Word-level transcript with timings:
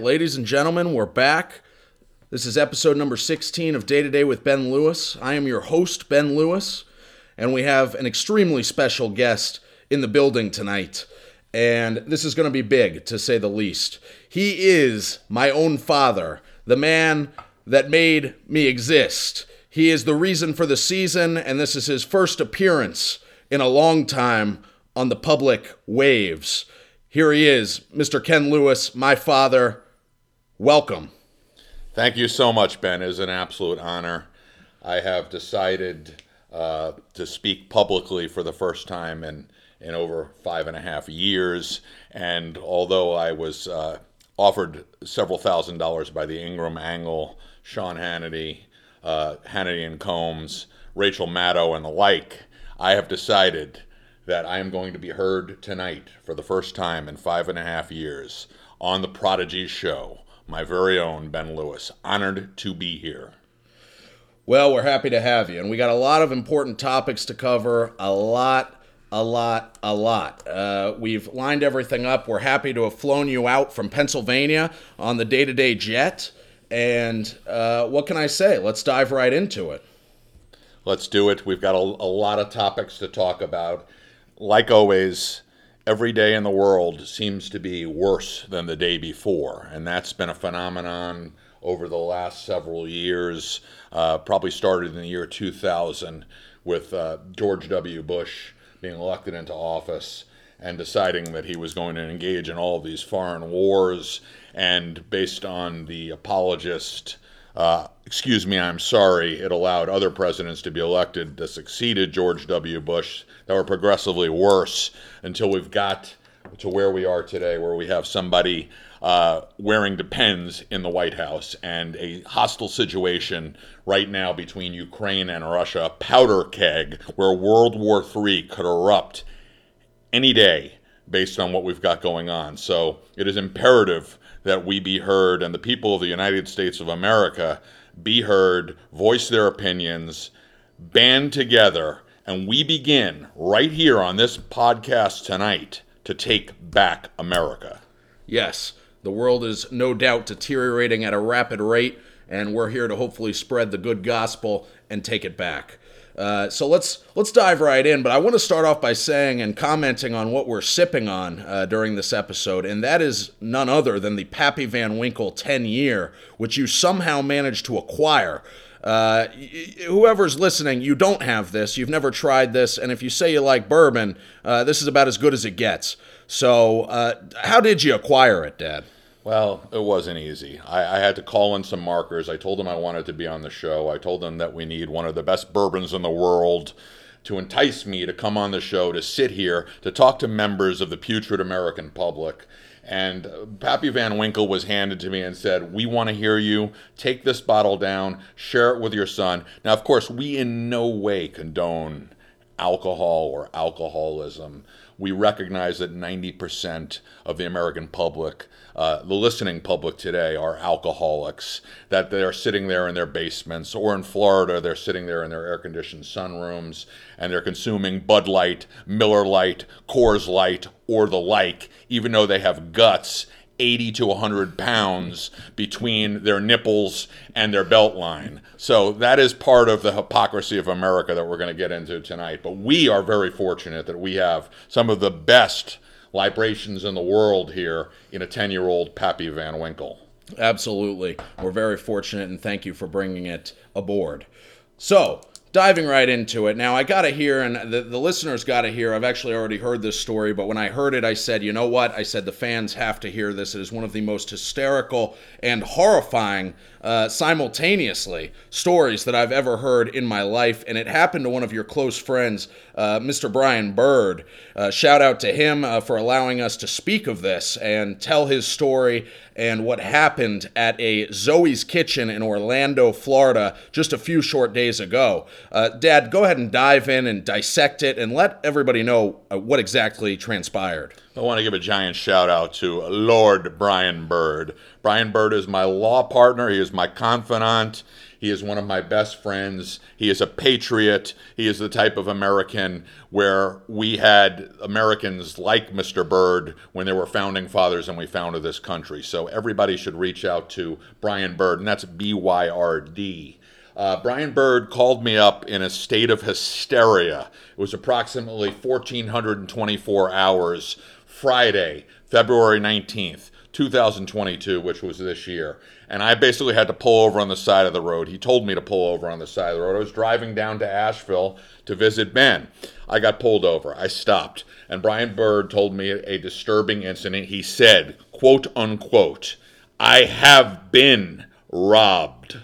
right, 0.00 0.06
ladies 0.06 0.34
and 0.34 0.46
gentlemen, 0.46 0.94
we're 0.94 1.04
back. 1.04 1.60
This 2.30 2.46
is 2.46 2.56
episode 2.56 2.96
number 2.96 3.18
16 3.18 3.74
of 3.74 3.84
Day 3.84 4.00
to 4.00 4.08
Day 4.08 4.24
with 4.24 4.42
Ben 4.42 4.72
Lewis. 4.72 5.18
I 5.20 5.34
am 5.34 5.46
your 5.46 5.60
host, 5.60 6.08
Ben 6.08 6.34
Lewis, 6.34 6.84
and 7.36 7.52
we 7.52 7.64
have 7.64 7.94
an 7.96 8.06
extremely 8.06 8.62
special 8.62 9.10
guest 9.10 9.60
in 9.90 10.00
the 10.00 10.08
building 10.08 10.50
tonight. 10.50 11.04
And 11.52 11.98
this 11.98 12.24
is 12.24 12.34
going 12.34 12.46
to 12.46 12.50
be 12.50 12.62
big, 12.62 13.04
to 13.06 13.18
say 13.18 13.36
the 13.36 13.48
least. 13.48 13.98
He 14.26 14.70
is 14.70 15.18
my 15.28 15.50
own 15.50 15.76
father, 15.76 16.40
the 16.64 16.76
man 16.76 17.30
that 17.66 17.90
made 17.90 18.34
me 18.48 18.68
exist. 18.68 19.44
He 19.68 19.90
is 19.90 20.06
the 20.06 20.14
reason 20.14 20.54
for 20.54 20.64
the 20.64 20.78
season, 20.78 21.36
and 21.36 21.60
this 21.60 21.76
is 21.76 21.86
his 21.86 22.04
first 22.04 22.40
appearance 22.40 23.18
in 23.50 23.60
a 23.60 23.68
long 23.68 24.06
time 24.06 24.64
on 24.96 25.10
the 25.10 25.16
public 25.16 25.74
waves. 25.86 26.64
Here 27.06 27.32
he 27.32 27.46
is, 27.46 27.80
Mr. 27.94 28.24
Ken 28.24 28.48
Lewis, 28.48 28.94
my 28.94 29.14
father. 29.14 29.82
Welcome. 30.60 31.10
Thank 31.94 32.18
you 32.18 32.28
so 32.28 32.52
much, 32.52 32.82
Ben. 32.82 33.00
It 33.00 33.08
is 33.08 33.18
an 33.18 33.30
absolute 33.30 33.78
honor. 33.78 34.26
I 34.82 34.96
have 35.00 35.30
decided 35.30 36.22
uh, 36.52 36.92
to 37.14 37.26
speak 37.26 37.70
publicly 37.70 38.28
for 38.28 38.42
the 38.42 38.52
first 38.52 38.86
time 38.86 39.24
in, 39.24 39.48
in 39.80 39.94
over 39.94 40.32
five 40.44 40.66
and 40.66 40.76
a 40.76 40.82
half 40.82 41.08
years. 41.08 41.80
And 42.10 42.58
although 42.58 43.14
I 43.14 43.32
was 43.32 43.68
uh, 43.68 44.00
offered 44.36 44.84
several 45.02 45.38
thousand 45.38 45.78
dollars 45.78 46.10
by 46.10 46.26
the 46.26 46.38
Ingraham 46.38 46.76
Angle, 46.76 47.38
Sean 47.62 47.96
Hannity, 47.96 48.64
uh, 49.02 49.36
Hannity 49.48 49.86
and 49.86 49.98
Colmes, 49.98 50.66
Rachel 50.94 51.26
Maddow, 51.26 51.74
and 51.74 51.82
the 51.82 51.88
like, 51.88 52.42
I 52.78 52.90
have 52.92 53.08
decided 53.08 53.84
that 54.26 54.44
I 54.44 54.58
am 54.58 54.68
going 54.68 54.92
to 54.92 54.98
be 54.98 55.08
heard 55.08 55.62
tonight 55.62 56.08
for 56.22 56.34
the 56.34 56.42
first 56.42 56.76
time 56.76 57.08
in 57.08 57.16
five 57.16 57.48
and 57.48 57.58
a 57.58 57.64
half 57.64 57.90
years 57.90 58.46
on 58.78 59.00
the 59.00 59.08
Prodigy 59.08 59.66
Show. 59.66 60.18
My 60.50 60.64
very 60.64 60.98
own 60.98 61.30
Ben 61.30 61.54
Lewis. 61.54 61.92
Honored 62.02 62.56
to 62.56 62.74
be 62.74 62.98
here. 62.98 63.34
Well, 64.46 64.74
we're 64.74 64.82
happy 64.82 65.08
to 65.10 65.20
have 65.20 65.48
you. 65.48 65.60
And 65.60 65.70
we 65.70 65.76
got 65.76 65.90
a 65.90 65.94
lot 65.94 66.22
of 66.22 66.32
important 66.32 66.76
topics 66.76 67.24
to 67.26 67.34
cover. 67.34 67.92
A 68.00 68.10
lot, 68.12 68.82
a 69.12 69.22
lot, 69.22 69.78
a 69.80 69.94
lot. 69.94 70.44
Uh, 70.48 70.94
we've 70.98 71.28
lined 71.28 71.62
everything 71.62 72.04
up. 72.04 72.26
We're 72.26 72.40
happy 72.40 72.74
to 72.74 72.82
have 72.82 72.94
flown 72.94 73.28
you 73.28 73.46
out 73.46 73.72
from 73.72 73.88
Pennsylvania 73.88 74.72
on 74.98 75.18
the 75.18 75.24
day 75.24 75.44
to 75.44 75.54
day 75.54 75.76
jet. 75.76 76.32
And 76.68 77.32
uh, 77.46 77.86
what 77.86 78.08
can 78.08 78.16
I 78.16 78.26
say? 78.26 78.58
Let's 78.58 78.82
dive 78.82 79.12
right 79.12 79.32
into 79.32 79.70
it. 79.70 79.84
Let's 80.84 81.06
do 81.06 81.28
it. 81.28 81.46
We've 81.46 81.60
got 81.60 81.76
a, 81.76 81.78
a 81.78 82.10
lot 82.10 82.40
of 82.40 82.50
topics 82.50 82.98
to 82.98 83.06
talk 83.06 83.40
about 83.40 83.88
like 84.36 84.72
always, 84.72 85.42
every 85.90 86.12
day 86.12 86.36
in 86.36 86.44
the 86.44 86.50
world 86.50 87.04
seems 87.04 87.50
to 87.50 87.58
be 87.58 87.84
worse 87.84 88.46
than 88.48 88.66
the 88.66 88.76
day 88.76 88.96
before. 88.96 89.68
And 89.72 89.84
that's 89.84 90.12
been 90.12 90.28
a 90.28 90.34
phenomenon 90.36 91.32
over 91.62 91.88
the 91.88 91.96
last 91.96 92.46
several 92.46 92.86
years. 92.86 93.60
Uh, 93.90 94.18
probably 94.18 94.52
started 94.52 94.94
in 94.94 95.00
the 95.00 95.08
year 95.08 95.26
2000 95.26 96.24
with 96.62 96.94
uh, 96.94 97.18
George 97.36 97.68
W. 97.68 98.04
Bush 98.04 98.52
being 98.80 98.94
elected 98.94 99.34
into 99.34 99.52
office 99.52 100.26
and 100.60 100.78
deciding 100.78 101.32
that 101.32 101.46
he 101.46 101.56
was 101.56 101.74
going 101.74 101.96
to 101.96 102.08
engage 102.08 102.48
in 102.48 102.56
all 102.56 102.80
these 102.80 103.02
foreign 103.02 103.50
wars. 103.50 104.20
And 104.54 105.10
based 105.10 105.44
on 105.44 105.86
the 105.86 106.10
apologist, 106.10 107.16
uh, 107.60 107.88
excuse 108.06 108.46
me, 108.46 108.58
I'm 108.58 108.78
sorry, 108.78 109.38
it 109.38 109.52
allowed 109.52 109.90
other 109.90 110.08
presidents 110.10 110.62
to 110.62 110.70
be 110.70 110.80
elected 110.80 111.36
that 111.36 111.48
succeeded 111.48 112.10
George 112.10 112.46
W. 112.46 112.80
Bush 112.80 113.24
that 113.44 113.52
were 113.52 113.64
progressively 113.64 114.30
worse 114.30 114.92
until 115.22 115.50
we've 115.50 115.70
got 115.70 116.16
to 116.56 116.70
where 116.70 116.90
we 116.90 117.04
are 117.04 117.22
today, 117.22 117.58
where 117.58 117.74
we 117.74 117.86
have 117.86 118.06
somebody 118.06 118.70
uh, 119.02 119.42
wearing 119.58 119.94
depends 119.94 120.64
in 120.70 120.82
the 120.82 120.88
White 120.88 121.12
House 121.12 121.54
and 121.62 121.96
a 121.96 122.22
hostile 122.22 122.66
situation 122.66 123.58
right 123.84 124.08
now 124.08 124.32
between 124.32 124.72
Ukraine 124.72 125.28
and 125.28 125.44
Russia, 125.44 125.84
a 125.84 125.90
powder 125.90 126.44
keg 126.44 126.98
where 127.16 127.34
World 127.34 127.78
War 127.78 128.02
III 128.02 128.44
could 128.44 128.64
erupt 128.64 129.22
any 130.14 130.32
day 130.32 130.78
based 131.10 131.38
on 131.38 131.52
what 131.52 131.64
we've 131.64 131.82
got 131.82 132.00
going 132.00 132.30
on. 132.30 132.56
So 132.56 133.00
it 133.18 133.28
is 133.28 133.36
imperative 133.36 134.16
that 134.42 134.64
we 134.64 134.80
be 134.80 134.98
heard 134.98 135.42
and 135.42 135.54
the 135.54 135.58
people 135.58 135.94
of 135.94 136.00
the 136.00 136.06
United 136.06 136.48
States 136.48 136.80
of 136.80 136.88
America 136.88 137.60
be 138.02 138.22
heard, 138.22 138.76
voice 138.92 139.28
their 139.28 139.46
opinions, 139.46 140.30
band 140.78 141.32
together 141.32 142.00
and 142.30 142.46
we 142.46 142.62
begin 142.62 143.26
right 143.34 143.72
here 143.72 144.00
on 144.00 144.14
this 144.14 144.38
podcast 144.38 145.24
tonight 145.24 145.82
to 146.04 146.14
take 146.14 146.52
back 146.70 147.08
America. 147.18 147.80
Yes, 148.24 148.74
the 149.02 149.10
world 149.10 149.42
is 149.42 149.66
no 149.72 149.94
doubt 149.94 150.26
deteriorating 150.26 151.02
at 151.02 151.12
a 151.12 151.18
rapid 151.18 151.60
rate, 151.60 151.98
and 152.28 152.54
we're 152.54 152.70
here 152.70 152.86
to 152.86 152.94
hopefully 152.94 153.32
spread 153.32 153.72
the 153.72 153.78
good 153.78 154.04
gospel 154.04 154.68
and 154.88 155.04
take 155.04 155.24
it 155.24 155.36
back. 155.36 155.79
Uh, 156.20 156.50
so 156.50 156.66
let's 156.66 157.02
let's 157.14 157.32
dive 157.32 157.62
right 157.62 157.86
in. 157.86 158.02
But 158.02 158.12
I 158.12 158.18
want 158.18 158.34
to 158.34 158.38
start 158.38 158.66
off 158.66 158.80
by 158.80 158.92
saying 158.92 159.40
and 159.40 159.56
commenting 159.56 160.14
on 160.14 160.30
what 160.32 160.46
we're 160.46 160.60
sipping 160.60 161.08
on 161.08 161.40
uh, 161.40 161.64
during 161.64 161.96
this 161.96 162.12
episode, 162.12 162.66
and 162.66 162.84
that 162.84 163.00
is 163.00 163.32
none 163.40 163.70
other 163.70 163.98
than 163.98 164.16
the 164.16 164.24
Pappy 164.24 164.66
Van 164.66 164.98
Winkle 164.98 165.30
10 165.30 165.64
year, 165.64 166.12
which 166.36 166.58
you 166.58 166.66
somehow 166.66 167.22
managed 167.22 167.64
to 167.66 167.78
acquire. 167.78 168.42
Uh, 168.84 169.28
whoever's 169.86 170.38
listening, 170.38 170.82
you 170.82 170.94
don't 170.94 171.22
have 171.22 171.52
this. 171.52 171.78
You've 171.78 171.88
never 171.88 172.10
tried 172.10 172.52
this, 172.52 172.76
and 172.76 172.92
if 172.92 173.02
you 173.02 173.08
say 173.08 173.32
you 173.32 173.40
like 173.40 173.68
bourbon, 173.68 174.16
uh, 174.44 174.64
this 174.64 174.82
is 174.82 174.88
about 174.88 175.08
as 175.08 175.16
good 175.16 175.32
as 175.32 175.46
it 175.46 175.56
gets. 175.56 175.96
So, 176.26 176.82
uh, 176.82 177.14
how 177.42 177.60
did 177.60 177.82
you 177.82 177.94
acquire 177.94 178.44
it, 178.44 178.58
Dad? 178.58 178.84
Well, 179.22 179.68
it 179.70 179.82
wasn't 179.82 180.18
easy. 180.18 180.58
I, 180.60 180.96
I, 180.96 180.98
had 180.98 181.14
to 181.16 181.22
call 181.22 181.54
in 181.54 181.62
some 181.62 181.80
markers. 181.80 182.30
I 182.30 182.38
told 182.38 182.58
them 182.58 182.66
I 182.66 182.74
wanted 182.74 183.04
to 183.04 183.12
be 183.12 183.26
on 183.26 183.42
the 183.42 183.50
show. 183.50 183.90
I 183.90 183.98
told 183.98 184.22
them 184.22 184.38
that 184.38 184.54
we 184.54 184.64
need 184.64 184.88
one 184.88 185.04
of 185.04 185.14
the 185.14 185.22
best 185.22 185.52
bourbons 185.52 185.92
in 185.92 186.00
the 186.00 186.10
world 186.10 186.72
to 187.24 187.38
entice 187.38 187.84
me 187.84 188.06
to 188.06 188.14
come 188.14 188.38
on 188.38 188.50
the 188.50 188.62
show, 188.62 188.92
to 188.92 189.02
sit 189.02 189.32
here, 189.32 189.68
to 189.82 189.92
talk 189.92 190.18
to 190.20 190.28
members 190.28 190.80
of 190.80 190.88
the 190.88 190.96
putrid 190.96 191.38
American 191.38 191.90
public. 191.90 192.46
And 192.82 193.26
uh, 193.26 193.44
Pappy 193.60 193.90
Van 193.90 194.16
Winkle 194.16 194.48
was 194.48 194.64
handed 194.64 194.98
to 195.00 195.10
me 195.10 195.20
and 195.20 195.36
said, 195.36 195.74
We 195.74 195.84
want 195.84 196.08
to 196.08 196.14
hear 196.14 196.38
you. 196.38 196.72
Take 196.96 197.24
this 197.24 197.42
bottle 197.42 197.76
down, 197.76 198.20
share 198.34 198.74
it 198.74 198.80
with 198.80 198.94
your 198.94 199.06
son. 199.06 199.44
Now, 199.66 199.74
of 199.74 199.84
course, 199.84 200.08
we 200.08 200.38
in 200.38 200.70
no 200.70 200.88
way 200.88 201.28
condone 201.28 202.08
alcohol 202.60 203.30
or 203.32 203.48
alcoholism. 203.54 204.64
We 204.98 205.12
recognize 205.12 205.78
that 205.78 205.94
90% 205.94 207.00
of 207.24 207.38
the 207.38 207.46
American 207.46 207.88
public 207.88 208.46
uh, 208.80 209.02
the 209.02 209.14
listening 209.14 209.60
public 209.60 209.96
today 209.96 210.36
are 210.36 210.56
alcoholics, 210.56 211.60
that 211.88 212.10
they're 212.10 212.32
sitting 212.32 212.68
there 212.68 212.88
in 212.88 212.94
their 212.94 213.06
basements, 213.06 213.74
or 213.74 213.94
in 213.94 214.02
Florida, 214.02 214.60
they're 214.60 214.76
sitting 214.76 215.06
there 215.06 215.22
in 215.24 215.30
their 215.30 215.46
air 215.46 215.58
conditioned 215.58 216.04
sunrooms 216.04 216.86
and 217.18 217.32
they're 217.32 217.42
consuming 217.42 218.00
Bud 218.00 218.28
Light, 218.28 218.66
Miller 218.86 219.26
Lite, 219.26 219.66
Coors 219.88 220.28
Light, 220.28 220.68
or 220.86 221.06
the 221.06 221.20
like, 221.20 221.68
even 221.88 222.12
though 222.12 222.26
they 222.26 222.38
have 222.38 222.72
guts 222.72 223.26
80 223.60 223.92
to 223.92 224.06
100 224.06 224.56
pounds 224.56 225.30
between 225.54 226.24
their 226.24 226.40
nipples 226.40 227.06
and 227.34 227.52
their 227.52 227.62
belt 227.62 227.94
line. 227.94 228.40
So 228.56 228.90
that 228.92 229.18
is 229.18 229.34
part 229.34 229.68
of 229.68 229.82
the 229.82 229.92
hypocrisy 229.92 230.58
of 230.58 230.66
America 230.66 231.14
that 231.14 231.26
we're 231.26 231.36
going 231.36 231.54
to 231.54 231.54
get 231.54 231.70
into 231.70 232.00
tonight. 232.00 232.40
But 232.42 232.56
we 232.56 232.88
are 232.88 233.02
very 233.02 233.30
fortunate 233.30 233.86
that 233.86 234.00
we 234.00 234.14
have 234.14 234.48
some 234.66 234.88
of 234.88 235.00
the 235.00 235.10
best 235.10 235.78
libations 236.12 236.84
in 236.84 236.94
the 236.94 237.02
world 237.02 237.52
here 237.52 237.90
in 238.10 238.22
a 238.22 238.26
10 238.26 238.50
year 238.50 238.66
old 238.66 238.96
Pappy 238.96 239.28
Van 239.28 239.58
Winkle. 239.58 239.98
Absolutely. 240.38 241.16
We're 241.42 241.50
very 241.50 241.76
fortunate 241.76 242.30
and 242.30 242.40
thank 242.40 242.64
you 242.64 242.72
for 242.72 242.86
bringing 242.86 243.26
it 243.26 243.52
aboard. 243.74 244.26
So, 244.78 245.20
diving 245.52 245.86
right 245.86 246.08
into 246.08 246.46
it. 246.46 246.56
Now, 246.56 246.76
I 246.76 246.84
got 246.84 247.02
to 247.02 247.10
hear, 247.10 247.42
and 247.42 247.72
the, 247.72 247.82
the 247.82 247.98
listeners 247.98 248.44
got 248.44 248.62
to 248.62 248.70
hear, 248.70 248.94
I've 248.94 249.04
actually 249.04 249.34
already 249.34 249.58
heard 249.58 249.82
this 249.82 249.98
story, 249.98 250.32
but 250.32 250.46
when 250.46 250.56
I 250.56 250.68
heard 250.68 250.94
it, 250.94 251.04
I 251.04 251.14
said, 251.14 251.42
you 251.42 251.52
know 251.52 251.68
what? 251.68 251.92
I 251.92 252.04
said, 252.04 252.24
the 252.24 252.32
fans 252.32 252.74
have 252.74 253.00
to 253.00 253.10
hear 253.10 253.32
this. 253.32 253.54
It 253.54 253.60
is 253.60 253.72
one 253.72 253.82
of 253.82 253.92
the 253.92 254.00
most 254.00 254.30
hysterical 254.30 255.16
and 255.42 255.62
horrifying 255.62 256.54
uh, 256.82 257.08
simultaneously 257.08 258.32
stories 258.48 259.04
that 259.04 259.14
I've 259.14 259.32
ever 259.32 259.58
heard 259.58 259.88
in 259.94 260.06
my 260.06 260.22
life. 260.22 260.64
And 260.66 260.78
it 260.78 260.86
happened 260.86 261.24
to 261.24 261.30
one 261.30 261.42
of 261.42 261.52
your 261.52 261.64
close 261.64 261.98
friends, 261.98 262.48
uh, 262.74 263.00
Mr. 263.00 263.30
Brian 263.30 263.72
Byrd. 263.72 264.24
Uh, 264.56 264.70
shout 264.70 265.02
out 265.02 265.20
to 265.20 265.32
him 265.32 265.64
uh, 265.64 265.80
for 265.80 265.96
allowing 265.96 266.40
us 266.40 266.56
to 266.58 266.66
speak 266.66 267.06
of 267.06 267.22
this 267.22 267.56
and 267.58 268.00
tell 268.00 268.26
his 268.26 268.46
story 268.46 269.06
and 269.36 269.64
what 269.64 269.80
happened 269.80 270.50
at 270.54 270.78
a 270.80 271.10
Zoe's 271.12 271.64
Kitchen 271.64 272.10
in 272.10 272.22
Orlando, 272.22 272.92
Florida, 272.92 273.56
just 273.72 273.92
a 273.92 273.98
few 273.98 274.20
short 274.20 274.52
days 274.52 274.80
ago. 274.80 275.26
Uh, 275.50 275.70
Dad, 275.70 276.10
go 276.10 276.24
ahead 276.24 276.38
and 276.38 276.50
dive 276.50 276.88
in 276.88 277.06
and 277.06 277.24
dissect 277.24 277.82
it 277.82 277.98
and 277.98 278.12
let 278.12 278.38
everybody 278.44 278.82
know 278.82 279.20
what 279.30 279.60
exactly 279.60 280.16
transpired. 280.16 280.94
I 281.20 281.22
want 281.22 281.36
to 281.36 281.44
give 281.44 281.52
a 281.52 281.58
giant 281.58 281.96
shout 281.96 282.30
out 282.30 282.54
to 282.54 282.80
Lord 282.80 283.58
Brian 283.58 284.06
Byrd. 284.06 284.54
Brian 284.80 285.12
Byrd 285.12 285.34
is 285.34 285.46
my 285.46 285.64
law 285.64 286.02
partner, 286.02 286.48
he 286.48 286.58
is 286.58 286.72
my 286.72 286.86
confidant. 286.86 287.82
He 288.18 288.30
is 288.30 288.42
one 288.42 288.56
of 288.56 288.66
my 288.66 288.80
best 288.80 289.22
friends. 289.22 289.80
He 289.98 290.08
is 290.08 290.22
a 290.22 290.26
patriot. 290.26 291.12
He 291.36 291.46
is 291.46 291.58
the 291.58 291.68
type 291.68 291.98
of 291.98 292.08
American 292.08 292.84
where 293.10 293.60
we 293.68 293.98
had 293.98 294.50
Americans 294.62 295.38
like 295.38 295.74
Mr. 295.74 296.08
Byrd 296.08 296.54
when 296.72 296.86
there 296.86 296.94
were 296.94 297.06
founding 297.06 297.48
fathers 297.48 297.86
and 297.86 297.98
we 297.98 298.06
founded 298.06 298.42
this 298.42 298.58
country. 298.58 299.02
So 299.02 299.26
everybody 299.26 299.76
should 299.76 299.96
reach 299.96 300.24
out 300.24 300.48
to 300.50 300.78
Brian 301.02 301.36
Byrd, 301.36 301.58
and 301.58 301.68
that's 301.68 301.84
B 301.84 302.14
Y 302.14 302.48
R 302.48 302.80
D. 302.80 303.38
Uh, 303.76 304.02
Brian 304.02 304.32
Byrd 304.32 304.68
called 304.68 305.02
me 305.02 305.16
up 305.16 305.46
in 305.46 305.62
a 305.62 305.70
state 305.70 306.10
of 306.10 306.22
hysteria. 306.22 307.30
It 307.52 307.58
was 307.58 307.72
approximately 307.72 308.50
1,424 308.50 310.12
hours 310.12 310.76
Friday, 311.20 311.84
February 312.06 312.60
19th, 312.60 313.30
2022, 313.52 314.60
which 314.60 314.82
was 314.82 314.98
this 314.98 315.26
year 315.26 315.60
and 315.90 316.04
I 316.04 316.14
basically 316.14 316.54
had 316.54 316.68
to 316.68 316.72
pull 316.72 317.04
over 317.04 317.18
on 317.18 317.28
the 317.28 317.36
side 317.36 317.66
of 317.66 317.72
the 317.72 317.82
road. 317.82 318.06
He 318.06 318.16
told 318.16 318.46
me 318.46 318.54
to 318.54 318.60
pull 318.60 318.94
over 318.94 319.10
on 319.10 319.18
the 319.18 319.26
side 319.26 319.50
of 319.50 319.56
the 319.56 319.62
road. 319.62 319.74
I 319.74 319.80
was 319.80 319.90
driving 319.90 320.36
down 320.36 320.60
to 320.60 320.72
Asheville 320.72 321.36
to 321.66 321.74
visit 321.74 322.14
Ben. 322.14 322.46
I 322.88 323.00
got 323.00 323.18
pulled 323.18 323.44
over. 323.44 323.74
I 323.76 323.88
stopped, 323.88 324.44
and 324.68 324.80
Brian 324.80 325.16
Byrd 325.16 325.50
told 325.50 325.74
me 325.74 325.90
a 325.90 326.16
disturbing 326.16 326.84
incident. 326.84 327.26
He 327.26 327.42
said, 327.42 327.96
quote 328.12 328.46
unquote, 328.54 329.36
I 329.80 330.04
have 330.04 330.70
been 330.70 331.24
robbed. 331.50 332.38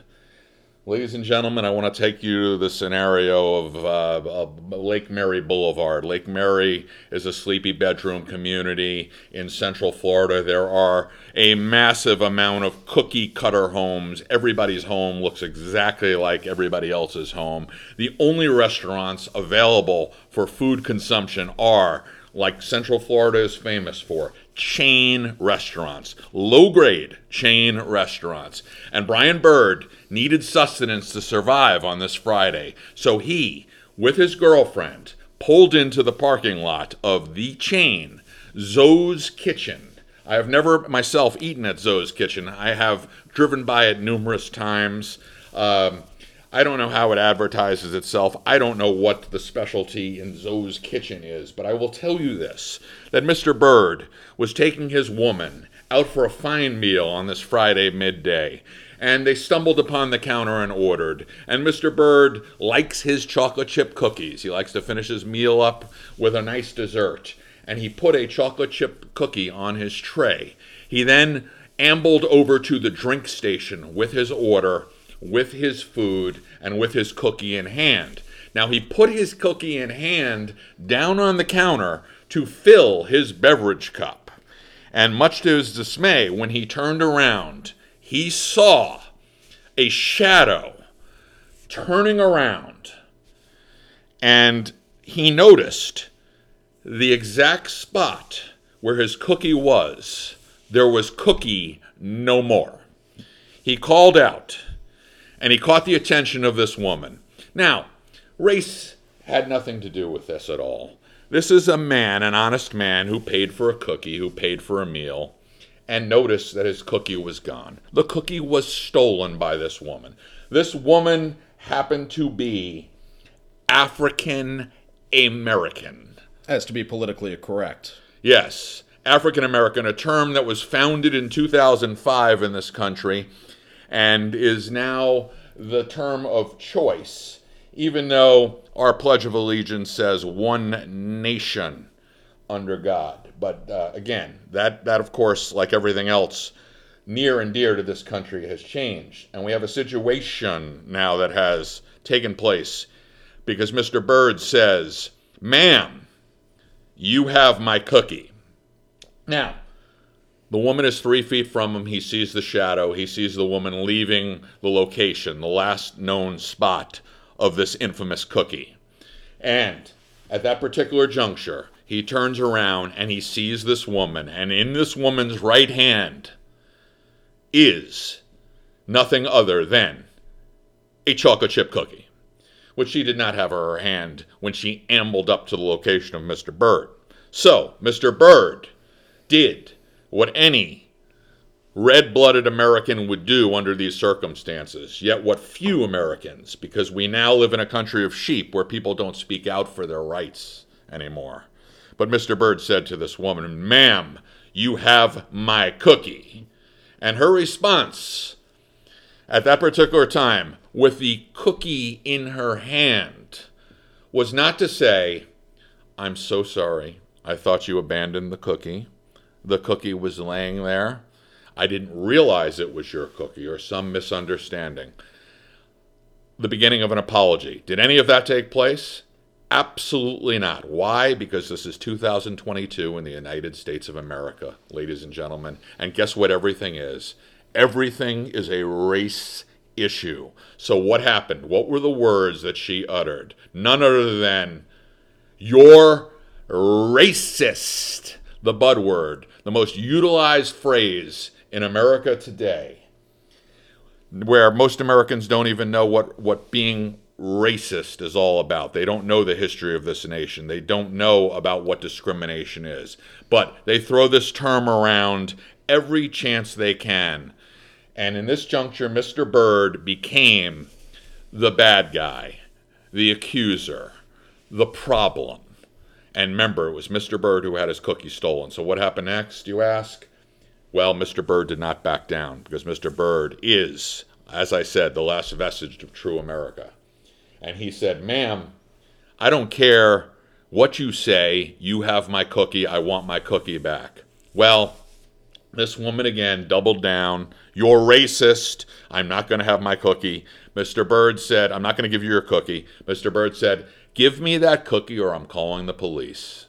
Ladies 0.88 1.14
and 1.14 1.24
gentlemen, 1.24 1.64
I 1.64 1.70
want 1.70 1.92
to 1.92 2.00
take 2.00 2.22
you 2.22 2.52
to 2.52 2.58
the 2.58 2.70
scenario 2.70 3.56
of, 3.56 3.76
uh, 3.84 4.30
of, 4.30 4.72
Lake 4.72 5.10
Mary 5.10 5.40
Boulevard. 5.40 6.04
Lake 6.04 6.28
Mary 6.28 6.86
is 7.10 7.26
a 7.26 7.32
sleepy 7.32 7.72
bedroom 7.72 8.24
community 8.24 9.10
in 9.32 9.48
central 9.48 9.90
Florida. 9.90 10.44
There 10.44 10.70
are 10.70 11.10
a 11.34 11.56
massive 11.56 12.20
amount 12.20 12.66
of 12.66 12.86
cookie 12.86 13.26
cutter 13.26 13.70
homes. 13.70 14.22
Everybody's 14.30 14.84
home 14.84 15.20
looks 15.20 15.42
exactly 15.42 16.14
like 16.14 16.46
everybody 16.46 16.92
else's 16.92 17.32
home. 17.32 17.66
The 17.96 18.14
only 18.20 18.46
restaurants 18.46 19.28
available 19.34 20.14
for 20.30 20.46
food 20.46 20.84
consumption 20.84 21.50
are 21.58 22.04
like 22.32 22.62
Central 22.62 23.00
Florida 23.00 23.40
is 23.40 23.56
famous 23.56 24.00
for 24.00 24.34
chain 24.56 25.36
restaurants, 25.38 26.16
low 26.32 26.70
grade 26.70 27.18
chain 27.30 27.78
restaurants. 27.78 28.62
And 28.90 29.06
Brian 29.06 29.38
Byrd 29.38 29.86
needed 30.10 30.42
sustenance 30.42 31.12
to 31.12 31.20
survive 31.20 31.84
on 31.84 31.98
this 31.98 32.14
Friday. 32.14 32.74
So 32.94 33.18
he, 33.18 33.66
with 33.96 34.16
his 34.16 34.34
girlfriend, 34.34 35.14
pulled 35.38 35.74
into 35.74 36.02
the 36.02 36.12
parking 36.12 36.58
lot 36.58 36.94
of 37.04 37.34
the 37.34 37.54
chain, 37.54 38.22
Zoe's 38.58 39.30
Kitchen. 39.30 39.88
I 40.26 40.34
have 40.34 40.48
never 40.48 40.88
myself 40.88 41.36
eaten 41.40 41.64
at 41.64 41.78
Zoe's 41.78 42.10
Kitchen. 42.10 42.48
I 42.48 42.74
have 42.74 43.08
driven 43.32 43.64
by 43.64 43.86
it 43.86 44.00
numerous 44.00 44.50
times. 44.50 45.18
Um, 45.54 46.02
I 46.56 46.64
don't 46.64 46.78
know 46.78 46.88
how 46.88 47.12
it 47.12 47.18
advertises 47.18 47.92
itself. 47.92 48.34
I 48.46 48.58
don't 48.58 48.78
know 48.78 48.90
what 48.90 49.30
the 49.30 49.38
specialty 49.38 50.18
in 50.18 50.38
Zoe's 50.38 50.78
kitchen 50.78 51.22
is, 51.22 51.52
but 51.52 51.66
I 51.66 51.74
will 51.74 51.90
tell 51.90 52.18
you 52.18 52.38
this 52.38 52.80
that 53.10 53.24
Mr. 53.24 53.56
Byrd 53.56 54.06
was 54.38 54.54
taking 54.54 54.88
his 54.88 55.10
woman 55.10 55.68
out 55.90 56.06
for 56.06 56.24
a 56.24 56.30
fine 56.30 56.80
meal 56.80 57.06
on 57.06 57.26
this 57.26 57.42
Friday 57.42 57.90
midday. 57.90 58.62
And 58.98 59.26
they 59.26 59.34
stumbled 59.34 59.78
upon 59.78 60.08
the 60.08 60.18
counter 60.18 60.62
and 60.62 60.72
ordered. 60.72 61.26
And 61.46 61.62
Mr. 61.62 61.94
Byrd 61.94 62.40
likes 62.58 63.02
his 63.02 63.26
chocolate 63.26 63.68
chip 63.68 63.94
cookies. 63.94 64.40
He 64.40 64.48
likes 64.48 64.72
to 64.72 64.80
finish 64.80 65.08
his 65.08 65.26
meal 65.26 65.60
up 65.60 65.92
with 66.16 66.34
a 66.34 66.40
nice 66.40 66.72
dessert. 66.72 67.34
And 67.66 67.78
he 67.78 67.90
put 67.90 68.16
a 68.16 68.26
chocolate 68.26 68.70
chip 68.70 69.12
cookie 69.12 69.50
on 69.50 69.74
his 69.74 69.94
tray. 69.94 70.56
He 70.88 71.02
then 71.02 71.50
ambled 71.78 72.24
over 72.24 72.58
to 72.60 72.78
the 72.78 72.88
drink 72.88 73.28
station 73.28 73.94
with 73.94 74.12
his 74.12 74.32
order 74.32 74.86
with 75.30 75.52
his 75.52 75.82
food 75.82 76.40
and 76.60 76.78
with 76.78 76.92
his 76.92 77.12
cookie 77.12 77.56
in 77.56 77.66
hand. 77.66 78.22
Now, 78.54 78.68
he 78.68 78.80
put 78.80 79.10
his 79.10 79.34
cookie 79.34 79.76
in 79.76 79.90
hand 79.90 80.54
down 80.84 81.18
on 81.18 81.36
the 81.36 81.44
counter 81.44 82.02
to 82.30 82.46
fill 82.46 83.04
his 83.04 83.32
beverage 83.32 83.92
cup. 83.92 84.30
And 84.92 85.14
much 85.14 85.42
to 85.42 85.56
his 85.56 85.74
dismay, 85.74 86.30
when 86.30 86.50
he 86.50 86.64
turned 86.64 87.02
around, 87.02 87.74
he 88.00 88.30
saw 88.30 89.02
a 89.76 89.88
shadow 89.88 90.84
turning 91.68 92.18
around. 92.18 92.92
And 94.22 94.72
he 95.02 95.30
noticed 95.30 96.08
the 96.84 97.12
exact 97.12 97.70
spot 97.70 98.42
where 98.80 98.96
his 98.96 99.16
cookie 99.16 99.52
was. 99.52 100.36
There 100.70 100.88
was 100.88 101.10
cookie 101.10 101.80
no 102.00 102.42
more. 102.42 102.80
He 103.62 103.76
called 103.76 104.16
out, 104.16 104.58
and 105.40 105.52
he 105.52 105.58
caught 105.58 105.84
the 105.84 105.94
attention 105.94 106.44
of 106.44 106.56
this 106.56 106.76
woman. 106.76 107.20
Now, 107.54 107.86
race 108.38 108.96
had 109.24 109.48
nothing 109.48 109.80
to 109.80 109.90
do 109.90 110.10
with 110.10 110.26
this 110.26 110.48
at 110.48 110.60
all. 110.60 110.98
This 111.28 111.50
is 111.50 111.66
a 111.66 111.76
man, 111.76 112.22
an 112.22 112.34
honest 112.34 112.72
man, 112.72 113.08
who 113.08 113.18
paid 113.18 113.52
for 113.52 113.68
a 113.68 113.76
cookie, 113.76 114.18
who 114.18 114.30
paid 114.30 114.62
for 114.62 114.80
a 114.80 114.86
meal, 114.86 115.34
and 115.88 116.08
noticed 116.08 116.54
that 116.54 116.66
his 116.66 116.82
cookie 116.82 117.16
was 117.16 117.40
gone. 117.40 117.80
The 117.92 118.04
cookie 118.04 118.40
was 118.40 118.72
stolen 118.72 119.36
by 119.36 119.56
this 119.56 119.80
woman. 119.80 120.16
This 120.50 120.74
woman 120.74 121.36
happened 121.58 122.10
to 122.12 122.30
be 122.30 122.90
African 123.68 124.70
American. 125.12 126.16
As 126.48 126.64
to 126.66 126.72
be 126.72 126.84
politically 126.84 127.36
correct. 127.36 127.94
Yes, 128.22 128.84
African 129.04 129.42
American, 129.42 129.86
a 129.86 129.92
term 129.92 130.32
that 130.34 130.46
was 130.46 130.62
founded 130.62 131.14
in 131.14 131.28
2005 131.28 132.42
in 132.42 132.52
this 132.52 132.70
country 132.70 133.28
and 133.88 134.34
is 134.34 134.70
now 134.70 135.30
the 135.54 135.84
term 135.84 136.26
of 136.26 136.58
choice, 136.58 137.40
even 137.72 138.08
though 138.08 138.60
our 138.74 138.92
Pledge 138.92 139.26
of 139.26 139.34
Allegiance 139.34 139.90
says 139.90 140.24
one 140.24 141.22
nation 141.22 141.88
under 142.48 142.76
God. 142.76 143.32
But 143.38 143.70
uh, 143.70 143.90
again, 143.94 144.38
that, 144.50 144.84
that, 144.84 145.00
of 145.00 145.12
course, 145.12 145.52
like 145.52 145.72
everything 145.72 146.08
else, 146.08 146.52
near 147.06 147.40
and 147.40 147.54
dear 147.54 147.76
to 147.76 147.82
this 147.82 148.02
country 148.02 148.46
has 148.48 148.62
changed. 148.62 149.28
And 149.32 149.44
we 149.44 149.52
have 149.52 149.62
a 149.62 149.68
situation 149.68 150.82
now 150.86 151.16
that 151.18 151.30
has 151.30 151.82
taken 152.04 152.34
place 152.34 152.86
because 153.44 153.72
Mr. 153.72 154.04
Byrd 154.04 154.40
says, 154.40 155.10
Ma'am, 155.40 156.06
you 156.96 157.28
have 157.28 157.60
my 157.60 157.78
cookie. 157.78 158.32
Now, 159.26 159.54
the 160.50 160.58
woman 160.58 160.84
is 160.84 161.00
three 161.00 161.22
feet 161.22 161.48
from 161.48 161.74
him. 161.74 161.86
He 161.86 162.00
sees 162.00 162.32
the 162.32 162.42
shadow. 162.42 162.92
He 162.92 163.06
sees 163.06 163.34
the 163.34 163.46
woman 163.46 163.84
leaving 163.84 164.42
the 164.60 164.68
location, 164.68 165.40
the 165.40 165.46
last 165.46 165.98
known 165.98 166.38
spot 166.38 167.00
of 167.38 167.56
this 167.56 167.74
infamous 167.76 168.24
cookie. 168.24 168.76
And 169.40 169.90
at 170.30 170.42
that 170.44 170.60
particular 170.60 171.06
juncture, 171.06 171.68
he 171.84 172.02
turns 172.02 172.40
around 172.40 172.92
and 172.96 173.10
he 173.10 173.20
sees 173.20 173.64
this 173.64 173.86
woman, 173.86 174.28
and 174.28 174.52
in 174.52 174.72
this 174.72 174.96
woman's 174.96 175.40
right 175.40 175.70
hand 175.70 176.30
is 177.52 178.22
nothing 178.86 179.26
other 179.26 179.64
than 179.64 180.04
a 181.06 181.14
chocolate 181.14 181.52
chip 181.52 181.70
cookie, 181.70 182.08
which 182.74 182.88
she 182.88 183.02
did 183.02 183.16
not 183.16 183.34
have 183.34 183.52
in 183.52 183.58
her 183.58 183.78
hand 183.78 184.26
when 184.40 184.52
she 184.52 184.84
ambled 184.88 185.30
up 185.30 185.46
to 185.46 185.56
the 185.56 185.62
location 185.62 186.16
of 186.16 186.22
Mr. 186.22 186.56
Byrd. 186.56 186.88
So, 187.30 187.74
Mr. 187.80 188.16
Byrd 188.16 188.68
did 189.28 189.75
what 190.16 190.32
any 190.34 190.88
red 191.74 192.14
blooded 192.14 192.46
American 192.46 193.06
would 193.06 193.26
do 193.26 193.54
under 193.54 193.74
these 193.74 193.94
circumstances, 193.94 195.02
yet 195.02 195.22
what 195.22 195.38
few 195.38 195.84
Americans, 195.84 196.56
because 196.56 196.90
we 196.90 197.06
now 197.06 197.34
live 197.34 197.52
in 197.52 197.60
a 197.60 197.66
country 197.66 198.02
of 198.02 198.16
sheep 198.16 198.54
where 198.54 198.64
people 198.64 198.94
don't 198.94 199.14
speak 199.14 199.46
out 199.46 199.68
for 199.68 199.86
their 199.86 200.02
rights 200.02 200.64
anymore. 200.90 201.44
But 201.98 202.08
Mr. 202.08 202.38
Byrd 202.38 202.62
said 202.62 202.86
to 202.86 202.96
this 202.96 203.18
woman, 203.18 203.68
Ma'am, 203.68 204.18
you 204.54 204.76
have 204.76 205.30
my 205.30 205.70
cookie. 205.70 206.48
And 206.98 207.18
her 207.18 207.30
response 207.30 208.36
at 209.28 209.44
that 209.44 209.60
particular 209.60 210.06
time, 210.06 210.56
with 210.72 210.98
the 210.98 211.26
cookie 211.34 212.00
in 212.06 212.28
her 212.28 212.56
hand, 212.56 213.40
was 214.12 214.32
not 214.32 214.58
to 214.60 214.66
say, 214.66 215.26
I'm 215.98 216.16
so 216.16 216.42
sorry. 216.42 217.00
I 217.22 217.36
thought 217.36 217.68
you 217.68 217.76
abandoned 217.76 218.32
the 218.32 218.38
cookie 218.38 218.88
the 219.46 219.58
cookie 219.58 219.94
was 219.94 220.18
laying 220.18 220.62
there. 220.62 221.02
I 221.56 221.66
didn't 221.66 221.98
realize 221.98 222.58
it 222.58 222.74
was 222.74 222.92
your 222.92 223.06
cookie 223.06 223.46
or 223.46 223.58
some 223.58 223.92
misunderstanding. 223.92 224.92
The 226.38 226.48
beginning 226.48 226.82
of 226.82 226.92
an 226.92 226.98
apology. 226.98 227.62
Did 227.64 227.80
any 227.80 227.96
of 227.96 228.08
that 228.08 228.26
take 228.26 228.50
place? 228.50 229.02
Absolutely 229.50 230.38
not. 230.38 230.68
Why? 230.68 231.14
Because 231.14 231.48
this 231.48 231.64
is 231.64 231.78
2022 231.78 232.98
in 232.98 233.04
the 233.04 233.12
United 233.12 233.54
States 233.56 233.88
of 233.88 233.96
America, 233.96 234.56
ladies 234.70 235.02
and 235.02 235.12
gentlemen. 235.12 235.58
And 235.78 235.94
guess 235.94 236.16
what 236.16 236.32
everything 236.32 236.74
is? 236.74 237.14
Everything 237.54 238.26
is 238.26 238.50
a 238.50 238.66
race 238.66 239.44
issue. 239.76 240.32
So, 240.56 240.76
what 240.76 241.00
happened? 241.00 241.46
What 241.46 241.68
were 241.68 241.80
the 241.80 241.88
words 241.88 242.42
that 242.42 242.56
she 242.56 242.84
uttered? 242.86 243.34
None 243.54 243.82
other 243.82 244.18
than, 244.18 244.66
You're 245.38 246.10
racist 246.48 248.16
the 248.42 248.54
Bud 248.54 248.78
word, 248.78 249.26
the 249.46 249.52
most 249.52 249.76
utilized 249.76 250.56
phrase 250.56 251.30
in 251.52 251.62
America 251.62 252.16
today, 252.16 252.82
where 254.10 254.50
most 254.50 254.80
Americans 254.80 255.28
don't 255.28 255.46
even 255.46 255.70
know 255.70 255.86
what, 255.86 256.18
what 256.18 256.50
being 256.50 256.98
racist 257.16 258.02
is 258.02 258.16
all 258.16 258.40
about. 258.40 258.72
They 258.72 258.84
don't 258.84 259.04
know 259.04 259.22
the 259.22 259.36
history 259.36 259.76
of 259.76 259.84
this 259.84 260.04
nation. 260.04 260.48
They 260.48 260.58
don't 260.58 260.94
know 260.94 261.30
about 261.30 261.62
what 261.62 261.80
discrimination 261.80 262.64
is. 262.64 262.96
But 263.30 263.56
they 263.66 263.78
throw 263.78 264.08
this 264.08 264.32
term 264.32 264.68
around 264.68 265.36
every 265.68 266.08
chance 266.08 266.52
they 266.52 266.74
can. 266.74 267.32
And 267.94 268.16
in 268.16 268.26
this 268.26 268.46
juncture, 268.46 268.90
Mr. 268.90 269.30
Byrd 269.30 269.84
became 269.84 270.66
the 271.32 271.52
bad 271.52 271.92
guy, 271.94 272.40
the 272.92 273.12
accuser, 273.12 273.92
the 274.50 274.66
problem. 274.66 275.38
And 276.16 276.30
remember, 276.30 276.68
it 276.68 276.72
was 276.72 276.88
Mr. 276.88 277.20
Byrd 277.20 277.44
who 277.44 277.56
had 277.56 277.68
his 277.68 277.78
cookie 277.78 278.08
stolen. 278.08 278.50
So 278.50 278.62
what 278.62 278.78
happened 278.78 279.04
next, 279.04 279.46
you 279.46 279.60
ask? 279.60 280.08
Well, 280.72 280.94
Mr. 280.94 281.24
Byrd 281.24 281.48
did 281.48 281.58
not 281.58 281.84
back 281.84 282.08
down 282.08 282.40
because 282.40 282.64
Mr. 282.64 282.94
Byrd 282.94 283.38
is, 283.42 284.06
as 284.32 284.50
I 284.50 284.62
said, 284.62 284.94
the 284.94 285.02
last 285.02 285.30
vestige 285.32 285.82
of 285.82 285.92
true 285.92 286.18
America. 286.18 286.70
And 287.42 287.58
he 287.58 287.70
said, 287.70 288.02
Ma'am, 288.02 288.54
I 289.20 289.28
don't 289.28 289.50
care 289.50 290.08
what 290.48 290.78
you 290.78 290.90
say. 290.90 291.54
You 291.58 291.82
have 291.82 292.08
my 292.08 292.24
cookie. 292.24 292.66
I 292.66 292.78
want 292.78 293.06
my 293.06 293.20
cookie 293.20 293.58
back. 293.58 294.04
Well, 294.32 294.74
this 295.52 295.76
woman 295.76 296.06
again 296.06 296.48
doubled 296.48 296.82
down. 296.82 297.28
You're 297.56 297.78
racist. 297.78 298.66
I'm 298.90 299.08
not 299.08 299.28
going 299.28 299.38
to 299.38 299.44
have 299.46 299.62
my 299.62 299.76
cookie. 299.76 300.26
Mr. 300.54 300.86
Byrd 300.86 301.18
said, 301.18 301.50
I'm 301.50 301.62
not 301.62 301.74
going 301.74 301.84
to 301.84 301.88
give 301.88 302.02
you 302.02 302.10
your 302.10 302.20
cookie. 302.20 302.66
Mr. 302.84 303.10
Byrd 303.10 303.34
said, 303.34 303.64
Give 303.94 304.20
me 304.20 304.36
that 304.36 304.66
cookie 304.66 305.00
or 305.00 305.14
I'm 305.14 305.24
calling 305.24 305.64
the 305.64 305.72
police. 305.72 306.48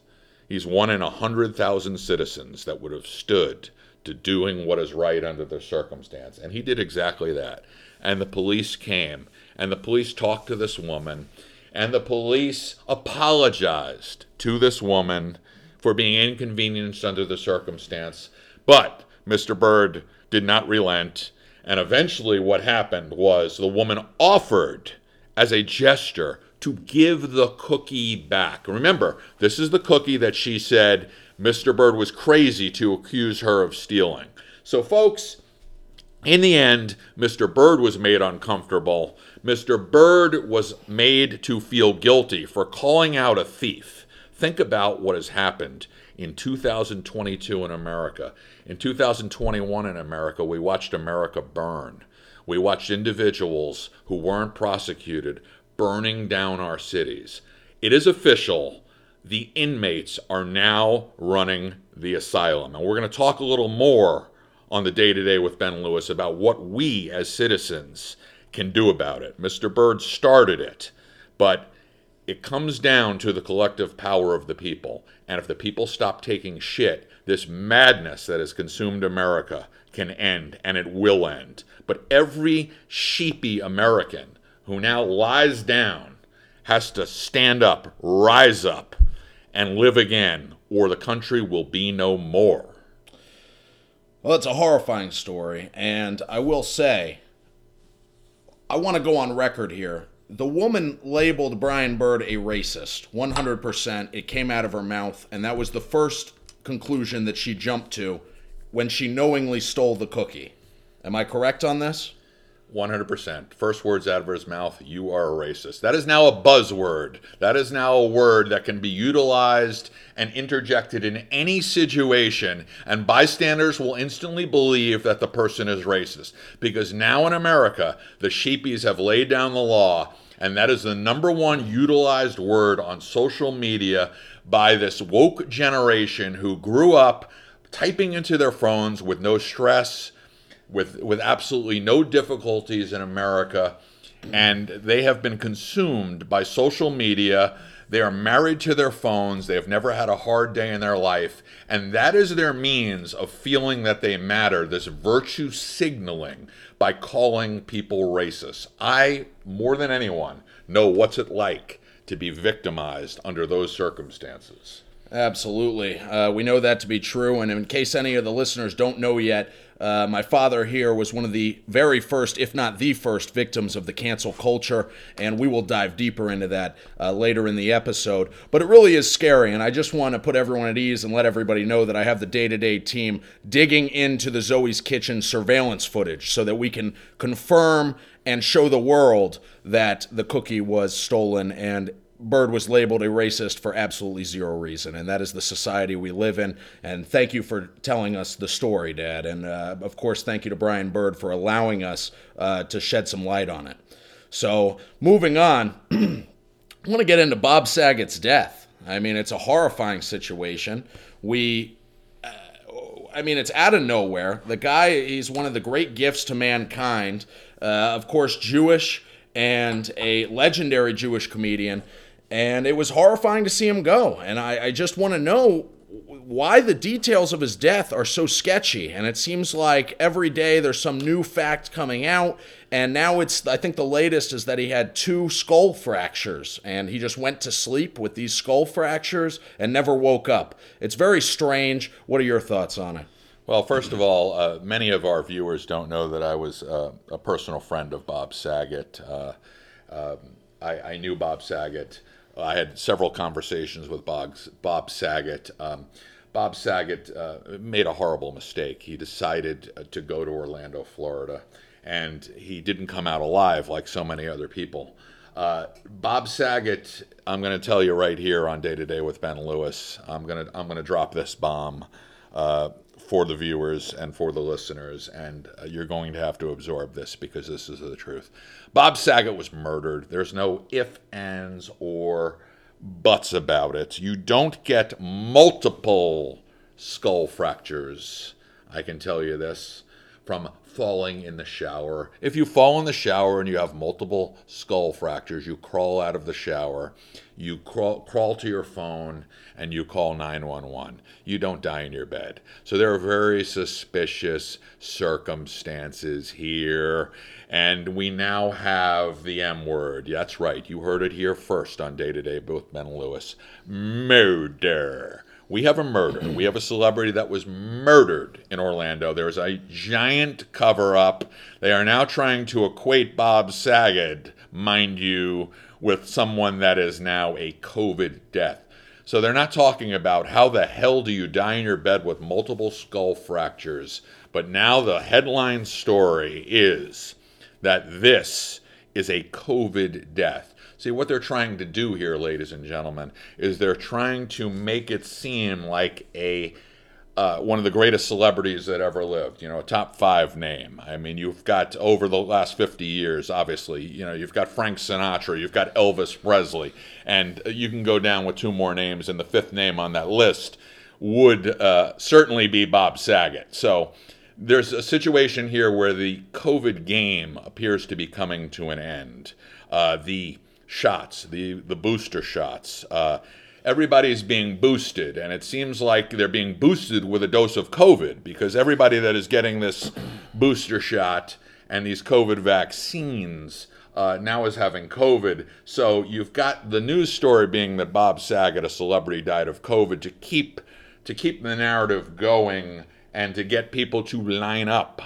He's 0.50 0.68
one 0.68 0.90
in 0.90 1.02
a 1.02 1.10
hundred 1.10 1.56
thousand 1.56 2.00
citizens 2.00 2.66
that 2.66 2.82
would 2.82 2.92
have 2.92 3.08
stood 3.08 3.70
to 4.04 4.14
doing 4.14 4.66
what 4.66 4.80
is 4.80 4.92
right 4.92 5.24
under 5.24 5.46
the 5.46 5.62
circumstance. 5.62 6.38
And 6.38 6.52
he 6.52 6.62
did 6.62 6.78
exactly 6.78 7.32
that. 7.32 7.64
And 8.02 8.20
the 8.20 8.26
police 8.26 8.76
came 8.76 9.30
and 9.56 9.72
the 9.72 9.78
police 9.78 10.14
talked 10.14 10.48
to 10.48 10.58
this 10.58 10.78
woman, 10.78 11.30
and 11.72 11.94
the 11.94 12.02
police 12.02 12.76
apologized 12.86 14.26
to 14.40 14.60
this 14.60 14.82
woman 14.82 15.38
for 15.78 15.94
being 15.94 16.20
inconvenienced 16.20 17.06
under 17.06 17.24
the 17.24 17.38
circumstance. 17.38 18.28
But 18.66 19.06
Mr. 19.26 19.58
Byrd 19.58 20.04
did 20.30 20.44
not 20.44 20.68
relent, 20.68 21.32
and 21.64 21.80
eventually 21.80 22.40
what 22.40 22.64
happened 22.64 23.12
was 23.12 23.58
the 23.58 23.68
woman 23.68 24.06
offered, 24.20 24.94
as 25.36 25.52
a 25.52 25.64
gesture, 25.64 26.40
to 26.60 26.74
give 26.74 27.32
the 27.32 27.50
cookie 27.58 28.16
back. 28.16 28.68
Remember, 28.68 29.18
this 29.40 29.60
is 29.60 29.70
the 29.70 29.80
cookie 29.80 30.18
that 30.18 30.36
she 30.36 30.58
said 30.58 31.10
Mr. 31.40 31.76
Byrd 31.76 31.96
was 31.96 32.12
crazy 32.12 32.72
to 32.72 32.94
accuse 32.94 33.42
her 33.42 33.62
of 33.62 33.76
stealing. 33.76 34.28
So, 34.64 34.82
folks, 34.82 35.38
in 36.26 36.42
the 36.42 36.56
end, 36.56 36.96
Mr. 37.18 37.52
Byrd 37.52 37.80
was 37.80 37.98
made 37.98 38.22
uncomfortable. 38.22 39.18
Mr. 39.46 39.80
Byrd 39.80 40.50
was 40.50 40.74
made 40.88 41.44
to 41.44 41.60
feel 41.62 41.94
guilty 41.94 42.46
for 42.46 42.66
calling 42.66 43.16
out 43.16 43.38
a 43.38 43.46
thief. 43.46 44.06
Think 44.34 44.60
about 44.60 45.00
what 45.00 45.16
has 45.16 45.30
happened 45.30 45.88
in 46.18 46.34
2022 46.34 47.64
in 47.66 47.72
America. 47.72 48.34
In 48.66 48.78
2021 48.78 49.86
in 49.86 49.98
America, 49.98 50.44
we 50.44 50.60
watched 50.60 50.94
America 50.94 51.42
burn. 51.42 52.04
We 52.46 52.58
watched 52.58 52.90
individuals 52.90 53.90
who 54.06 54.16
weren't 54.16 54.56
prosecuted 54.56 55.42
burning 55.76 56.28
down 56.28 56.60
our 56.60 56.80
cities. 56.80 57.42
It 57.82 57.94
is 57.94 58.08
official. 58.08 58.84
The 59.24 59.52
inmates 59.54 60.20
are 60.30 60.46
now 60.46 61.08
running 61.18 61.76
the 61.96 62.14
asylum. 62.14 62.76
And 62.76 62.84
we're 62.84 62.98
going 62.98 63.10
to 63.10 63.18
talk 63.18 63.40
a 63.40 63.46
little 63.46 63.68
more 63.68 64.30
on 64.72 64.84
the 64.84 64.92
day 64.92 65.14
to 65.14 65.24
day 65.24 65.38
with 65.38 65.60
Ben 65.60 65.84
Lewis 65.84 66.10
about 66.10 66.36
what 66.36 66.66
we 66.66 67.12
as 67.12 67.30
citizens 67.30 68.18
can 68.52 68.72
do 68.72 68.90
about 68.90 69.22
it. 69.22 69.40
Mr. 69.40 69.74
Byrd 69.74 70.02
started 70.02 70.60
it, 70.60 70.92
but 71.38 71.72
it 72.28 72.42
comes 72.42 72.78
down 72.78 73.18
to 73.20 73.32
the 73.32 73.42
collective 73.42 73.96
power 73.96 74.36
of 74.36 74.48
the 74.48 74.56
people. 74.56 75.06
And 75.28 75.40
if 75.40 75.48
the 75.48 75.56
people 75.56 75.88
stop 75.88 76.22
taking 76.22 76.60
shit, 76.60 77.10
this 77.26 77.48
madness 77.48 78.26
that 78.26 78.42
has 78.42 78.52
consumed 78.52 79.04
America 79.04 79.68
can 79.94 80.12
end, 80.12 80.60
and 80.64 80.78
it 80.78 80.92
will 80.92 81.26
end. 81.26 81.64
But 81.88 82.06
every 82.12 82.72
sheepy 82.88 83.62
American 83.62 84.38
who 84.66 84.82
now 84.82 85.02
lies 85.02 85.64
down 85.64 86.18
has 86.64 86.92
to 86.92 87.08
stand 87.08 87.64
up, 87.64 87.96
rise 88.02 88.66
up, 88.66 88.98
and 89.54 89.78
live 89.78 89.96
again, 89.96 90.56
or 90.70 90.90
the 90.90 90.98
country 90.98 91.42
will 91.42 91.64
be 91.64 91.94
no 91.94 92.18
more. 92.18 92.76
Well, 94.22 94.36
it's 94.36 94.46
a 94.46 94.56
horrifying 94.56 95.12
story, 95.12 95.70
and 95.74 96.22
I 96.28 96.40
will 96.40 96.64
say, 96.64 97.20
I 98.70 98.76
want 98.76 98.98
to 98.98 99.04
go 99.04 99.16
on 99.16 99.34
record 99.34 99.72
here. 99.72 100.08
The 100.30 100.46
woman 100.46 101.00
labeled 101.04 101.60
Brian 101.60 101.98
Byrd 101.98 102.22
a 102.24 102.36
racist, 102.36 103.08
100%. 103.14 104.10
It 104.12 104.28
came 104.28 104.52
out 104.52 104.66
of 104.66 104.74
her 104.74 104.84
mouth, 104.84 105.26
and 105.32 105.44
that 105.46 105.56
was 105.56 105.72
the 105.72 105.80
first 105.80 106.34
conclusion 106.66 107.24
that 107.26 107.38
she 107.38 107.54
jumped 107.54 107.92
to 107.92 108.20
when 108.72 108.90
she 108.90 109.08
knowingly 109.08 109.62
stole 109.62 109.96
the 109.96 110.06
cookie. 110.06 110.54
Am 111.04 111.16
I 111.16 111.24
correct 111.24 111.64
on 111.64 111.80
this? 111.80 112.14
100%. 112.76 113.54
First 113.54 113.86
words 113.86 114.08
out 114.08 114.22
of 114.22 114.28
his 114.28 114.46
mouth, 114.46 114.82
you 114.84 115.10
are 115.10 115.30
a 115.30 115.48
racist. 115.48 115.80
That 115.80 115.96
is 115.96 116.06
now 116.06 116.28
a 116.28 116.32
buzzword. 116.44 117.20
That 117.40 117.56
is 117.56 117.72
now 117.72 117.96
a 117.96 118.08
word 118.08 118.50
that 118.50 118.66
can 118.66 118.80
be 118.80 118.90
utilized 118.90 119.90
and 120.18 120.34
interjected 120.34 121.06
in 121.06 121.28
any 121.32 121.62
situation, 121.62 122.66
and 122.86 123.08
bystanders 123.08 123.80
will 123.80 123.96
instantly 123.96 124.46
believe 124.46 125.04
that 125.04 125.22
the 125.22 125.28
person 125.28 125.70
is 125.70 125.86
racist. 125.86 126.34
Because 126.60 126.94
now 126.94 127.26
in 127.26 127.34
America, 127.34 127.98
the 128.20 128.28
sheepies 128.28 128.84
have 128.84 129.00
laid 129.00 129.30
down 129.30 129.54
the 129.54 129.60
law, 129.60 130.14
and 130.38 130.58
that 130.58 130.70
is 130.70 130.84
the 130.84 130.96
number 130.96 131.32
one 131.32 131.68
utilized 131.68 132.38
word 132.38 132.82
on 132.82 133.00
social 133.00 133.52
media 133.54 134.12
by 134.46 134.76
this 134.76 135.02
woke 135.02 135.48
generation 135.48 136.36
who 136.36 136.58
grew 136.58 136.94
up 136.94 137.32
typing 137.72 138.14
into 138.14 138.38
their 138.38 138.52
phones 138.52 139.02
with 139.02 139.22
no 139.22 139.38
stress 139.38 140.12
with 140.70 141.02
with 141.02 141.20
absolutely 141.20 141.80
no 141.80 142.04
difficulties 142.04 142.94
in 142.94 143.02
America, 143.02 143.78
and 144.34 144.68
they 144.68 145.04
have 145.04 145.22
been 145.22 145.38
consumed 145.38 146.30
by 146.30 146.44
social 146.44 146.90
media. 146.90 147.58
They 147.90 148.02
are 148.02 148.12
married 148.12 148.60
to 148.62 148.76
their 148.76 148.92
phones. 148.92 149.48
They 149.48 149.56
have 149.56 149.70
never 149.70 149.94
had 149.94 150.10
a 150.10 150.18
hard 150.18 150.52
day 150.52 150.74
in 150.74 150.82
their 150.82 150.98
life. 150.98 151.42
And 151.70 151.94
that 151.94 152.16
is 152.16 152.36
their 152.36 152.52
means 152.52 153.14
of 153.14 153.30
feeling 153.30 153.84
that 153.84 154.02
they 154.02 154.18
matter, 154.18 154.68
this 154.68 154.88
virtue 154.88 155.52
signaling 155.52 156.50
by 156.78 156.92
calling 156.92 157.62
people 157.62 158.14
racist. 158.14 158.68
I, 158.80 159.28
more 159.46 159.78
than 159.78 159.90
anyone, 159.90 160.44
know 160.68 160.88
what's 160.88 161.18
it 161.18 161.32
like 161.32 161.80
to 162.08 162.18
be 162.18 162.30
victimized 162.30 163.22
under 163.24 163.48
those 163.48 163.72
circumstances. 163.72 164.84
Absolutely. 165.10 166.00
Uh, 166.00 166.32
we 166.32 166.44
know 166.44 166.60
that 166.60 166.82
to 166.82 166.88
be 166.88 167.00
true. 167.00 167.40
And 167.40 167.50
in 167.50 167.66
case 167.66 167.96
any 167.96 168.16
of 168.16 168.26
the 168.26 168.32
listeners 168.32 168.74
don't 168.74 169.00
know 169.00 169.18
yet, 169.18 169.50
uh, 169.80 170.08
my 170.10 170.22
father 170.22 170.66
here 170.66 170.94
was 170.94 171.14
one 171.14 171.26
of 171.26 171.32
the 171.32 171.60
very 171.68 172.00
first, 172.00 172.38
if 172.38 172.56
not 172.56 172.80
the 172.80 172.94
first, 172.94 173.34
victims 173.34 173.76
of 173.76 173.86
the 173.86 173.94
cancel 173.94 174.34
culture, 174.34 174.90
and 175.18 175.38
we 175.38 175.48
will 175.48 175.62
dive 175.62 175.96
deeper 175.96 176.32
into 176.32 176.48
that 176.48 176.76
uh, 177.00 177.12
later 177.12 177.48
in 177.48 177.56
the 177.56 177.72
episode. 177.72 178.30
But 178.52 178.62
it 178.62 178.66
really 178.66 178.96
is 178.96 179.12
scary, 179.12 179.54
and 179.54 179.62
I 179.62 179.70
just 179.70 179.94
want 179.94 180.14
to 180.14 180.20
put 180.20 180.36
everyone 180.36 180.70
at 180.70 180.78
ease 180.78 181.04
and 181.04 181.14
let 181.14 181.26
everybody 181.26 181.64
know 181.64 181.86
that 181.86 181.96
I 181.96 182.04
have 182.04 182.20
the 182.20 182.26
day 182.26 182.48
to 182.48 182.58
day 182.58 182.80
team 182.80 183.22
digging 183.48 183.88
into 183.90 184.32
the 184.32 184.42
Zoe's 184.42 184.82
Kitchen 184.82 185.22
surveillance 185.22 185.86
footage 185.86 186.32
so 186.32 186.44
that 186.44 186.56
we 186.56 186.70
can 186.70 186.96
confirm 187.18 187.96
and 188.26 188.44
show 188.44 188.68
the 188.68 188.80
world 188.80 189.40
that 189.64 190.08
the 190.12 190.24
cookie 190.24 190.62
was 190.62 190.96
stolen 190.96 191.52
and 191.52 191.92
Byrd 192.20 192.52
was 192.52 192.68
labeled 192.68 193.04
a 193.04 193.08
racist 193.08 193.60
for 193.60 193.76
absolutely 193.76 194.24
zero 194.24 194.58
reason, 194.58 194.96
and 194.96 195.08
that 195.08 195.22
is 195.22 195.34
the 195.34 195.42
society 195.42 195.96
we 195.96 196.12
live 196.12 196.40
in. 196.40 196.58
And 196.84 197.06
thank 197.06 197.34
you 197.34 197.44
for 197.44 197.68
telling 197.82 198.16
us 198.16 198.36
the 198.36 198.48
story, 198.48 198.94
Dad. 198.94 199.26
And 199.26 199.46
uh, 199.46 199.76
of 199.82 199.96
course, 199.96 200.24
thank 200.24 200.44
you 200.46 200.50
to 200.50 200.56
Brian 200.56 200.90
Byrd 200.90 201.18
for 201.18 201.32
allowing 201.32 201.84
us 201.84 202.12
uh, 202.38 202.64
to 202.66 202.80
shed 202.80 203.08
some 203.08 203.24
light 203.24 203.50
on 203.50 203.68
it. 203.68 203.78
So, 204.30 204.78
moving 205.00 205.38
on, 205.38 205.76
I 205.92 206.26
want 206.88 207.00
to 207.00 207.06
get 207.06 207.20
into 207.20 207.36
Bob 207.36 207.68
Saget's 207.68 208.20
death. 208.20 208.68
I 208.88 209.00
mean, 209.00 209.16
it's 209.16 209.32
a 209.32 209.38
horrifying 209.38 210.02
situation. 210.02 210.86
We 211.22 211.78
uh, 212.24 212.32
I 213.14 213.22
mean, 213.22 213.38
it's 213.38 213.52
out 213.52 213.74
of 213.74 213.84
nowhere. 213.84 214.42
The 214.48 214.58
guy, 214.58 215.06
he's 215.06 215.30
one 215.30 215.46
of 215.46 215.54
the 215.54 215.60
great 215.60 215.96
gifts 215.96 216.24
to 216.26 216.36
mankind. 216.36 217.26
Uh, 217.62 217.66
of 217.66 218.08
course, 218.08 218.38
Jewish 218.38 219.04
and 219.36 219.92
a 219.98 220.26
legendary 220.28 220.94
Jewish 220.94 221.28
comedian 221.28 221.84
and 222.30 222.68
it 222.68 222.76
was 222.76 222.90
horrifying 222.90 223.44
to 223.44 223.50
see 223.50 223.68
him 223.68 223.84
go. 223.84 224.20
And 224.20 224.40
I, 224.40 224.66
I 224.66 224.72
just 224.72 224.98
want 224.98 225.14
to 225.14 225.20
know 225.20 225.70
why 226.08 226.60
the 226.60 226.74
details 226.74 227.32
of 227.32 227.40
his 227.40 227.56
death 227.56 227.94
are 227.94 228.04
so 228.04 228.26
sketchy. 228.26 228.92
And 228.92 229.06
it 229.06 229.16
seems 229.16 229.54
like 229.54 229.96
every 229.98 230.30
day 230.30 230.60
there's 230.60 230.82
some 230.82 230.98
new 230.98 231.24
fact 231.24 231.72
coming 231.72 232.06
out. 232.06 232.38
And 232.70 232.94
now 232.94 233.22
it's, 233.22 233.48
I 233.48 233.56
think 233.56 233.78
the 233.78 233.86
latest 233.86 234.34
is 234.34 234.44
that 234.44 234.60
he 234.60 234.70
had 234.70 234.94
two 234.94 235.30
skull 235.30 235.74
fractures 235.74 236.60
and 236.66 236.90
he 236.90 237.00
just 237.00 237.18
went 237.18 237.40
to 237.42 237.52
sleep 237.52 237.98
with 237.98 238.16
these 238.16 238.34
skull 238.34 238.66
fractures 238.66 239.40
and 239.58 239.72
never 239.72 239.96
woke 239.96 240.28
up. 240.28 240.56
It's 240.82 240.96
very 240.96 241.22
strange. 241.22 241.92
What 242.08 242.20
are 242.20 242.26
your 242.26 242.42
thoughts 242.42 242.78
on 242.78 242.98
it? 242.98 243.06
Well, 243.46 243.64
first 243.64 243.94
of 243.94 244.02
all, 244.02 244.34
uh, 244.34 244.60
many 244.62 244.90
of 244.90 245.06
our 245.06 245.24
viewers 245.24 245.66
don't 245.66 245.88
know 245.88 246.10
that 246.10 246.22
I 246.22 246.36
was 246.36 246.64
uh, 246.64 246.92
a 247.10 247.18
personal 247.18 247.62
friend 247.62 247.94
of 247.94 248.06
Bob 248.06 248.34
Saget. 248.34 249.00
Uh, 249.00 249.32
um, 249.90 250.18
I, 250.62 250.80
I, 250.82 250.98
knew 250.98 251.16
Bob 251.16 251.42
Saget. 251.42 252.02
I 252.38 252.56
had 252.56 252.78
several 252.78 253.10
conversations 253.10 253.90
with 253.90 254.06
Bob, 254.06 254.36
Bob 254.62 254.90
Saget. 254.90 255.52
Um, 255.60 255.88
Bob 256.34 256.56
Saget 256.56 257.10
uh, 257.16 257.38
made 257.60 257.88
a 257.88 257.94
horrible 257.94 258.32
mistake. 258.32 258.84
He 258.84 258.98
decided 258.98 259.72
uh, 259.76 259.84
to 259.92 260.02
go 260.02 260.24
to 260.24 260.32
Orlando, 260.32 260.84
Florida, 260.84 261.42
and 261.84 262.24
he 262.36 262.62
didn't 262.62 262.88
come 262.88 263.08
out 263.08 263.22
alive 263.22 263.70
like 263.70 263.88
so 263.88 264.04
many 264.04 264.28
other 264.28 264.48
people. 264.48 264.96
Uh, 265.36 265.68
Bob 265.88 266.28
Saget, 266.28 267.04
I'm 267.26 267.42
going 267.42 267.60
to 267.60 267.66
tell 267.66 267.84
you 267.84 267.94
right 267.94 268.18
here 268.18 268.50
on 268.50 268.60
Day 268.62 268.76
to 268.76 268.86
Day 268.86 269.02
with 269.02 269.22
Ben 269.22 269.40
Lewis. 269.40 270.00
I'm 270.08 270.26
going 270.26 270.46
to 270.46 270.52
I'm 270.58 270.68
going 270.68 270.78
to 270.78 270.84
drop 270.84 271.14
this 271.14 271.36
bomb 271.36 271.86
uh, 272.34 272.70
for 273.08 273.24
the 273.24 273.38
viewers 273.38 273.94
and 273.94 274.14
for 274.14 274.34
the 274.34 274.42
listeners, 274.42 275.08
and 275.08 275.48
uh, 275.62 275.66
you're 275.66 275.86
going 275.86 276.12
to 276.12 276.20
have 276.20 276.38
to 276.38 276.50
absorb 276.50 276.94
this 276.94 277.16
because 277.16 277.48
this 277.48 277.70
is 277.70 277.80
the 277.80 277.96
truth. 277.96 278.30
Bob 278.74 278.98
Saget 278.98 279.38
was 279.38 279.54
murdered. 279.54 280.08
There's 280.10 280.34
no 280.34 280.66
if, 280.72 281.00
ands, 281.14 281.72
or 281.80 282.38
buts 282.82 283.32
about 283.32 283.78
it. 283.78 283.98
You 283.98 284.18
don't 284.18 284.62
get 284.66 285.00
multiple 285.00 286.44
skull 286.76 287.28
fractures. 287.28 288.34
I 288.70 288.82
can 288.82 289.00
tell 289.00 289.24
you 289.24 289.38
this 289.38 289.84
from 290.26 290.50
falling 290.66 291.22
in 291.22 291.38
the 291.38 291.46
shower. 291.46 292.12
If 292.20 292.36
you 292.36 292.44
fall 292.44 292.78
in 292.78 292.86
the 292.86 292.92
shower 292.92 293.40
and 293.40 293.48
you 293.48 293.58
have 293.58 293.74
multiple 293.74 294.38
skull 294.48 294.92
fractures, 294.92 295.48
you 295.48 295.56
crawl 295.56 296.02
out 296.02 296.16
of 296.16 296.26
the 296.26 296.34
shower, 296.34 296.94
you 297.38 297.58
crawl, 297.58 298.02
crawl 298.02 298.36
to 298.36 298.48
your 298.48 298.64
phone, 298.64 299.26
and 299.56 299.72
you 299.72 299.86
call 299.86 300.16
911. 300.16 301.02
You 301.24 301.38
don't 301.38 301.62
die 301.62 301.84
in 301.84 301.94
your 301.94 302.08
bed. 302.08 302.42
So 302.64 302.78
there 302.78 302.94
are 302.94 303.00
very 303.00 303.44
suspicious 303.44 304.58
circumstances 304.80 306.32
here. 306.32 307.12
And 307.50 307.90
we 307.90 308.10
now 308.10 308.52
have 308.52 309.24
the 309.24 309.42
M 309.42 309.66
word. 309.66 310.10
That's 310.12 310.40
right. 310.40 310.68
You 310.68 310.82
heard 310.82 311.04
it 311.04 311.14
here 311.14 311.36
first 311.36 311.80
on 311.80 311.96
Day 311.96 312.12
to 312.12 312.22
Day 312.22 312.40
with 312.40 312.74
Ben 312.74 312.90
Lewis. 312.90 313.36
Murder 313.66 315.24
we 315.50 315.64
have 315.64 315.80
a 315.80 315.84
murder. 315.84 316.30
We 316.30 316.44
have 316.44 316.58
a 316.58 316.62
celebrity 316.62 317.12
that 317.12 317.30
was 317.30 317.46
murdered 317.46 318.44
in 318.52 318.60
Orlando. 318.60 319.14
There's 319.14 319.38
a 319.38 319.58
giant 319.70 320.52
cover 320.52 320.98
up. 320.98 321.32
They 321.62 321.72
are 321.72 321.86
now 321.86 322.04
trying 322.04 322.46
to 322.48 322.66
equate 322.66 323.16
Bob 323.16 323.54
Saget, 323.54 324.34
mind 324.52 325.00
you, 325.00 325.50
with 325.80 326.08
someone 326.08 326.60
that 326.60 326.78
is 326.78 327.00
now 327.00 327.36
a 327.38 327.54
COVID 327.54 328.20
death. 328.32 328.62
So 329.06 329.22
they're 329.22 329.32
not 329.32 329.52
talking 329.52 329.94
about 329.94 330.28
how 330.28 330.50
the 330.50 330.66
hell 330.66 331.02
do 331.02 331.12
you 331.12 331.28
die 331.28 331.56
in 331.56 331.66
your 331.66 331.78
bed 331.78 332.04
with 332.04 332.20
multiple 332.20 332.72
skull 332.72 333.16
fractures. 333.16 334.02
But 334.32 334.50
now 334.50 334.82
the 334.82 335.00
headline 335.00 335.66
story 335.66 336.44
is 336.48 337.16
that 337.62 338.02
this 338.02 338.60
is 338.94 339.10
a 339.10 339.24
COVID 339.24 340.14
death. 340.14 340.54
See, 340.78 340.92
what 340.92 341.08
they're 341.08 341.20
trying 341.20 341.58
to 341.58 341.66
do 341.66 341.94
here, 341.94 342.18
ladies 342.18 342.52
and 342.52 342.66
gentlemen, 342.66 343.12
is 343.38 343.58
they're 343.58 343.76
trying 343.76 344.28
to 344.30 344.50
make 344.50 344.92
it 344.92 345.06
seem 345.06 345.64
like 345.64 346.08
a 346.14 346.54
uh, 347.18 347.40
one 347.40 347.58
of 347.58 347.64
the 347.64 347.72
greatest 347.72 348.08
celebrities 348.08 348.68
that 348.68 348.80
ever 348.80 349.04
lived, 349.04 349.42
you 349.42 349.50
know, 349.50 349.60
a 349.60 349.64
top 349.64 349.96
five 349.96 350.38
name. 350.38 350.80
I 350.86 350.98
mean, 350.98 351.18
you've 351.18 351.44
got 351.44 351.76
over 351.78 352.08
the 352.08 352.20
last 352.20 352.56
50 352.56 352.86
years, 352.86 353.32
obviously, 353.32 353.84
you 353.84 354.06
know, 354.06 354.14
you've 354.14 354.36
got 354.36 354.48
Frank 354.48 354.78
Sinatra, 354.78 355.40
you've 355.40 355.52
got 355.52 355.74
Elvis 355.74 356.22
Presley, 356.22 356.76
and 357.08 357.42
you 357.48 357.70
can 357.70 357.82
go 357.82 357.98
down 357.98 358.24
with 358.24 358.36
two 358.36 358.52
more 358.52 358.76
names, 358.76 359.10
and 359.10 359.20
the 359.20 359.24
fifth 359.24 359.52
name 359.52 359.80
on 359.80 359.94
that 359.94 360.08
list 360.08 360.60
would 361.00 361.60
uh, 361.60 361.98
certainly 361.98 362.46
be 362.46 362.66
Bob 362.66 363.00
Saget. 363.00 363.48
So 363.50 363.94
there's 364.38 364.72
a 364.72 364.84
situation 364.84 365.50
here 365.50 365.76
where 365.76 365.94
the 365.94 366.22
COVID 366.34 366.86
game 366.86 367.40
appears 367.44 367.88
to 367.88 367.96
be 367.96 368.06
coming 368.06 368.52
to 368.52 368.70
an 368.70 368.78
end. 368.78 369.34
Uh, 369.72 369.98
the 369.98 370.38
shots, 370.68 371.24
the, 371.24 371.54
the 371.54 371.76
booster 371.76 372.22
shots. 372.22 372.86
Everybody's 373.68 374.24
being 374.24 374.62
boosted, 374.62 375.18
and 375.18 375.34
it 375.34 375.44
seems 375.44 375.82
like 375.82 376.12
they're 376.12 376.30
being 376.30 376.54
boosted 376.54 377.04
with 377.04 377.22
a 377.22 377.28
dose 377.28 377.58
of 377.58 377.70
COVID 377.70 378.24
because 378.24 378.56
everybody 378.56 378.98
that 378.98 379.14
is 379.14 379.28
getting 379.28 379.60
this 379.60 379.92
booster 380.34 380.80
shot 380.80 381.36
and 381.68 381.86
these 381.86 382.02
COVID 382.02 382.38
vaccines 382.38 383.68
uh, 383.94 384.20
now 384.22 384.46
is 384.46 384.56
having 384.56 384.88
COVID. 384.88 385.46
So 385.66 386.04
you've 386.04 386.32
got 386.32 386.70
the 386.70 386.80
news 386.80 387.12
story 387.12 387.46
being 387.46 387.76
that 387.76 387.92
Bob 387.92 388.22
Saget, 388.22 388.64
a 388.64 388.70
celebrity, 388.70 389.22
died 389.22 389.50
of 389.50 389.62
COVID 389.64 390.00
to 390.00 390.12
keep 390.12 390.62
to 391.04 391.14
keep 391.14 391.44
the 391.44 391.58
narrative 391.58 392.16
going 392.16 392.86
and 393.14 393.36
to 393.36 393.44
get 393.44 393.74
people 393.74 394.02
to 394.04 394.22
line 394.22 394.70
up 394.70 395.02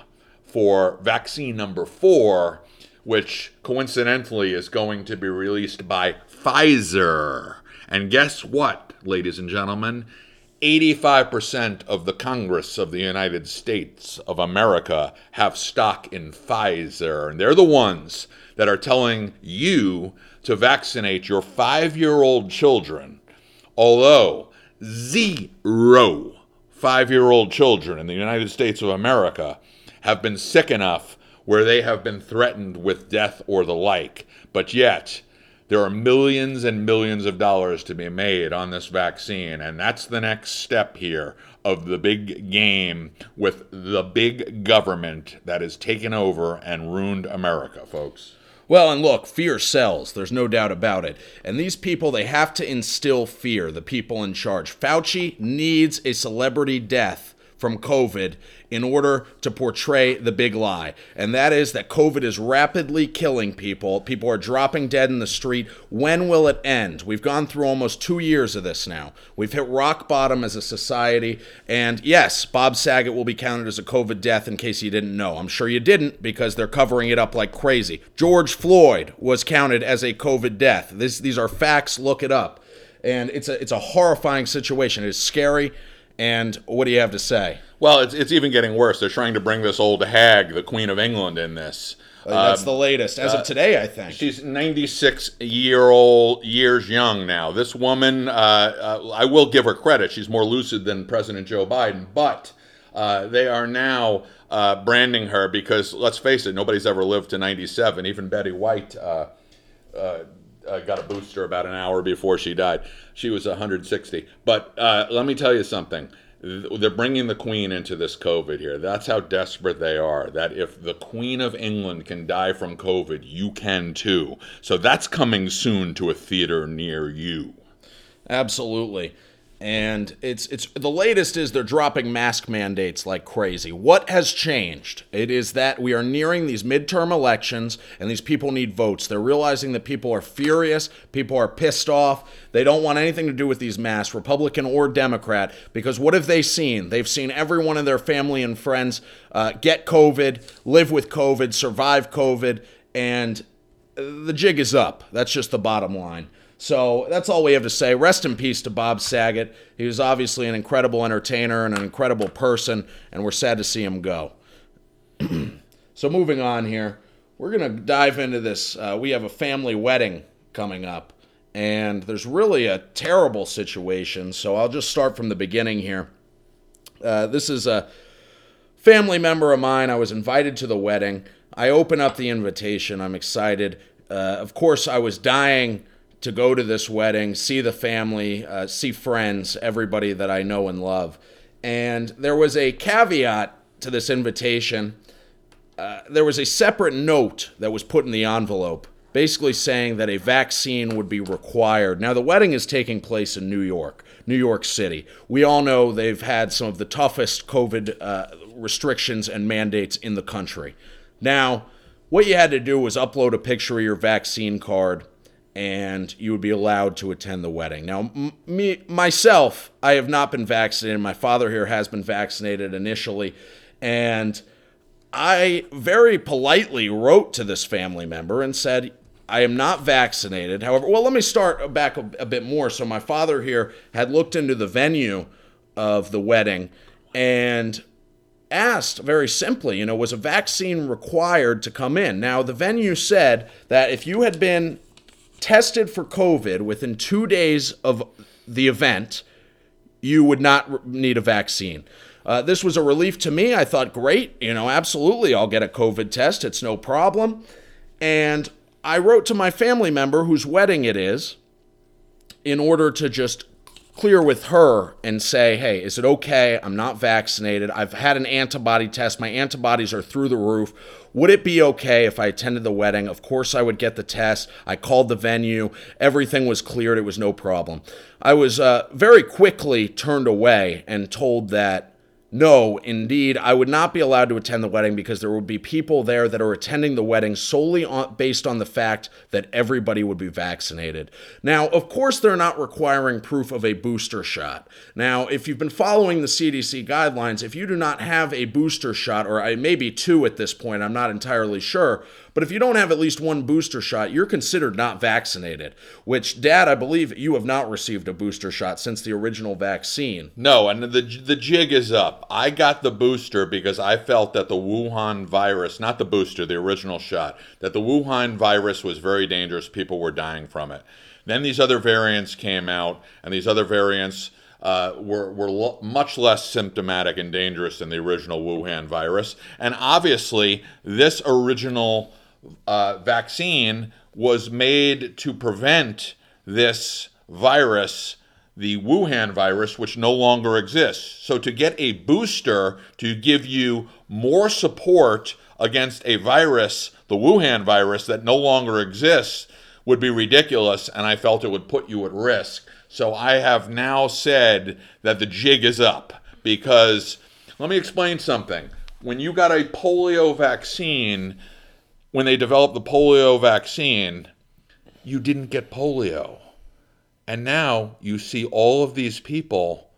for 0.46 1.00
vaccine 1.02 1.56
number 1.56 1.88
four 1.88 2.62
which 3.04 3.52
coincidentally 3.64 4.54
is 4.54 4.70
going 4.70 5.04
to 5.06 5.18
be 5.18 5.28
released 5.28 5.88
by 5.88 6.16
Pfizer. 6.30 7.61
And 7.92 8.10
guess 8.10 8.46
what, 8.46 8.94
ladies 9.04 9.38
and 9.38 9.50
gentlemen? 9.50 10.06
85% 10.62 11.86
of 11.88 12.06
the 12.06 12.14
Congress 12.14 12.78
of 12.78 12.92
the 12.92 13.02
United 13.02 13.50
States 13.50 14.18
of 14.20 14.40
America 14.40 15.14
have 15.32 15.58
stock 15.58 16.12
in 16.14 16.32
Pfizer. 16.32 17.30
And 17.30 17.38
they're 17.38 17.54
the 17.54 17.66
ones 17.66 18.30
that 18.56 18.70
are 18.70 18.78
telling 18.78 19.34
you 19.42 20.14
to 20.44 20.56
vaccinate 20.56 21.28
your 21.28 21.42
five 21.42 21.98
year 21.98 22.22
old 22.22 22.50
children. 22.50 23.20
Although 23.76 24.48
zero 24.82 26.38
five 26.70 27.12
year 27.12 27.30
old 27.30 27.52
children 27.52 28.00
in 28.00 28.08
the 28.08 28.14
United 28.14 28.50
States 28.50 28.82
of 28.82 28.88
America 28.88 29.60
have 30.02 30.22
been 30.22 30.38
sick 30.38 30.72
enough 30.72 31.18
where 31.44 31.66
they 31.66 31.82
have 31.82 32.06
been 32.06 32.22
threatened 32.22 32.78
with 32.78 33.10
death 33.10 33.42
or 33.48 33.66
the 33.66 33.76
like. 33.76 34.28
But 34.54 34.74
yet, 34.74 35.24
there 35.72 35.82
are 35.82 35.90
millions 35.90 36.66
and 36.66 36.86
millions 36.86 37.26
of 37.26 37.38
dollars 37.38 37.82
to 37.82 37.96
be 37.96 38.10
made 38.10 38.52
on 38.52 38.72
this 38.72 38.88
vaccine. 38.88 39.62
And 39.62 39.80
that's 39.80 40.06
the 40.06 40.20
next 40.20 40.52
step 40.52 40.98
here 40.98 41.34
of 41.64 41.86
the 41.86 41.98
big 41.98 42.52
game 42.52 43.12
with 43.38 43.64
the 43.72 44.04
big 44.04 44.66
government 44.66 45.38
that 45.46 45.62
has 45.62 45.78
taken 45.78 46.14
over 46.14 46.58
and 46.58 46.94
ruined 46.94 47.26
America, 47.26 47.86
folks. 47.86 48.34
Well, 48.68 48.92
and 48.92 49.02
look, 49.02 49.26
fear 49.26 49.60
sells. 49.60 50.12
There's 50.12 50.30
no 50.30 50.50
doubt 50.50 50.74
about 50.74 51.06
it. 51.06 51.16
And 51.42 51.58
these 51.58 51.78
people, 51.78 52.12
they 52.12 52.26
have 52.26 52.54
to 52.56 52.70
instill 52.70 53.26
fear, 53.26 53.72
the 53.72 53.82
people 53.82 54.26
in 54.26 54.34
charge. 54.34 54.78
Fauci 54.78 55.40
needs 55.40 56.02
a 56.04 56.12
celebrity 56.12 56.80
death 56.80 57.34
from 57.62 57.78
COVID 57.78 58.34
in 58.72 58.84
order 58.84 59.28
to 59.42 59.52
portray 59.52 60.16
the 60.16 60.32
big 60.32 60.56
lie. 60.56 60.96
And 61.16 61.34
that 61.36 61.54
is 61.54 61.74
that 61.74 61.90
COVID 61.90 62.24
is 62.24 62.40
rapidly 62.40 63.06
killing 63.06 63.54
people. 63.54 64.02
People 64.02 64.28
are 64.30 64.38
dropping 64.38 64.88
dead 64.88 65.12
in 65.12 65.20
the 65.20 65.28
street. 65.28 65.68
When 65.90 66.28
will 66.28 66.48
it 66.48 66.60
end? 66.64 67.04
We've 67.04 67.22
gone 67.22 67.46
through 67.46 67.68
almost 67.68 68.02
two 68.02 68.18
years 68.18 68.56
of 68.56 68.64
this 68.64 68.88
now. 68.88 69.14
We've 69.36 69.54
hit 69.54 69.68
rock 69.68 70.08
bottom 70.08 70.44
as 70.44 70.56
a 70.56 70.62
society. 70.62 71.40
And 71.68 72.04
yes, 72.04 72.46
Bob 72.46 72.76
Saget 72.76 73.14
will 73.14 73.26
be 73.26 73.36
counted 73.36 73.68
as 73.68 73.78
a 73.78 73.84
COVID 73.84 74.22
death 74.22 74.48
in 74.48 74.58
case 74.58 74.82
you 74.82 74.90
didn't 74.90 75.16
know. 75.16 75.38
I'm 75.38 75.48
sure 75.48 75.70
you 75.70 75.80
didn't 75.80 76.22
because 76.22 76.56
they're 76.56 76.68
covering 76.68 77.10
it 77.10 77.20
up 77.20 77.36
like 77.36 77.52
crazy. 77.52 78.02
George 78.16 78.56
Floyd 78.56 79.14
was 79.20 79.44
counted 79.44 79.84
as 79.84 80.02
a 80.02 80.16
COVID 80.16 80.58
death. 80.58 80.92
This, 80.96 81.20
these 81.20 81.38
are 81.38 81.48
facts. 81.48 82.00
Look 82.00 82.24
it 82.24 82.32
up. 82.32 82.60
And 83.04 83.30
it's 83.32 83.50
a, 83.50 83.60
it's 83.62 83.72
a 83.72 83.80
horrifying 83.80 84.46
situation. 84.46 85.04
It 85.04 85.10
is 85.10 85.18
scary. 85.18 85.72
And 86.22 86.56
what 86.68 86.86
do 86.86 86.92
you 86.92 87.00
have 87.00 87.10
to 87.12 87.20
say? 87.20 87.58
Well, 87.80 88.02
it's, 88.02 88.14
it's 88.14 88.32
even 88.32 88.52
getting 88.52 88.76
worse. 88.76 89.00
They're 89.00 89.10
trying 89.10 89.34
to 89.34 89.40
bring 89.40 89.64
this 89.64 89.80
old 89.80 90.06
hag, 90.06 90.54
the 90.54 90.62
Queen 90.62 90.92
of 90.92 91.00
England, 91.00 91.40
in 91.40 91.56
this. 91.56 91.96
Uh, 92.28 92.50
that's 92.50 92.62
um, 92.62 92.66
the 92.66 92.74
latest, 92.74 93.18
as 93.18 93.34
uh, 93.34 93.40
of 93.40 93.44
today, 93.44 93.82
I 93.82 93.88
think. 93.88 94.14
She's 94.14 94.44
96 94.44 95.32
year 95.40 95.90
old 95.90 96.46
years 96.46 96.88
young 96.88 97.26
now. 97.26 97.52
This 97.52 97.74
woman, 97.74 98.28
uh, 98.28 98.32
uh, 98.32 99.10
I 99.16 99.26
will 99.26 99.50
give 99.50 99.66
her 99.66 99.74
credit. 99.74 100.12
She's 100.12 100.30
more 100.30 100.46
lucid 100.46 100.86
than 100.86 101.06
President 101.06 101.48
Joe 101.48 101.66
Biden, 101.66 102.06
but 102.14 102.54
uh, 102.94 103.26
they 103.26 103.48
are 103.48 103.66
now 103.66 104.26
uh, 104.52 104.86
branding 104.86 105.30
her 105.30 105.48
because, 105.48 105.92
let's 105.92 106.20
face 106.20 106.46
it, 106.46 106.54
nobody's 106.54 106.86
ever 106.86 107.04
lived 107.04 107.32
to 107.32 107.40
97. 107.40 108.06
Even 108.06 108.30
Betty 108.30 108.52
White 108.52 108.96
uh, 110.68 110.80
got 110.80 111.00
a 111.00 111.04
booster 111.04 111.44
about 111.44 111.66
an 111.66 111.74
hour 111.74 112.02
before 112.02 112.38
she 112.38 112.54
died. 112.54 112.82
She 113.14 113.30
was 113.30 113.46
160. 113.46 114.28
But 114.46 114.78
uh, 114.78 115.08
let 115.10 115.26
me 115.26 115.36
tell 115.36 115.54
you 115.54 115.64
something. 115.64 116.10
They're 116.44 116.90
bringing 116.90 117.28
the 117.28 117.36
Queen 117.36 117.72
into 117.72 117.96
this 117.96 118.16
COVID 118.16 118.60
here. 118.60 118.80
That's 118.80 119.06
how 119.06 119.20
desperate 119.20 119.80
they 119.80 119.98
are. 119.98 120.32
That 120.32 120.54
if 120.54 120.82
the 120.82 120.96
Queen 120.96 121.40
of 121.40 121.54
England 121.54 122.06
can 122.06 122.26
die 122.26 122.54
from 122.54 122.78
COVID, 122.78 123.20
you 123.24 123.52
can 123.52 123.94
too. 123.94 124.38
So 124.60 124.78
that's 124.78 125.08
coming 125.08 125.50
soon 125.50 125.94
to 125.96 126.10
a 126.10 126.16
theater 126.16 126.66
near 126.66 127.10
you. 127.10 127.54
Absolutely. 128.28 129.14
And 129.62 130.16
it's 130.24 130.48
it's 130.48 130.66
the 130.74 130.90
latest 130.90 131.38
is 131.38 131.52
they're 131.52 131.62
dropping 131.62 132.12
mask 132.12 132.50
mandates 132.50 133.06
like 133.06 133.26
crazy. 133.26 133.72
What 133.72 134.10
has 134.10 134.34
changed? 134.34 135.04
It 135.12 135.30
is 135.30 135.54
that 135.54 135.80
we 135.80 135.94
are 135.94 136.02
nearing 136.02 136.48
these 136.48 136.64
midterm 136.64 137.12
elections 137.12 137.78
and 138.00 138.10
these 138.10 138.22
people 138.22 138.52
need 138.52 138.76
votes. 138.76 139.06
They're 139.06 139.20
realizing 139.20 139.74
that 139.74 139.86
people 139.86 140.12
are 140.12 140.22
furious, 140.22 140.90
people 141.12 141.38
are 141.38 141.48
pissed 141.48 141.90
off. 141.90 142.28
They 142.54 142.64
don't 142.64 142.82
want 142.82 142.98
anything 142.98 143.28
to 143.28 143.34
do 143.34 143.46
with 143.46 143.60
these 143.60 143.78
masks, 143.78 144.16
Republican 144.16 144.66
or 144.66 144.88
Democrat, 144.88 145.54
because 145.74 146.00
what 146.00 146.16
have 146.16 146.26
they 146.26 146.42
seen? 146.42 146.90
They've 146.90 147.08
seen 147.08 147.30
everyone 147.30 147.78
in 147.78 147.86
their 147.86 148.00
family 148.00 148.42
and 148.42 148.58
friends 148.58 149.02
uh, 149.32 149.52
get 149.52 149.86
COVID, 149.86 150.42
live 150.66 150.90
with 150.90 151.10
COVID, 151.10 151.54
survive 151.54 152.10
COVID, 152.10 152.66
and 152.96 153.46
the 153.94 154.34
jig 154.34 154.58
is 154.58 154.74
up. 154.74 155.04
That's 155.12 155.32
just 155.32 155.52
the 155.52 155.60
bottom 155.60 155.96
line. 155.96 156.30
So 156.62 157.08
that's 157.10 157.28
all 157.28 157.44
we 157.44 157.54
have 157.54 157.64
to 157.64 157.72
say. 157.72 157.96
Rest 157.96 158.24
in 158.24 158.36
peace 158.36 158.62
to 158.62 158.70
Bob 158.70 159.02
Saget. 159.02 159.56
He 159.80 159.88
was 159.88 160.00
obviously 160.00 160.48
an 160.48 160.54
incredible 160.54 161.04
entertainer 161.04 161.66
and 161.66 161.76
an 161.76 161.84
incredible 161.84 162.30
person, 162.30 162.88
and 163.12 163.24
we're 163.24 163.32
sad 163.32 163.58
to 163.58 163.64
see 163.64 163.84
him 163.84 164.00
go. 164.00 164.34
so 165.96 166.08
moving 166.08 166.40
on 166.40 166.68
here, 166.68 167.00
we're 167.40 167.50
going 167.50 167.76
to 167.76 167.82
dive 167.82 168.20
into 168.20 168.40
this. 168.40 168.76
Uh, 168.76 168.96
we 169.02 169.10
have 169.10 169.24
a 169.24 169.30
family 169.30 169.74
wedding 169.74 170.22
coming 170.54 170.86
up, 170.86 171.14
and 171.56 172.04
there's 172.04 172.28
really 172.28 172.68
a 172.68 172.78
terrible 172.78 173.48
situation. 173.48 174.32
So 174.32 174.56
I'll 174.56 174.70
just 174.70 174.92
start 174.92 175.18
from 175.18 175.30
the 175.30 175.36
beginning 175.36 175.80
here. 175.80 176.12
Uh, 177.04 177.26
this 177.26 177.50
is 177.50 177.66
a 177.66 177.90
family 178.76 179.18
member 179.18 179.52
of 179.52 179.60
mine. 179.60 179.90
I 179.90 179.96
was 179.96 180.12
invited 180.12 180.56
to 180.58 180.68
the 180.68 180.78
wedding. 180.78 181.26
I 181.56 181.70
open 181.70 182.00
up 182.00 182.18
the 182.18 182.30
invitation. 182.30 183.02
I'm 183.02 183.16
excited. 183.16 183.82
Uh, 184.12 184.38
of 184.40 184.54
course, 184.54 184.88
I 184.88 185.00
was 185.00 185.18
dying 185.18 185.88
to 186.22 186.32
go 186.32 186.56
to 186.56 186.64
this 186.64 186.90
wedding, 186.90 187.36
see 187.36 187.62
the 187.62 187.74
family, 187.74 188.46
uh, 188.46 188.68
see 188.68 188.92
friends, 188.92 189.58
everybody 189.58 190.14
that 190.14 190.30
I 190.30 190.44
know 190.44 190.68
and 190.68 190.82
love. 190.82 191.20
And 191.64 192.10
there 192.10 192.36
was 192.36 192.56
a 192.56 192.72
caveat 192.72 193.58
to 193.82 193.92
this 193.92 194.10
invitation. 194.10 194.96
Uh, 195.78 196.02
there 196.10 196.26
was 196.26 196.40
a 196.40 196.46
separate 196.46 196.94
note 196.94 197.52
that 197.60 197.72
was 197.72 197.84
put 197.84 198.06
in 198.06 198.12
the 198.12 198.24
envelope, 198.24 198.88
basically 199.14 199.54
saying 199.54 199.98
that 199.98 200.10
a 200.10 200.18
vaccine 200.18 200.96
would 200.96 201.10
be 201.10 201.20
required. 201.20 202.00
Now, 202.00 202.14
the 202.14 202.22
wedding 202.22 202.54
is 202.54 202.66
taking 202.66 203.02
place 203.02 203.36
in 203.36 203.50
New 203.50 203.60
York, 203.60 204.06
New 204.28 204.38
York 204.38 204.64
City. 204.64 205.08
We 205.28 205.44
all 205.44 205.64
know 205.64 205.92
they've 205.92 206.22
had 206.22 206.54
some 206.54 206.68
of 206.68 206.78
the 206.78 206.86
toughest 206.86 207.48
COVID 207.48 207.98
uh, 208.00 208.28
restrictions 208.56 209.28
and 209.28 209.48
mandates 209.48 209.98
in 209.98 210.14
the 210.14 210.22
country. 210.22 210.76
Now, 211.20 211.66
what 212.10 212.28
you 212.28 212.36
had 212.36 212.52
to 212.52 212.60
do 212.60 212.78
was 212.78 212.96
upload 212.96 213.34
a 213.34 213.40
picture 213.40 213.80
of 213.80 213.86
your 213.86 213.96
vaccine 213.96 214.60
card 214.60 215.06
and 215.56 216.16
you 216.18 216.32
would 216.32 216.42
be 216.42 216.50
allowed 216.50 216.96
to 216.98 217.12
attend 217.12 217.44
the 217.44 217.50
wedding. 217.50 217.86
Now, 217.86 218.12
m- 218.16 218.34
me 218.46 218.84
myself, 218.88 219.72
I 219.84 219.94
have 219.94 220.08
not 220.08 220.32
been 220.32 220.46
vaccinated. 220.46 221.02
My 221.02 221.14
father 221.14 221.52
here 221.52 221.66
has 221.66 221.88
been 221.88 222.04
vaccinated 222.04 222.74
initially, 222.74 223.36
and 223.82 224.42
I 225.12 225.66
very 225.74 226.18
politely 226.18 226.88
wrote 226.90 227.34
to 227.34 227.44
this 227.44 227.66
family 227.66 228.06
member 228.06 228.42
and 228.42 228.56
said, 228.56 228.94
I 229.28 229.42
am 229.42 229.56
not 229.56 229.82
vaccinated. 229.82 230.64
However, 230.64 230.88
well, 230.88 231.04
let 231.04 231.14
me 231.14 231.22
start 231.22 231.74
back 231.74 231.98
a, 231.98 232.10
a 232.20 232.26
bit 232.26 232.44
more. 232.44 232.70
So, 232.70 232.86
my 232.86 233.00
father 233.00 233.42
here 233.42 233.74
had 233.94 234.12
looked 234.12 234.36
into 234.36 234.56
the 234.56 234.68
venue 234.68 235.26
of 235.76 236.12
the 236.12 236.20
wedding 236.20 236.70
and 237.14 237.84
asked 238.50 239.00
very 239.00 239.28
simply, 239.28 239.80
you 239.80 239.86
know, 239.86 239.96
was 239.96 240.14
a 240.14 240.18
vaccine 240.18 240.88
required 240.88 241.64
to 241.64 241.72
come 241.72 241.98
in? 241.98 242.20
Now, 242.20 242.44
the 242.44 242.54
venue 242.54 242.96
said 242.96 243.50
that 243.70 243.90
if 243.90 244.06
you 244.06 244.22
had 244.22 244.40
been 244.40 244.80
tested 245.42 245.90
for 245.90 246.06
COVID 246.06 246.62
within 246.62 246.96
two 246.96 247.28
days 247.28 247.74
of 247.84 248.08
the 248.48 248.68
event, 248.70 249.24
you 250.00 250.24
would 250.24 250.40
not 250.40 250.88
need 250.88 251.18
a 251.18 251.22
vaccine. 251.22 251.84
Uh, 252.26 252.42
this 252.42 252.64
was 252.64 252.78
a 252.78 252.84
relief 252.84 253.18
to 253.20 253.32
me. 253.32 253.54
I 253.54 253.66
thought, 253.66 253.94
great, 253.94 254.36
you 254.40 254.54
know, 254.54 254.70
absolutely, 254.70 255.34
I'll 255.34 255.48
get 255.48 255.64
a 255.64 255.68
COVID 255.68 256.12
test. 256.12 256.44
It's 256.44 256.62
no 256.62 256.78
problem. 256.78 257.44
And 258.00 258.50
I 258.84 258.98
wrote 258.98 259.26
to 259.28 259.34
my 259.34 259.52
family 259.52 259.92
member 259.92 260.24
whose 260.24 260.46
wedding 260.46 260.86
it 260.86 260.96
is 260.96 261.36
in 262.44 262.60
order 262.60 262.92
to 262.92 263.10
just 263.10 263.46
clear 264.02 264.20
with 264.20 264.46
her 264.46 264.96
and 265.04 265.22
say, 265.22 265.58
hey, 265.58 265.80
is 265.80 266.00
it 266.00 266.04
okay? 266.04 266.60
I'm 266.64 266.76
not 266.76 266.98
vaccinated. 266.98 267.70
I've 267.70 267.94
had 267.94 268.18
an 268.18 268.26
antibody 268.26 268.88
test. 268.88 269.20
My 269.20 269.28
antibodies 269.28 269.94
are 269.94 270.02
through 270.02 270.30
the 270.30 270.38
roof. 270.38 270.74
Would 271.14 271.30
it 271.30 271.44
be 271.44 271.62
okay 271.62 272.08
if 272.08 272.20
I 272.20 272.26
attended 272.26 272.64
the 272.64 272.72
wedding? 272.72 273.08
Of 273.08 273.22
course, 273.22 273.54
I 273.54 273.62
would 273.62 273.78
get 273.78 273.96
the 273.96 274.02
test. 274.02 274.50
I 274.66 274.76
called 274.76 275.08
the 275.08 275.16
venue. 275.16 275.70
Everything 276.00 276.48
was 276.48 276.64
cleared. 276.64 276.98
It 276.98 277.02
was 277.02 277.20
no 277.20 277.32
problem. 277.32 277.84
I 278.20 278.34
was 278.34 278.60
uh, 278.60 278.88
very 278.92 279.22
quickly 279.22 279.88
turned 279.88 280.26
away 280.26 280.84
and 280.88 281.12
told 281.12 281.50
that 281.50 281.91
no, 282.34 282.78
indeed, 282.78 283.38
I 283.38 283.54
would 283.54 283.68
not 283.68 283.94
be 283.94 284.00
allowed 284.00 284.30
to 284.30 284.38
attend 284.38 284.64
the 284.64 284.70
wedding 284.70 284.96
because 284.96 285.20
there 285.20 285.32
would 285.32 285.46
be 285.46 285.58
people 285.58 286.02
there 286.02 286.30
that 286.30 286.42
are 286.42 286.54
attending 286.54 286.96
the 286.96 287.04
wedding 287.04 287.36
solely 287.36 287.84
on, 287.84 288.16
based 288.16 288.48
on 288.48 288.58
the 288.58 288.66
fact 288.66 289.10
that 289.32 289.48
everybody 289.52 290.02
would 290.02 290.18
be 290.18 290.30
vaccinated. 290.30 291.12
Now, 291.44 291.68
of 291.68 291.90
course, 291.90 292.22
they're 292.22 292.38
not 292.38 292.58
requiring 292.58 293.20
proof 293.20 293.52
of 293.52 293.66
a 293.66 293.74
booster 293.74 294.24
shot. 294.24 294.70
Now, 294.96 295.28
if 295.28 295.46
you've 295.46 295.58
been 295.58 295.70
following 295.70 296.22
the 296.22 296.28
CDC 296.28 296.88
guidelines, 296.88 297.44
if 297.44 297.54
you 297.54 297.68
do 297.68 297.76
not 297.76 298.00
have 298.00 298.34
a 298.34 298.46
booster 298.46 298.94
shot, 298.94 299.28
or 299.28 299.44
maybe 299.58 299.92
two 299.92 300.26
at 300.26 300.38
this 300.38 300.54
point, 300.54 300.84
I'm 300.84 300.94
not 300.94 301.12
entirely 301.12 301.60
sure, 301.60 302.06
but 302.34 302.44
if 302.44 302.52
you 302.52 302.60
don't 302.60 302.76
have 302.76 302.92
at 302.92 303.00
least 303.00 303.20
one 303.20 303.44
booster 303.44 303.82
shot, 303.82 304.12
you're 304.12 304.26
considered 304.26 304.76
not 304.76 305.02
vaccinated, 305.02 305.76
which, 306.06 306.40
Dad, 306.40 306.68
I 306.68 306.76
believe 306.76 307.18
you 307.18 307.34
have 307.34 307.46
not 307.46 307.70
received 307.70 308.08
a 308.08 308.14
booster 308.14 308.52
shot 308.52 308.80
since 308.80 309.02
the 309.02 309.12
original 309.12 309.56
vaccine. 309.56 310.32
No, 310.36 310.70
and 310.70 310.84
the, 310.84 311.02
the 311.02 311.36
jig 311.36 311.72
is 311.74 311.92
up. 311.92 312.26
I 312.30 312.50
got 312.50 312.84
the 312.84 312.92
booster 312.92 313.46
because 313.46 313.80
I 313.80 313.98
felt 313.98 314.34
that 314.34 314.48
the 314.48 314.56
Wuhan 314.56 315.26
virus, 315.26 315.80
not 315.80 315.98
the 315.98 316.06
booster, 316.06 316.46
the 316.46 316.56
original 316.56 317.00
shot, 317.00 317.38
that 317.60 317.74
the 317.74 317.82
Wuhan 317.82 318.38
virus 318.38 318.84
was 318.84 319.00
very 319.00 319.28
dangerous. 319.28 319.68
People 319.68 320.00
were 320.00 320.12
dying 320.12 320.48
from 320.48 320.72
it. 320.72 320.84
Then 321.26 321.44
these 321.44 321.60
other 321.60 321.80
variants 321.80 322.36
came 322.36 322.70
out, 322.70 323.04
and 323.24 323.34
these 323.34 323.48
other 323.48 323.66
variants 323.66 324.32
uh, 324.62 324.94
were, 324.98 325.32
were 325.32 325.50
lo- 325.50 325.80
much 325.82 326.18
less 326.18 326.46
symptomatic 326.46 327.18
and 327.18 327.32
dangerous 327.32 327.80
than 327.80 327.90
the 327.90 327.98
original 327.98 328.42
Wuhan 328.42 328.86
virus. 328.86 329.36
And 329.60 329.76
obviously, 329.78 330.64
this 330.84 331.22
original 331.26 332.14
uh, 332.68 332.98
vaccine 333.00 333.94
was 334.16 334.50
made 334.50 335.18
to 335.18 335.34
prevent 335.34 336.16
this 336.46 337.10
virus, 337.30 338.18
the 338.58 338.78
Wuhan 338.82 339.34
virus, 339.34 339.80
which 339.80 339.98
no 339.98 340.12
longer 340.12 340.58
exists. 340.58 341.24
So, 341.24 341.38
to 341.38 341.52
get 341.52 341.76
a 341.78 341.94
booster 341.94 342.80
to 342.98 343.16
give 343.16 343.46
you 343.46 343.88
more 344.08 344.50
support 344.50 345.36
against 345.60 346.02
a 346.06 346.18
virus, 346.18 346.92
the 347.08 347.16
Wuhan 347.16 347.64
virus, 347.64 348.06
that 348.08 348.24
no 348.24 348.36
longer 348.36 348.80
exists, 348.80 349.48
would 349.86 350.00
be 350.00 350.10
ridiculous, 350.10 350.90
and 350.90 351.06
I 351.06 351.16
felt 351.16 351.44
it 351.44 351.52
would 351.52 351.68
put 351.68 351.90
you 351.90 352.06
at 352.06 352.12
risk. 352.12 352.68
So, 352.88 353.14
I 353.14 353.36
have 353.36 353.70
now 353.70 354.08
said 354.08 354.80
that 355.02 355.20
the 355.20 355.26
jig 355.26 355.64
is 355.64 355.80
up 355.80 356.14
because 356.44 357.18
let 357.60 357.70
me 357.70 357.78
explain 357.78 358.20
something. 358.20 358.70
When 359.02 359.20
you 359.20 359.34
got 359.34 359.52
a 359.52 359.64
polio 359.64 360.36
vaccine, 360.36 361.38
when 362.12 362.26
they 362.26 362.38
developed 362.38 362.74
the 362.74 362.82
polio 362.82 363.40
vaccine, 363.40 364.28
you 365.04 365.20
didn't 365.20 365.48
get 365.48 365.72
polio. 365.72 366.40
And 367.28 367.44
now 367.44 367.96
you 368.02 368.20
see 368.20 368.46
all 368.46 368.84
of 368.84 368.96
these 368.96 369.20
people 369.20 369.90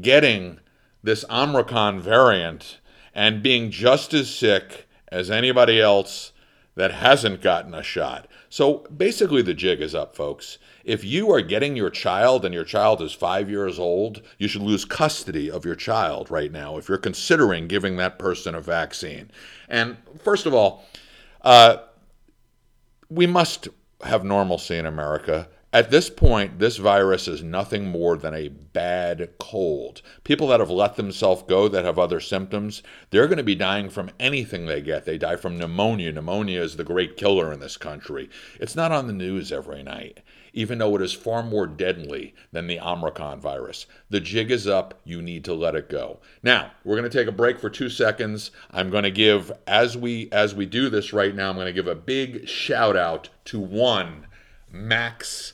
getting 0.00 0.58
this 1.02 1.24
Omicron 1.30 2.00
variant 2.00 2.78
and 3.14 3.42
being 3.42 3.70
just 3.70 4.12
as 4.12 4.34
sick 4.34 4.88
as 5.08 5.30
anybody 5.30 5.80
else 5.80 6.32
that 6.74 6.92
hasn't 6.92 7.42
gotten 7.42 7.74
a 7.74 7.82
shot. 7.82 8.26
So 8.48 8.78
basically, 8.96 9.42
the 9.42 9.54
jig 9.54 9.80
is 9.80 9.94
up, 9.94 10.14
folks. 10.16 10.58
If 10.84 11.04
you 11.04 11.30
are 11.32 11.40
getting 11.40 11.76
your 11.76 11.90
child 11.90 12.44
and 12.44 12.54
your 12.54 12.64
child 12.64 13.02
is 13.02 13.12
five 13.12 13.50
years 13.50 13.78
old, 13.78 14.22
you 14.38 14.48
should 14.48 14.62
lose 14.62 14.84
custody 14.84 15.50
of 15.50 15.64
your 15.64 15.74
child 15.74 16.30
right 16.30 16.50
now 16.50 16.76
if 16.76 16.88
you're 16.88 16.98
considering 16.98 17.68
giving 17.68 17.96
that 17.96 18.18
person 18.18 18.54
a 18.54 18.60
vaccine. 18.60 19.30
And 19.68 19.96
first 20.22 20.46
of 20.46 20.54
all, 20.54 20.84
uh, 21.42 21.78
we 23.08 23.26
must 23.26 23.68
have 24.02 24.24
normalcy 24.24 24.76
in 24.76 24.86
America. 24.86 25.48
At 25.72 25.92
this 25.92 26.10
point, 26.10 26.58
this 26.58 26.78
virus 26.78 27.28
is 27.28 27.44
nothing 27.44 27.86
more 27.86 28.16
than 28.16 28.34
a 28.34 28.48
bad 28.48 29.30
cold. 29.38 30.02
People 30.24 30.48
that 30.48 30.58
have 30.58 30.70
let 30.70 30.96
themselves 30.96 31.44
go, 31.46 31.68
that 31.68 31.84
have 31.84 31.98
other 31.98 32.18
symptoms, 32.18 32.82
they're 33.10 33.28
going 33.28 33.38
to 33.38 33.44
be 33.44 33.54
dying 33.54 33.88
from 33.88 34.10
anything 34.18 34.66
they 34.66 34.80
get. 34.80 35.04
They 35.04 35.16
die 35.16 35.36
from 35.36 35.58
pneumonia. 35.58 36.10
Pneumonia 36.10 36.60
is 36.60 36.76
the 36.76 36.82
great 36.82 37.16
killer 37.16 37.52
in 37.52 37.60
this 37.60 37.76
country. 37.76 38.28
It's 38.58 38.74
not 38.74 38.90
on 38.90 39.06
the 39.06 39.12
news 39.12 39.52
every 39.52 39.84
night 39.84 40.20
even 40.52 40.78
though 40.78 40.96
it 40.96 41.02
is 41.02 41.12
far 41.12 41.42
more 41.42 41.66
deadly 41.66 42.34
than 42.52 42.66
the 42.66 42.80
Omicron 42.80 43.40
virus. 43.40 43.86
The 44.08 44.20
jig 44.20 44.50
is 44.50 44.66
up. 44.66 45.00
You 45.04 45.22
need 45.22 45.44
to 45.44 45.54
let 45.54 45.74
it 45.74 45.88
go. 45.88 46.20
Now, 46.42 46.72
we're 46.84 46.96
going 46.96 47.10
to 47.10 47.18
take 47.18 47.28
a 47.28 47.32
break 47.32 47.58
for 47.58 47.70
2 47.70 47.88
seconds. 47.88 48.50
I'm 48.70 48.90
going 48.90 49.04
to 49.04 49.10
give 49.10 49.52
as 49.66 49.96
we 49.96 50.28
as 50.32 50.54
we 50.54 50.66
do 50.66 50.88
this 50.88 51.12
right 51.12 51.34
now, 51.34 51.50
I'm 51.50 51.56
going 51.56 51.66
to 51.66 51.72
give 51.72 51.86
a 51.86 51.94
big 51.94 52.48
shout 52.48 52.96
out 52.96 53.28
to 53.46 53.58
one 53.60 54.26
Max 54.70 55.52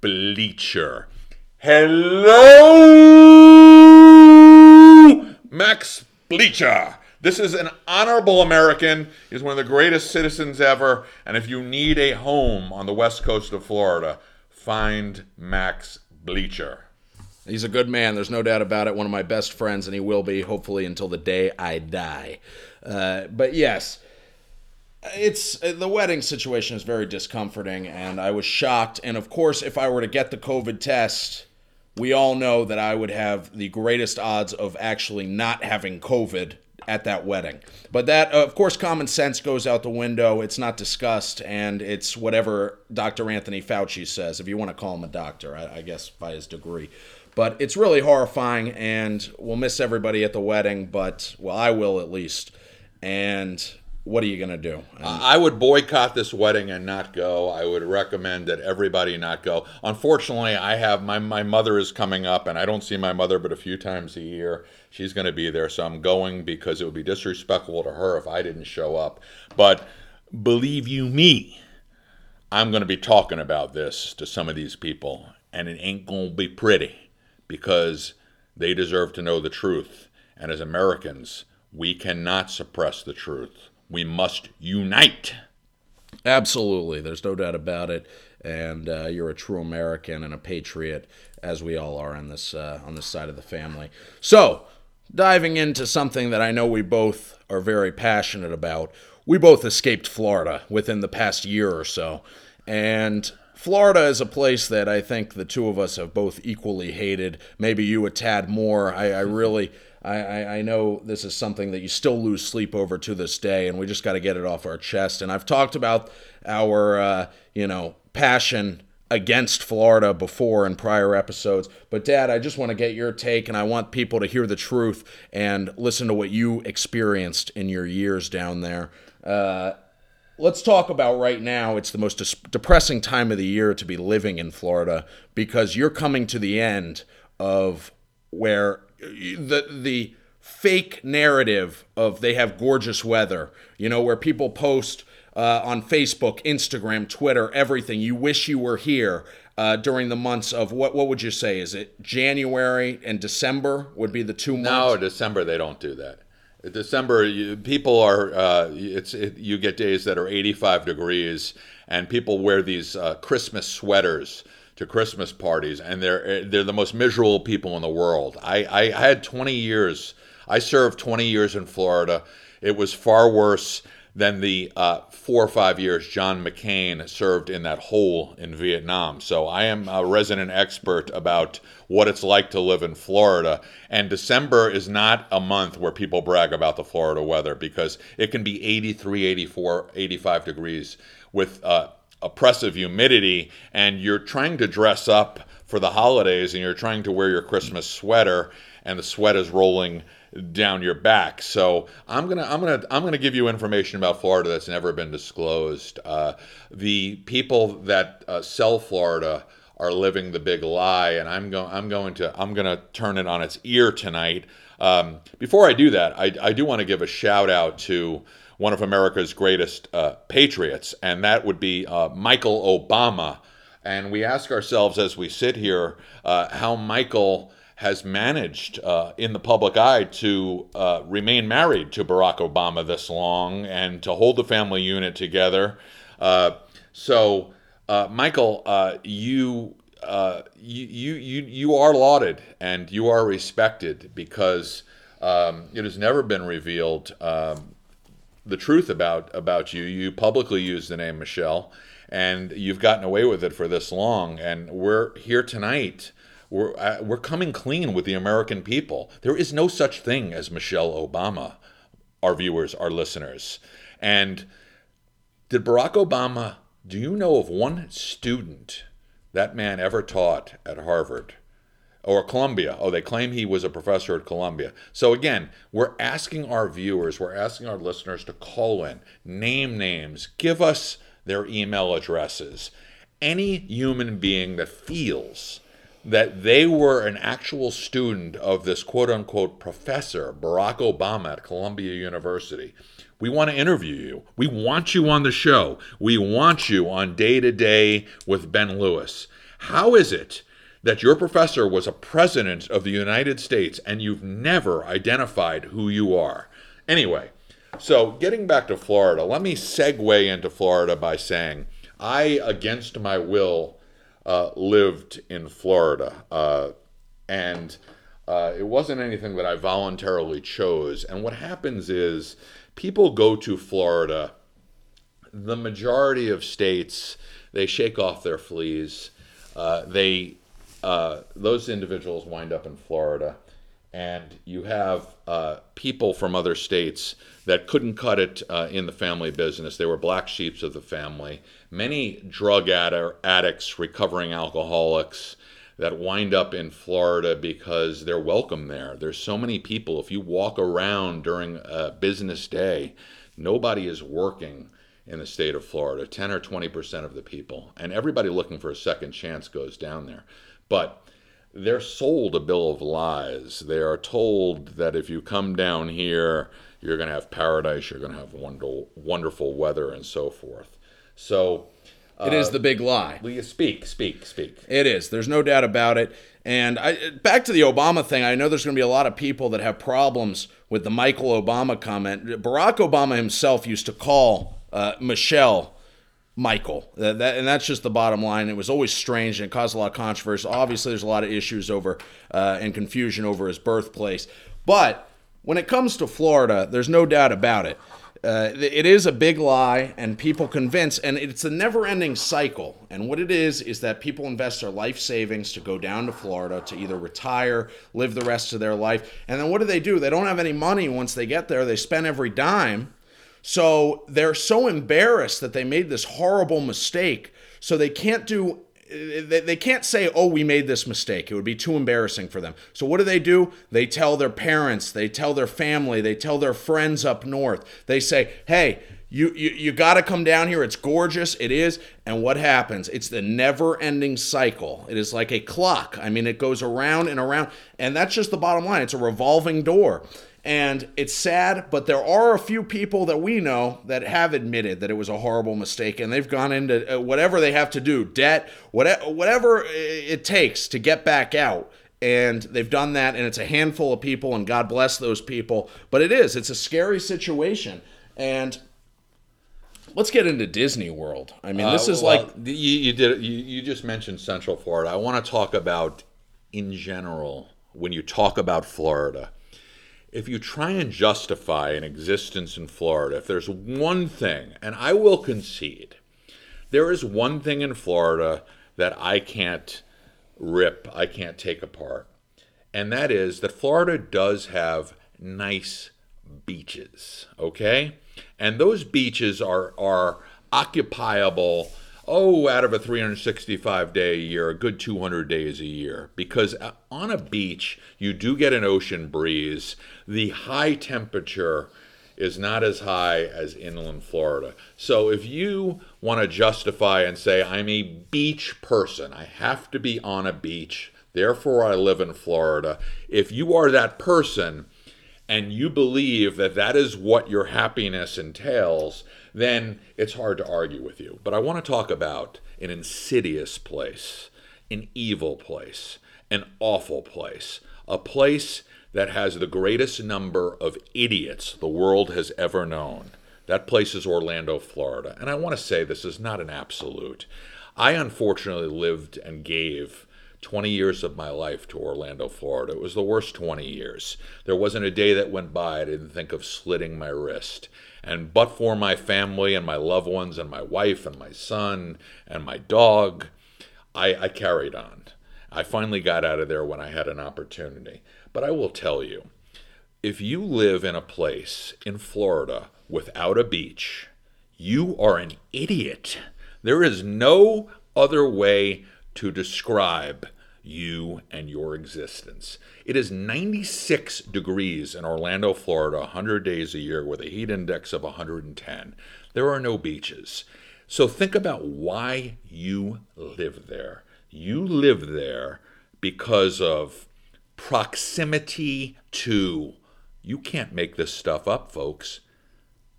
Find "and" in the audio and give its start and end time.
11.24-11.36, 19.86-19.94, 27.86-28.20, 29.04-29.16, 41.44-41.82, 48.70-49.26, 53.00-53.72, 56.72-56.84, 62.48-62.58, 75.52-75.68, 80.36-80.50, 88.44-88.88, 90.24-90.34, 102.66-103.30, 113.68-113.78, 115.22-115.30, 123.48-123.56, 125.32-125.72, 153.04-153.20, 161.88-162.08, 165.80-166.02, 183.88-184.10, 193.72-194.00, 196.54-196.62, 198.84-198.98, 211.12-211.28, 221.02-221.24, 223.84-224.12, 233.66-234.00, 242.60-242.92, 252.08-252.52, 254.38-254.70, 263.98-264.46, 303.86-304.02, 317.28-317.76, 321.04-321.22, 333.92-334.38, 357.76-357.92, 369.92-370.06, 376.42-376.78, 387.36-387.46, 389.40-389.46, 392.60-392.72, 399.96-400.16, 400.98-401.18, 402.88-403.08, 409.26-409.40, 432.06-432.22, 437.08-437.20, 437.78-437.94, 440.44-440.88, 446.00-446.12, 452.00-452.42, 453.14-453.24, 454.34-454.44, 458.16-458.58, 470.70-470.92, 474.60-474.74, 482.74-482.92, 488.38-488.58, 507.02-507.16, 515.28-515.52, 535.20-535.28, 539.18-539.44, 548.04-548.34, 549.54-549.64, 550.38-550.50, 551.06-551.18, 552.26-552.44, 571.30-571.50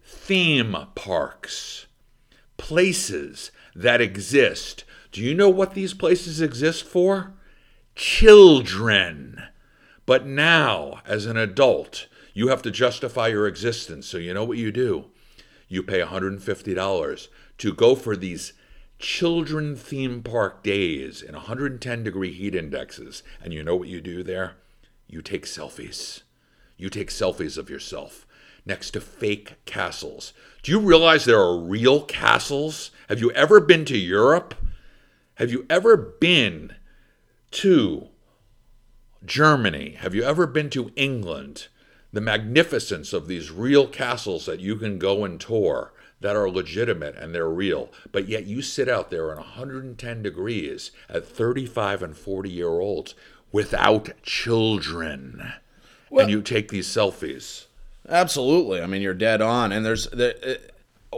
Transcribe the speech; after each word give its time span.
theme 0.04 0.76
parks, 0.96 1.86
places 2.58 3.52
that 3.76 4.02
exist 4.02 4.84
do 5.14 5.22
you 5.22 5.36
know 5.36 5.50
what 5.50 5.76
these 5.76 5.94
places 5.94 6.42
exist 6.42 6.84
for? 6.84 7.34
Children. 7.96 9.44
But 10.06 10.26
now, 10.26 11.02
as 11.06 11.26
an 11.26 11.38
adult, 11.38 12.08
you 12.34 12.48
have 12.48 12.62
to 12.64 12.72
justify 12.72 13.28
your 13.28 13.48
existence. 13.48 14.08
So 14.08 14.18
you 14.18 14.34
know 14.34 14.44
what 14.44 14.58
you 14.58 14.72
do? 14.72 15.06
You 15.68 15.84
pay 15.84 16.02
$150 16.02 17.28
to 17.58 17.74
go 17.74 17.96
for 17.96 18.16
these 18.16 18.54
children 19.00 19.76
theme 19.76 20.24
park 20.24 20.64
days 20.64 21.22
in 21.22 21.34
110 21.36 22.04
degree 22.04 22.32
heat 22.32 22.56
indexes. 22.56 23.24
And 23.42 23.54
you 23.54 23.64
know 23.64 23.76
what 23.76 23.88
you 23.88 24.02
do 24.02 24.24
there? 24.24 24.56
You 25.08 25.22
take 25.22 25.46
selfies. 25.46 26.24
You 26.78 26.90
take 26.90 27.10
selfies 27.10 27.58
of 27.58 27.70
yourself 27.70 28.26
next 28.66 28.92
to 28.92 29.02
fake 29.02 29.56
castles. 29.66 30.34
Do 30.64 30.72
you 30.72 30.80
realize 30.80 31.26
there 31.26 31.40
are 31.40 31.58
real 31.58 32.02
castles? 32.02 32.92
Have 33.10 33.20
you 33.20 33.32
ever 33.32 33.60
been 33.60 33.86
to 33.86 33.98
Europe? 33.98 34.56
Have 35.36 35.52
you 35.52 35.66
ever 35.70 35.98
been 35.98 36.76
to 37.54 38.10
Germany? 39.26 39.96
Have 40.00 40.14
you 40.14 40.24
ever 40.24 40.46
been 40.46 40.70
to 40.72 40.92
England? 40.96 41.68
The 42.12 42.22
magnificence 42.22 43.14
of 43.14 43.28
these 43.28 43.52
real 43.52 43.88
castles 43.88 44.46
that 44.46 44.60
you 44.60 44.76
can 44.76 45.00
go 45.00 45.26
and 45.26 45.40
tour 45.40 45.94
that 46.22 46.36
are 46.36 46.50
legitimate 46.50 47.16
and 47.16 47.34
they're 47.34 47.50
real, 47.50 47.92
but 48.12 48.28
yet 48.28 48.46
you 48.46 48.62
sit 48.62 48.88
out 48.88 49.12
there 49.12 49.32
in 49.32 49.38
110 49.38 50.24
degrees 50.24 50.92
at 51.10 51.28
35 51.28 52.04
and 52.04 52.18
40 52.18 52.50
year 52.50 52.70
olds 52.70 53.16
without 53.52 54.10
children. 54.24 55.54
Well, 56.10 56.24
and 56.24 56.32
you 56.32 56.42
take 56.42 56.70
these 56.70 56.88
selfies. 56.88 57.66
Absolutely. 58.08 58.82
I 58.82 58.86
mean, 58.86 59.02
you're 59.02 59.14
dead 59.14 59.42
on. 59.42 59.72
And 59.72 59.86
there's 59.86 60.08
the, 60.08 60.60
uh, 61.12 61.18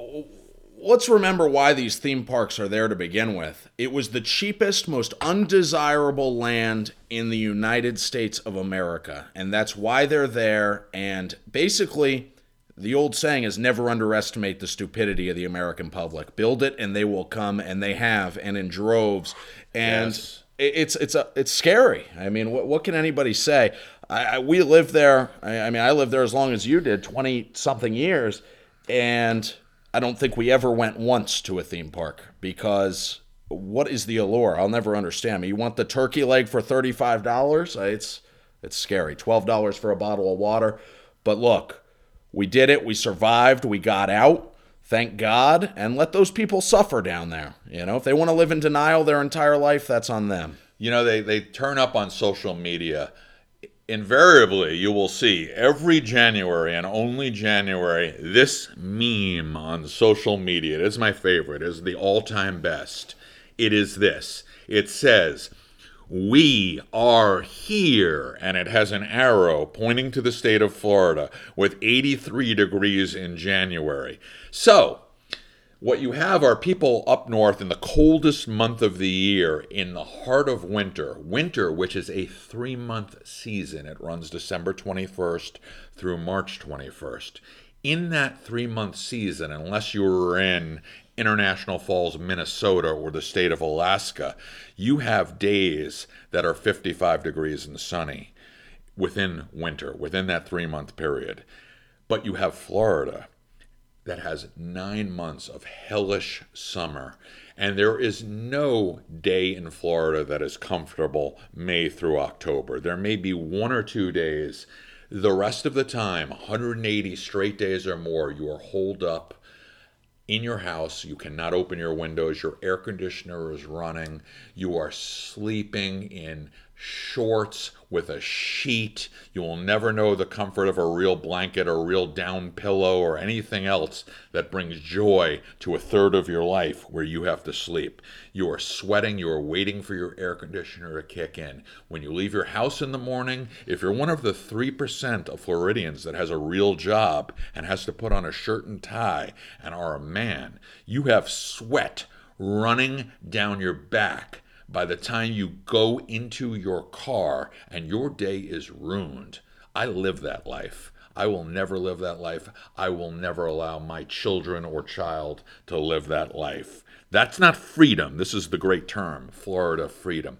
let's 0.81 1.09
remember 1.09 1.47
why 1.47 1.73
these 1.73 1.97
theme 1.97 2.23
parks 2.23 2.59
are 2.59 2.67
there 2.67 2.87
to 2.87 2.95
begin 2.95 3.35
with. 3.35 3.69
It 3.77 3.91
was 3.91 4.09
the 4.09 4.21
cheapest, 4.21 4.87
most 4.87 5.13
undesirable 5.21 6.35
land 6.35 6.93
in 7.09 7.29
the 7.29 7.37
United 7.37 7.99
States 7.99 8.39
of 8.39 8.55
America, 8.55 9.27
and 9.35 9.53
that's 9.53 9.75
why 9.75 10.05
they're 10.05 10.27
there. 10.27 10.85
And 10.93 11.35
basically, 11.51 12.33
the 12.77 12.93
old 12.93 13.15
saying 13.15 13.43
is 13.43 13.57
never 13.57 13.89
underestimate 13.89 14.59
the 14.59 14.67
stupidity 14.67 15.29
of 15.29 15.35
the 15.35 15.45
American 15.45 15.89
public. 15.89 16.35
Build 16.35 16.61
it, 16.61 16.75
and 16.77 16.95
they 16.95 17.05
will 17.05 17.25
come, 17.25 17.59
and 17.59 17.81
they 17.81 17.95
have, 17.95 18.37
and 18.37 18.57
in 18.57 18.67
droves. 18.67 19.33
And 19.73 20.11
yes. 20.11 20.43
it's 20.57 20.95
it's 20.95 21.15
a 21.15 21.27
it's 21.35 21.51
scary. 21.51 22.05
I 22.17 22.29
mean, 22.29 22.51
what 22.51 22.67
what 22.67 22.83
can 22.83 22.95
anybody 22.95 23.33
say? 23.33 23.75
I, 24.09 24.25
I, 24.25 24.39
we 24.39 24.61
lived 24.61 24.91
there. 24.91 25.31
I, 25.41 25.61
I 25.61 25.69
mean, 25.69 25.81
I 25.81 25.91
lived 25.91 26.11
there 26.11 26.23
as 26.23 26.33
long 26.33 26.53
as 26.53 26.67
you 26.67 26.79
did, 26.79 27.01
twenty 27.01 27.49
something 27.53 27.93
years, 27.93 28.41
and 28.89 29.53
I 29.95 30.01
don't 30.01 30.19
think 30.19 30.35
we 30.35 30.51
ever 30.51 30.69
went 30.71 30.99
once 30.99 31.39
to 31.43 31.57
a 31.57 31.63
theme 31.63 31.89
park 31.89 32.21
because 32.41 33.21
what 33.47 33.87
is 33.87 34.05
the 34.05 34.17
allure? 34.17 34.59
I'll 34.59 34.67
never 34.67 34.93
understand. 34.93 35.45
You 35.45 35.55
want 35.55 35.77
the 35.77 35.85
turkey 35.85 36.25
leg 36.25 36.49
for 36.49 36.61
thirty 36.61 36.91
five 36.91 37.23
dollars? 37.23 37.77
Eh, 37.77 37.85
it's 37.85 38.19
it's 38.61 38.75
scary. 38.75 39.15
Twelve 39.15 39.45
dollars 39.45 39.77
for 39.77 39.91
a 39.91 39.95
bottle 39.95 40.33
of 40.33 40.37
water. 40.37 40.79
But 41.23 41.37
look, 41.37 41.81
we 42.33 42.45
did 42.45 42.69
it. 42.69 42.83
We 42.83 42.93
survived. 42.93 43.63
We 43.63 43.79
got 43.79 44.09
out. 44.09 44.53
Thank 44.83 45.15
God. 45.15 45.71
And 45.77 45.95
let 45.95 46.11
those 46.11 46.29
people 46.29 46.59
suffer 46.59 47.01
down 47.01 47.29
there. 47.29 47.55
You 47.65 47.85
know, 47.85 47.95
if 47.95 48.03
they 48.03 48.11
want 48.11 48.27
to 48.27 48.35
live 48.35 48.51
in 48.51 48.59
denial 48.59 49.05
their 49.05 49.21
entire 49.21 49.55
life, 49.55 49.87
that's 49.87 50.09
on 50.09 50.27
them. 50.27 50.57
You 50.77 50.91
know, 50.91 51.05
they, 51.05 51.21
they 51.21 51.39
turn 51.39 51.77
up 51.77 51.95
on 51.95 52.09
social 52.09 52.53
media 52.53 53.13
invariably 53.87 54.75
you 54.75 54.91
will 54.91 55.07
see 55.07 55.51
every 55.51 56.01
January 56.01 56.75
and 56.75 56.85
only 56.85 57.29
January 57.29 58.15
this 58.19 58.69
meme 58.75 59.55
on 59.55 59.87
social 59.87 60.37
media. 60.37 60.79
It 60.79 60.85
is 60.85 60.97
my 60.97 61.11
favorite, 61.11 61.61
it 61.61 61.67
is 61.67 61.83
the 61.83 61.95
all 61.95 62.21
time 62.21 62.61
best. 62.61 63.15
It 63.57 63.71
is 63.71 63.95
this 63.95 64.43
it 64.67 64.89
says, 64.89 65.49
we 66.09 66.81
are 66.93 67.41
here. 67.41 68.37
And 68.41 68.57
it 68.57 68.67
has 68.67 68.91
an 68.91 69.03
arrow 69.03 69.65
pointing 69.65 70.11
to 70.11 70.21
the 70.21 70.31
state 70.31 70.61
of 70.61 70.73
Florida 70.73 71.29
with 71.55 71.77
83 71.81 72.53
degrees 72.53 73.15
in 73.15 73.37
January. 73.37 74.19
So, 74.51 75.01
what 75.85 76.01
you 76.01 76.13
have 76.13 76.43
are 76.43 76.55
people 76.55 77.03
up 77.05 77.29
north 77.29 77.61
in 77.61 77.69
the 77.69 77.75
coldest 77.75 78.47
month 78.47 78.81
of 78.81 78.97
the 78.97 79.07
year, 79.07 79.59
in 79.69 79.93
the 79.93 80.03
heart 80.03 80.49
of 80.49 80.63
winter. 80.63 81.15
Winter, 81.19 81.71
which 81.71 81.95
is 81.95 82.09
a 82.09 82.25
three 82.25 82.75
month 82.75 83.15
season, 83.23 83.85
it 83.85 84.01
runs 84.01 84.31
December 84.31 84.73
21st 84.73 85.57
through 85.95 86.17
March 86.17 86.59
21st. 86.59 87.33
In 87.83 88.09
that 88.09 88.43
three 88.43 88.65
month 88.65 88.95
season, 88.95 89.51
unless 89.51 89.93
you 89.93 90.01
were 90.01 90.39
in 90.39 90.81
International 91.17 91.77
Falls, 91.77 92.17
Minnesota, 92.17 92.89
or 92.89 93.11
the 93.11 93.21
state 93.21 93.51
of 93.51 93.61
Alaska, 93.61 94.35
you 94.75 94.97
have 94.97 95.37
days 95.37 96.07
that 96.31 96.45
are 96.45 96.55
55 96.55 97.21
degrees 97.21 97.67
and 97.67 97.79
sunny 97.79 98.33
within 98.97 99.49
winter, 99.53 99.95
within 99.95 100.25
that 100.25 100.49
three 100.49 100.65
month 100.65 100.95
period. 100.95 101.43
But 102.07 102.25
you 102.25 102.33
have 102.33 102.55
Florida 102.55 103.27
that 104.05 104.19
has 104.19 104.47
nine 104.55 105.11
months 105.11 105.49
of 105.49 105.63
hellish 105.63 106.43
summer. 106.53 107.17
And 107.57 107.77
there 107.77 107.99
is 107.99 108.23
no 108.23 109.01
day 109.21 109.55
in 109.55 109.71
Florida 109.71 110.23
that 110.25 110.41
is 110.41 110.57
comfortable 110.57 111.39
May 111.53 111.89
through 111.89 112.19
October. 112.19 112.79
There 112.79 112.97
may 112.97 113.15
be 113.15 113.33
one 113.33 113.71
or 113.71 113.83
two 113.83 114.11
days. 114.11 114.67
The 115.09 115.33
rest 115.33 115.65
of 115.65 115.73
the 115.73 115.83
time, 115.83 116.29
180 116.29 117.15
straight 117.15 117.57
days 117.57 117.87
or 117.87 117.97
more, 117.97 118.31
you 118.31 118.49
are 118.51 118.59
holed 118.59 119.03
up 119.03 119.33
in 120.27 120.43
your 120.43 120.59
house. 120.59 121.05
You 121.05 121.15
cannot 121.15 121.53
open 121.53 121.79
your 121.79 121.93
windows. 121.93 122.43
Your 122.43 122.57
air 122.61 122.77
conditioner 122.77 123.51
is 123.51 123.65
running. 123.65 124.21
You 124.53 124.75
are 124.77 124.91
sleeping 124.91 126.11
in 126.11 126.51
shorts 126.75 127.71
with 127.95 128.09
a 128.09 128.19
sheet. 128.19 129.07
You 129.31 129.41
will 129.41 129.55
never 129.55 129.93
know 129.93 130.15
the 130.15 130.25
comfort 130.25 130.67
of 130.67 130.77
a 130.77 130.85
real 130.85 131.15
blanket 131.15 131.65
or 131.65 131.75
a 131.75 131.85
real 131.85 132.07
down 132.07 132.51
pillow 132.51 132.99
or 132.99 133.17
anything 133.17 133.65
else 133.65 134.03
that 134.33 134.51
brings 134.51 134.81
joy 134.81 135.39
to 135.59 135.75
a 135.75 135.79
third 135.79 136.13
of 136.13 136.27
your 136.27 136.43
life 136.43 136.89
where 136.89 137.05
you 137.05 137.23
have 137.23 137.41
to 137.45 137.53
sleep. 137.53 138.01
You 138.33 138.49
are 138.51 138.59
sweating, 138.59 139.17
you 139.17 139.29
are 139.29 139.39
waiting 139.39 139.81
for 139.81 139.95
your 139.95 140.13
air 140.17 140.35
conditioner 140.35 141.01
to 141.01 141.07
kick 141.07 141.37
in. 141.37 141.63
When 141.87 142.03
you 142.03 142.11
leave 142.11 142.33
your 142.33 142.43
house 142.43 142.81
in 142.81 142.91
the 142.91 142.97
morning, 142.97 143.47
if 143.65 143.81
you're 143.81 143.93
one 143.93 144.09
of 144.09 144.23
the 144.23 144.33
3% 144.33 145.29
of 145.29 145.39
Floridians 145.39 146.03
that 146.03 146.15
has 146.15 146.29
a 146.29 146.37
real 146.37 146.75
job 146.75 147.31
and 147.55 147.65
has 147.65 147.85
to 147.85 147.93
put 147.93 148.11
on 148.11 148.25
a 148.25 148.31
shirt 148.33 148.65
and 148.65 148.83
tie 148.83 149.31
and 149.63 149.73
are 149.73 149.95
a 149.95 150.01
man, 150.01 150.59
you 150.85 151.03
have 151.03 151.29
sweat 151.29 152.07
running 152.37 153.13
down 153.25 153.61
your 153.61 153.73
back 153.73 154.41
by 154.67 154.85
the 154.85 154.95
time 154.95 155.31
you 155.31 155.49
go 155.65 155.99
into 156.07 156.55
your 156.55 156.83
car 156.83 157.51
and 157.69 157.87
your 157.87 158.09
day 158.09 158.39
is 158.39 158.71
ruined. 158.71 159.39
I 159.75 159.85
live 159.85 160.21
that 160.21 160.47
life. 160.47 160.91
I 161.15 161.27
will 161.27 161.45
never 161.45 161.77
live 161.77 161.99
that 161.99 162.19
life. 162.19 162.49
I 162.77 162.89
will 162.89 163.11
never 163.11 163.45
allow 163.45 163.79
my 163.79 164.03
children 164.03 164.65
or 164.65 164.83
child 164.83 165.43
to 165.67 165.77
live 165.79 166.07
that 166.07 166.35
life. 166.35 166.83
That's 167.09 167.39
not 167.39 167.55
freedom. 167.55 168.17
This 168.17 168.33
is 168.33 168.49
the 168.49 168.57
great 168.57 168.87
term, 168.87 169.29
Florida 169.31 169.87
freedom, 169.87 170.39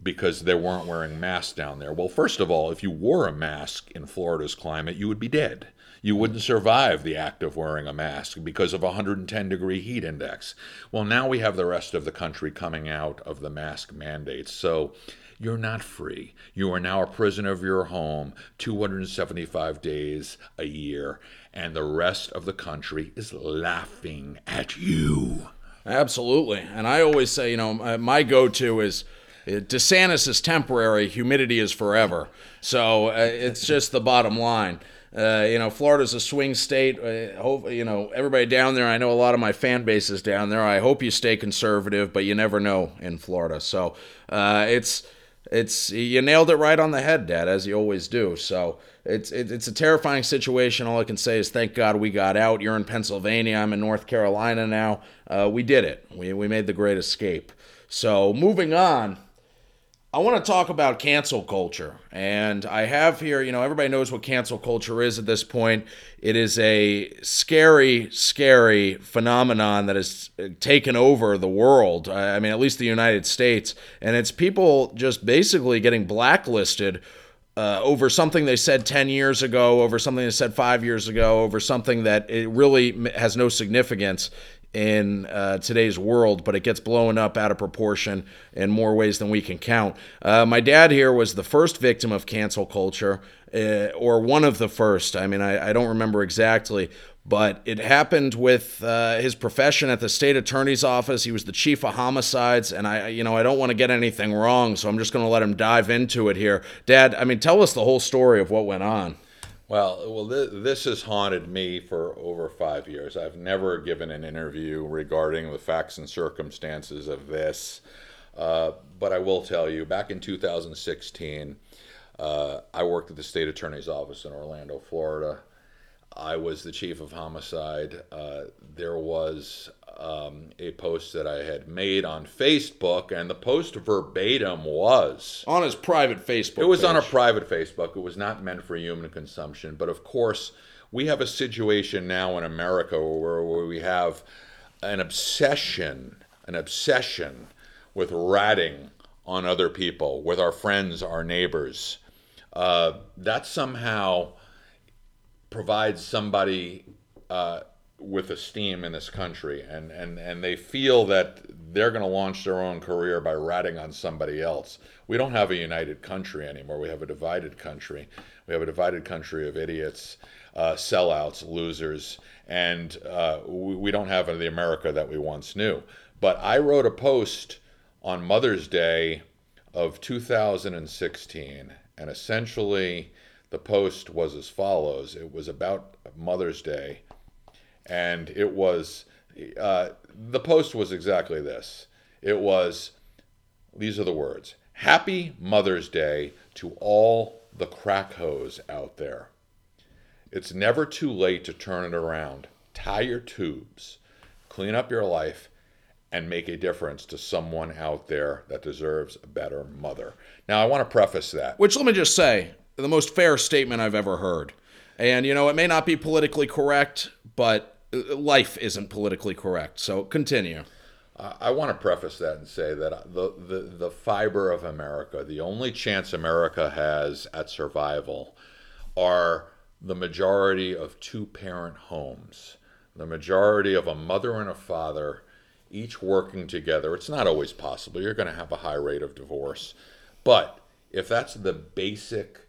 because 0.00 0.42
they 0.42 0.54
weren't 0.54 0.86
wearing 0.86 1.18
masks 1.18 1.52
down 1.52 1.80
there. 1.80 1.92
Well, 1.92 2.08
first 2.08 2.38
of 2.38 2.50
all, 2.50 2.70
if 2.70 2.82
you 2.82 2.90
wore 2.90 3.26
a 3.26 3.32
mask 3.32 3.90
in 3.92 4.06
Florida's 4.06 4.54
climate, 4.54 4.96
you 4.96 5.08
would 5.08 5.18
be 5.18 5.28
dead 5.28 5.68
you 6.02 6.16
wouldn't 6.16 6.42
survive 6.42 7.04
the 7.04 7.16
act 7.16 7.44
of 7.44 7.56
wearing 7.56 7.86
a 7.86 7.92
mask 7.92 8.38
because 8.42 8.72
of 8.72 8.82
a 8.82 8.86
110 8.86 9.48
degree 9.48 9.80
heat 9.80 10.04
index. 10.04 10.56
Well, 10.90 11.04
now 11.04 11.28
we 11.28 11.38
have 11.38 11.56
the 11.56 11.64
rest 11.64 11.94
of 11.94 12.04
the 12.04 12.12
country 12.12 12.50
coming 12.50 12.88
out 12.88 13.20
of 13.20 13.40
the 13.40 13.50
mask 13.50 13.92
mandates. 13.92 14.52
So 14.52 14.92
you're 15.38 15.56
not 15.56 15.82
free. 15.82 16.34
You 16.54 16.72
are 16.72 16.80
now 16.80 17.02
a 17.02 17.06
prisoner 17.06 17.52
of 17.52 17.62
your 17.62 17.84
home 17.84 18.34
275 18.58 19.80
days 19.80 20.38
a 20.58 20.64
year, 20.64 21.20
and 21.54 21.74
the 21.74 21.84
rest 21.84 22.30
of 22.32 22.44
the 22.44 22.52
country 22.52 23.12
is 23.16 23.32
laughing 23.32 24.38
at 24.46 24.76
you. 24.76 25.48
Absolutely. 25.86 26.60
And 26.60 26.86
I 26.86 27.00
always 27.00 27.30
say, 27.30 27.52
you 27.52 27.56
know, 27.56 27.74
my 27.98 28.22
go 28.22 28.48
to 28.48 28.80
is. 28.80 29.04
DeSantis 29.44 30.28
is 30.28 30.40
temporary, 30.40 31.08
humidity 31.08 31.58
is 31.58 31.72
forever. 31.72 32.28
So 32.60 33.08
uh, 33.08 33.28
it's 33.28 33.66
just 33.66 33.90
the 33.90 34.00
bottom 34.00 34.38
line. 34.38 34.78
Uh, 35.16 35.46
you 35.48 35.58
know, 35.58 35.68
Florida's 35.68 36.14
a 36.14 36.20
swing 36.20 36.54
state. 36.54 36.98
Uh, 36.98 37.40
hope, 37.40 37.70
you 37.70 37.84
know, 37.84 38.10
everybody 38.14 38.46
down 38.46 38.74
there, 38.74 38.86
I 38.86 38.96
know 38.96 39.10
a 39.10 39.14
lot 39.14 39.34
of 39.34 39.40
my 39.40 39.52
fan 39.52 39.84
base 39.84 40.08
is 40.08 40.22
down 40.22 40.48
there. 40.48 40.62
I 40.62 40.78
hope 40.78 41.02
you 41.02 41.10
stay 41.10 41.36
conservative, 41.36 42.12
but 42.12 42.24
you 42.24 42.34
never 42.34 42.60
know 42.60 42.92
in 43.00 43.18
Florida. 43.18 43.60
So 43.60 43.94
uh, 44.30 44.66
it's 44.68 45.02
it's 45.50 45.90
you 45.90 46.22
nailed 46.22 46.48
it 46.48 46.56
right 46.56 46.78
on 46.78 46.92
the 46.92 47.02
head, 47.02 47.26
Dad, 47.26 47.46
as 47.46 47.66
you 47.66 47.74
always 47.74 48.08
do. 48.08 48.36
So 48.36 48.78
it's 49.04 49.30
it's 49.32 49.66
a 49.66 49.72
terrifying 49.72 50.22
situation. 50.22 50.86
All 50.86 51.00
I 51.00 51.04
can 51.04 51.18
say 51.18 51.38
is 51.38 51.50
thank 51.50 51.74
God 51.74 51.96
we 51.96 52.10
got 52.10 52.36
out. 52.36 52.62
You're 52.62 52.76
in 52.76 52.84
Pennsylvania. 52.84 53.56
I'm 53.56 53.74
in 53.74 53.80
North 53.80 54.06
Carolina 54.06 54.66
now. 54.66 55.02
Uh, 55.26 55.50
we 55.52 55.62
did 55.62 55.84
it. 55.84 56.06
We 56.14 56.32
we 56.32 56.48
made 56.48 56.66
the 56.66 56.72
great 56.72 56.96
escape. 56.96 57.52
So 57.88 58.32
moving 58.32 58.72
on. 58.72 59.18
I 60.14 60.18
want 60.18 60.44
to 60.44 60.52
talk 60.52 60.68
about 60.68 60.98
cancel 60.98 61.42
culture. 61.42 61.96
And 62.10 62.66
I 62.66 62.82
have 62.82 63.18
here, 63.18 63.40
you 63.40 63.50
know, 63.50 63.62
everybody 63.62 63.88
knows 63.88 64.12
what 64.12 64.20
cancel 64.22 64.58
culture 64.58 65.00
is 65.00 65.18
at 65.18 65.24
this 65.24 65.42
point. 65.42 65.86
It 66.18 66.36
is 66.36 66.58
a 66.58 67.10
scary, 67.22 68.10
scary 68.10 68.96
phenomenon 68.96 69.86
that 69.86 69.96
has 69.96 70.28
taken 70.60 70.96
over 70.96 71.38
the 71.38 71.48
world. 71.48 72.10
I 72.10 72.38
mean, 72.40 72.52
at 72.52 72.60
least 72.60 72.78
the 72.78 72.84
United 72.84 73.24
States. 73.24 73.74
And 74.02 74.14
it's 74.14 74.30
people 74.30 74.92
just 74.94 75.24
basically 75.24 75.80
getting 75.80 76.04
blacklisted 76.04 77.00
uh, 77.56 77.80
over 77.82 78.10
something 78.10 78.44
they 78.44 78.56
said 78.56 78.84
10 78.84 79.08
years 79.08 79.42
ago, 79.42 79.80
over 79.80 79.98
something 79.98 80.26
they 80.26 80.30
said 80.30 80.52
five 80.52 80.84
years 80.84 81.08
ago, 81.08 81.42
over 81.42 81.58
something 81.58 82.04
that 82.04 82.28
it 82.28 82.48
really 82.48 83.10
has 83.12 83.34
no 83.34 83.48
significance 83.48 84.30
in 84.74 85.26
uh, 85.26 85.58
today's 85.58 85.98
world, 85.98 86.44
but 86.44 86.54
it 86.54 86.62
gets 86.62 86.80
blown 86.80 87.18
up 87.18 87.36
out 87.36 87.50
of 87.50 87.58
proportion 87.58 88.24
in 88.52 88.70
more 88.70 88.94
ways 88.94 89.18
than 89.18 89.28
we 89.28 89.42
can 89.42 89.58
count. 89.58 89.96
Uh, 90.22 90.46
my 90.46 90.60
dad 90.60 90.90
here 90.90 91.12
was 91.12 91.34
the 91.34 91.42
first 91.42 91.78
victim 91.78 92.10
of 92.10 92.24
cancel 92.24 92.64
culture, 92.64 93.20
uh, 93.54 93.88
or 93.94 94.20
one 94.20 94.44
of 94.44 94.58
the 94.58 94.68
first. 94.68 95.14
I 95.14 95.26
mean, 95.26 95.42
I, 95.42 95.68
I, 95.68 95.72
don't 95.74 95.88
remember 95.88 96.22
exactly, 96.22 96.90
but 97.26 97.60
it 97.66 97.78
happened 97.78 98.34
with 98.34 98.82
uh, 98.82 99.18
his 99.18 99.34
profession 99.34 99.90
at 99.90 100.00
the 100.00 100.08
state 100.08 100.36
attorney's 100.36 100.82
office. 100.82 101.24
He 101.24 101.32
was 101.32 101.44
the 101.44 101.52
chief 101.52 101.84
of 101.84 101.94
homicides, 101.94 102.72
and 102.72 102.86
I, 102.86 103.08
you 103.08 103.22
know, 103.24 103.36
I 103.36 103.42
don't 103.42 103.58
want 103.58 103.68
to 103.68 103.74
get 103.74 103.90
anything 103.90 104.32
wrong, 104.32 104.76
so 104.76 104.88
I'm 104.88 104.98
just 104.98 105.12
going 105.12 105.24
to 105.24 105.28
let 105.28 105.42
him 105.42 105.54
dive 105.54 105.90
into 105.90 106.30
it 106.30 106.36
here. 106.36 106.62
Dad, 106.86 107.14
I 107.14 107.24
mean, 107.24 107.40
tell 107.40 107.62
us 107.62 107.74
the 107.74 107.84
whole 107.84 108.00
story 108.00 108.40
of 108.40 108.50
what 108.50 108.64
went 108.64 108.82
on. 108.82 109.16
Well, 109.72 110.12
well, 110.12 110.28
th- 110.28 110.50
this 110.52 110.84
has 110.84 111.00
haunted 111.00 111.48
me 111.48 111.80
for 111.80 112.14
over 112.18 112.50
five 112.50 112.86
years. 112.86 113.16
I've 113.16 113.36
never 113.36 113.78
given 113.78 114.10
an 114.10 114.22
interview 114.22 114.84
regarding 114.84 115.50
the 115.50 115.58
facts 115.58 115.96
and 115.96 116.06
circumstances 116.06 117.08
of 117.08 117.26
this, 117.26 117.80
uh, 118.36 118.72
but 119.00 119.14
I 119.14 119.18
will 119.18 119.40
tell 119.42 119.70
you. 119.70 119.86
Back 119.86 120.10
in 120.10 120.20
2016, 120.20 121.56
uh, 122.18 122.60
I 122.74 122.82
worked 122.82 123.12
at 123.12 123.16
the 123.16 123.22
state 123.22 123.48
attorney's 123.48 123.88
office 123.88 124.26
in 124.26 124.34
Orlando, 124.34 124.78
Florida. 124.78 125.40
I 126.14 126.36
was 126.36 126.62
the 126.62 126.70
chief 126.70 127.00
of 127.00 127.12
homicide. 127.12 128.02
Uh, 128.12 128.42
there 128.76 128.98
was 128.98 129.70
um, 129.98 130.50
a 130.58 130.72
post 130.72 131.12
that 131.12 131.26
I 131.26 131.44
had 131.44 131.68
made 131.68 132.04
on 132.04 132.26
Facebook, 132.26 133.12
and 133.12 133.28
the 133.28 133.34
post 133.34 133.74
verbatim 133.74 134.64
was 134.64 135.44
on 135.46 135.62
his 135.62 135.74
private 135.74 136.26
Facebook. 136.26 136.58
It 136.58 136.68
was 136.68 136.80
page. 136.80 136.88
on 136.88 136.96
a 136.96 137.02
private 137.02 137.48
Facebook. 137.48 137.96
It 137.96 138.00
was 138.00 138.16
not 138.16 138.42
meant 138.42 138.64
for 138.64 138.76
human 138.76 139.10
consumption. 139.10 139.74
But 139.76 139.88
of 139.88 140.04
course, 140.04 140.52
we 140.90 141.06
have 141.06 141.20
a 141.20 141.26
situation 141.26 142.06
now 142.06 142.36
in 142.38 142.44
America 142.44 142.98
where, 142.98 143.42
where 143.42 143.66
we 143.66 143.80
have 143.80 144.22
an 144.82 145.00
obsession, 145.00 146.16
an 146.46 146.54
obsession 146.54 147.48
with 147.94 148.10
ratting 148.12 148.90
on 149.24 149.46
other 149.46 149.68
people, 149.68 150.22
with 150.22 150.40
our 150.40 150.52
friends, 150.52 151.02
our 151.02 151.22
neighbors. 151.22 151.98
Uh, 152.52 152.94
that 153.16 153.46
somehow 153.46 154.32
provides 155.50 156.04
somebody. 156.04 156.84
Uh, 157.30 157.60
with 158.02 158.30
esteem 158.30 158.84
in 158.84 158.92
this 158.92 159.08
country, 159.08 159.62
and, 159.62 159.90
and, 159.90 160.18
and 160.18 160.42
they 160.42 160.56
feel 160.56 161.04
that 161.06 161.40
they're 161.72 161.90
going 161.90 162.02
to 162.02 162.08
launch 162.08 162.44
their 162.44 162.60
own 162.60 162.80
career 162.80 163.20
by 163.20 163.32
ratting 163.32 163.78
on 163.78 163.92
somebody 163.92 164.42
else. 164.42 164.78
We 165.06 165.16
don't 165.16 165.32
have 165.32 165.50
a 165.50 165.56
united 165.56 166.02
country 166.02 166.46
anymore. 166.46 166.78
We 166.78 166.88
have 166.88 167.02
a 167.02 167.06
divided 167.06 167.58
country. 167.58 168.08
We 168.46 168.52
have 168.52 168.62
a 168.62 168.66
divided 168.66 169.04
country 169.04 169.48
of 169.48 169.56
idiots, 169.56 170.18
uh, 170.54 170.74
sellouts, 170.74 171.48
losers, 171.48 172.18
and 172.46 172.96
uh, 173.08 173.40
we, 173.46 173.76
we 173.76 173.90
don't 173.90 174.08
have 174.08 174.26
the 174.26 174.48
America 174.48 174.92
that 174.92 175.08
we 175.08 175.18
once 175.18 175.56
knew. 175.56 175.82
But 176.20 176.38
I 176.40 176.58
wrote 176.58 176.86
a 176.86 176.90
post 176.90 177.60
on 178.02 178.24
Mother's 178.24 178.68
Day 178.68 179.22
of 179.72 180.00
2016, 180.00 181.72
and 181.96 182.10
essentially 182.10 183.12
the 183.50 183.58
post 183.58 184.10
was 184.10 184.34
as 184.34 184.48
follows 184.48 185.14
it 185.14 185.32
was 185.32 185.46
about 185.46 185.94
Mother's 186.16 186.62
Day 186.62 187.00
and 187.86 188.30
it 188.30 188.52
was 188.52 189.04
uh, 189.58 189.90
the 190.14 190.40
post 190.40 190.74
was 190.74 190.92
exactly 190.92 191.40
this. 191.40 191.86
It 192.20 192.38
was 192.38 192.92
these 193.74 193.98
are 193.98 194.04
the 194.04 194.12
words: 194.12 194.54
"Happy 194.72 195.34
Mother's 195.40 195.88
Day 195.88 196.34
to 196.54 196.76
all 196.80 197.42
the 197.56 197.66
crack 197.66 198.14
out 198.68 198.96
there. 198.96 199.28
It's 200.30 200.54
never 200.54 200.86
too 200.86 201.10
late 201.10 201.44
to 201.44 201.52
turn 201.52 201.84
it 201.84 201.94
around. 201.94 202.48
Tie 202.74 203.02
your 203.02 203.20
tubes, 203.20 203.98
clean 204.48 204.74
up 204.74 204.90
your 204.90 205.04
life." 205.04 205.48
And 206.14 206.28
make 206.28 206.46
a 206.46 206.58
difference 206.58 207.06
to 207.06 207.16
someone 207.16 207.72
out 207.78 208.06
there 208.06 208.44
that 208.48 208.60
deserves 208.60 209.16
a 209.22 209.26
better 209.26 209.64
mother. 209.64 210.12
Now, 210.46 210.60
I 210.60 210.66
want 210.66 210.82
to 210.82 210.92
preface 210.92 211.30
that. 211.30 211.58
Which, 211.58 211.74
let 211.74 211.86
me 211.86 211.92
just 211.94 212.14
say, 212.14 212.50
the 212.76 212.86
most 212.86 213.14
fair 213.14 213.38
statement 213.38 213.80
I've 213.80 213.94
ever 213.94 214.18
heard. 214.18 214.52
And, 214.98 215.24
you 215.24 215.32
know, 215.32 215.48
it 215.48 215.56
may 215.56 215.66
not 215.66 215.86
be 215.86 215.96
politically 215.96 216.46
correct, 216.46 217.12
but 217.34 217.71
life 217.92 218.56
isn't 218.58 218.88
politically 218.90 219.34
correct. 219.34 219.80
So 219.80 220.04
continue. 220.04 220.64
I 221.16 221.50
want 221.50 221.70
to 221.70 221.74
preface 221.74 222.18
that 222.18 222.38
and 222.38 222.48
say 222.48 222.74
that 222.74 223.12
the, 223.12 223.34
the, 223.38 223.60
the 223.76 223.90
fiber 223.90 224.50
of 224.50 224.64
America, 224.64 225.22
the 225.22 225.40
only 225.40 225.70
chance 225.70 226.12
America 226.12 226.70
has 226.70 227.26
at 227.34 227.50
survival, 227.50 228.34
are 228.96 229.52
the 229.80 229.94
majority 229.94 230.74
of 230.74 230.98
two 231.00 231.26
parent 231.26 231.76
homes, 231.76 232.56
the 232.96 233.06
majority 233.06 233.74
of 233.74 233.86
a 233.86 233.94
mother 233.94 234.40
and 234.40 234.48
a 234.48 234.54
father, 234.54 235.22
each 235.70 236.02
working 236.02 236.46
together. 236.46 236.94
It's 236.94 237.08
not 237.08 237.26
always 237.26 237.52
possible. 237.52 238.00
You're 238.00 238.14
going 238.14 238.28
to 238.28 238.34
have 238.34 238.50
a 238.50 238.56
high 238.56 238.74
rate 238.74 239.02
of 239.02 239.14
divorce. 239.14 239.74
But 240.24 240.60
if 240.90 241.08
that's 241.08 241.34
the 241.34 241.52
basic 241.52 242.40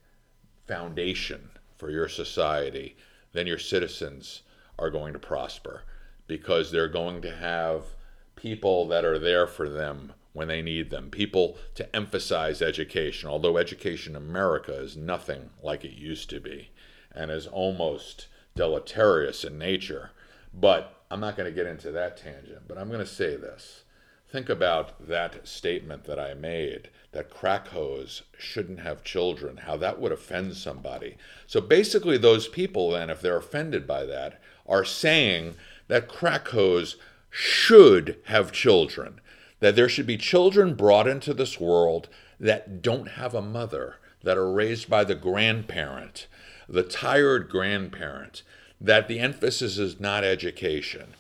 foundation 0.68 1.50
for 1.78 1.90
your 1.90 2.08
society, 2.08 2.96
then 3.34 3.46
your 3.46 3.60
citizens 3.60 4.42
are 4.78 4.90
going 4.90 5.14
to 5.14 5.20
prosper 5.20 5.84
because 6.28 6.72
they're 6.72 6.88
going 6.88 7.22
to 7.22 7.36
have 7.36 7.84
people 8.36 8.88
that 8.88 9.06
are 9.06 9.20
there 9.20 9.48
for 9.48 9.70
them 9.70 10.14
when 10.34 10.48
they 10.48 10.62
need 10.62 10.90
them, 10.90 11.10
people 11.10 11.58
to 11.76 11.96
emphasize 11.96 12.62
education, 12.62 13.30
although 13.30 13.58
education 13.58 14.16
in 14.16 14.24
America 14.24 14.74
is 14.74 14.98
nothing 14.98 15.52
like 15.62 15.86
it 15.86 15.94
used 15.94 16.30
to 16.30 16.40
be 16.40 16.70
and 17.14 17.30
is 17.30 17.46
almost 17.46 18.28
deleterious 18.56 19.44
in 19.44 19.58
nature. 19.58 20.10
But 20.54 21.04
I'm 21.12 21.20
not 21.20 21.38
going 21.38 21.50
to 21.50 21.56
get 21.56 21.68
into 21.68 21.92
that 21.92 22.18
tangent, 22.18 22.68
but 22.68 22.78
I'm 22.78 22.88
going 22.88 23.00
to 23.00 23.06
say 23.06 23.36
this. 23.36 23.84
Think 24.32 24.50
about 24.50 25.08
that 25.08 25.48
statement 25.48 26.06
that 26.06 26.20
I 26.20 26.34
made 26.34 26.90
that 27.12 27.30
crack 27.30 27.68
hoes 27.68 28.24
shouldn't 28.36 28.80
have 28.80 29.04
children, 29.04 29.58
how 29.58 29.78
that 29.78 30.02
would 30.02 30.12
offend 30.12 30.56
somebody. 30.56 31.18
So 31.46 31.62
basically, 31.62 32.18
those 32.18 32.48
people, 32.48 32.90
then, 32.90 33.12
if 33.12 33.22
they're 33.22 33.38
offended 33.38 33.86
by 33.86 34.06
that, 34.06 34.42
are 34.68 34.86
saying 34.86 35.56
that 35.88 36.08
crack 36.08 36.48
hoes 36.50 36.98
should 37.30 38.18
have 38.26 38.52
children, 38.52 39.20
that 39.60 39.76
there 39.76 39.90
should 39.90 40.08
be 40.08 40.18
children 40.18 40.76
brought 40.76 41.08
into 41.08 41.34
this 41.34 41.60
world 41.60 42.10
that 42.40 42.82
don't 42.82 43.12
have 43.12 43.34
a 43.34 43.42
mother, 43.42 43.98
that 44.24 44.38
are 44.38 44.52
raised 44.52 44.90
by 44.90 45.04
the 45.04 45.16
grandparent, 45.16 46.28
the 46.68 46.84
tired 46.84 47.50
grandparent, 47.50 48.44
that 48.80 49.08
the 49.08 49.20
emphasis 49.20 49.78
is 49.78 50.00
not 50.00 50.24
education, 50.24 51.14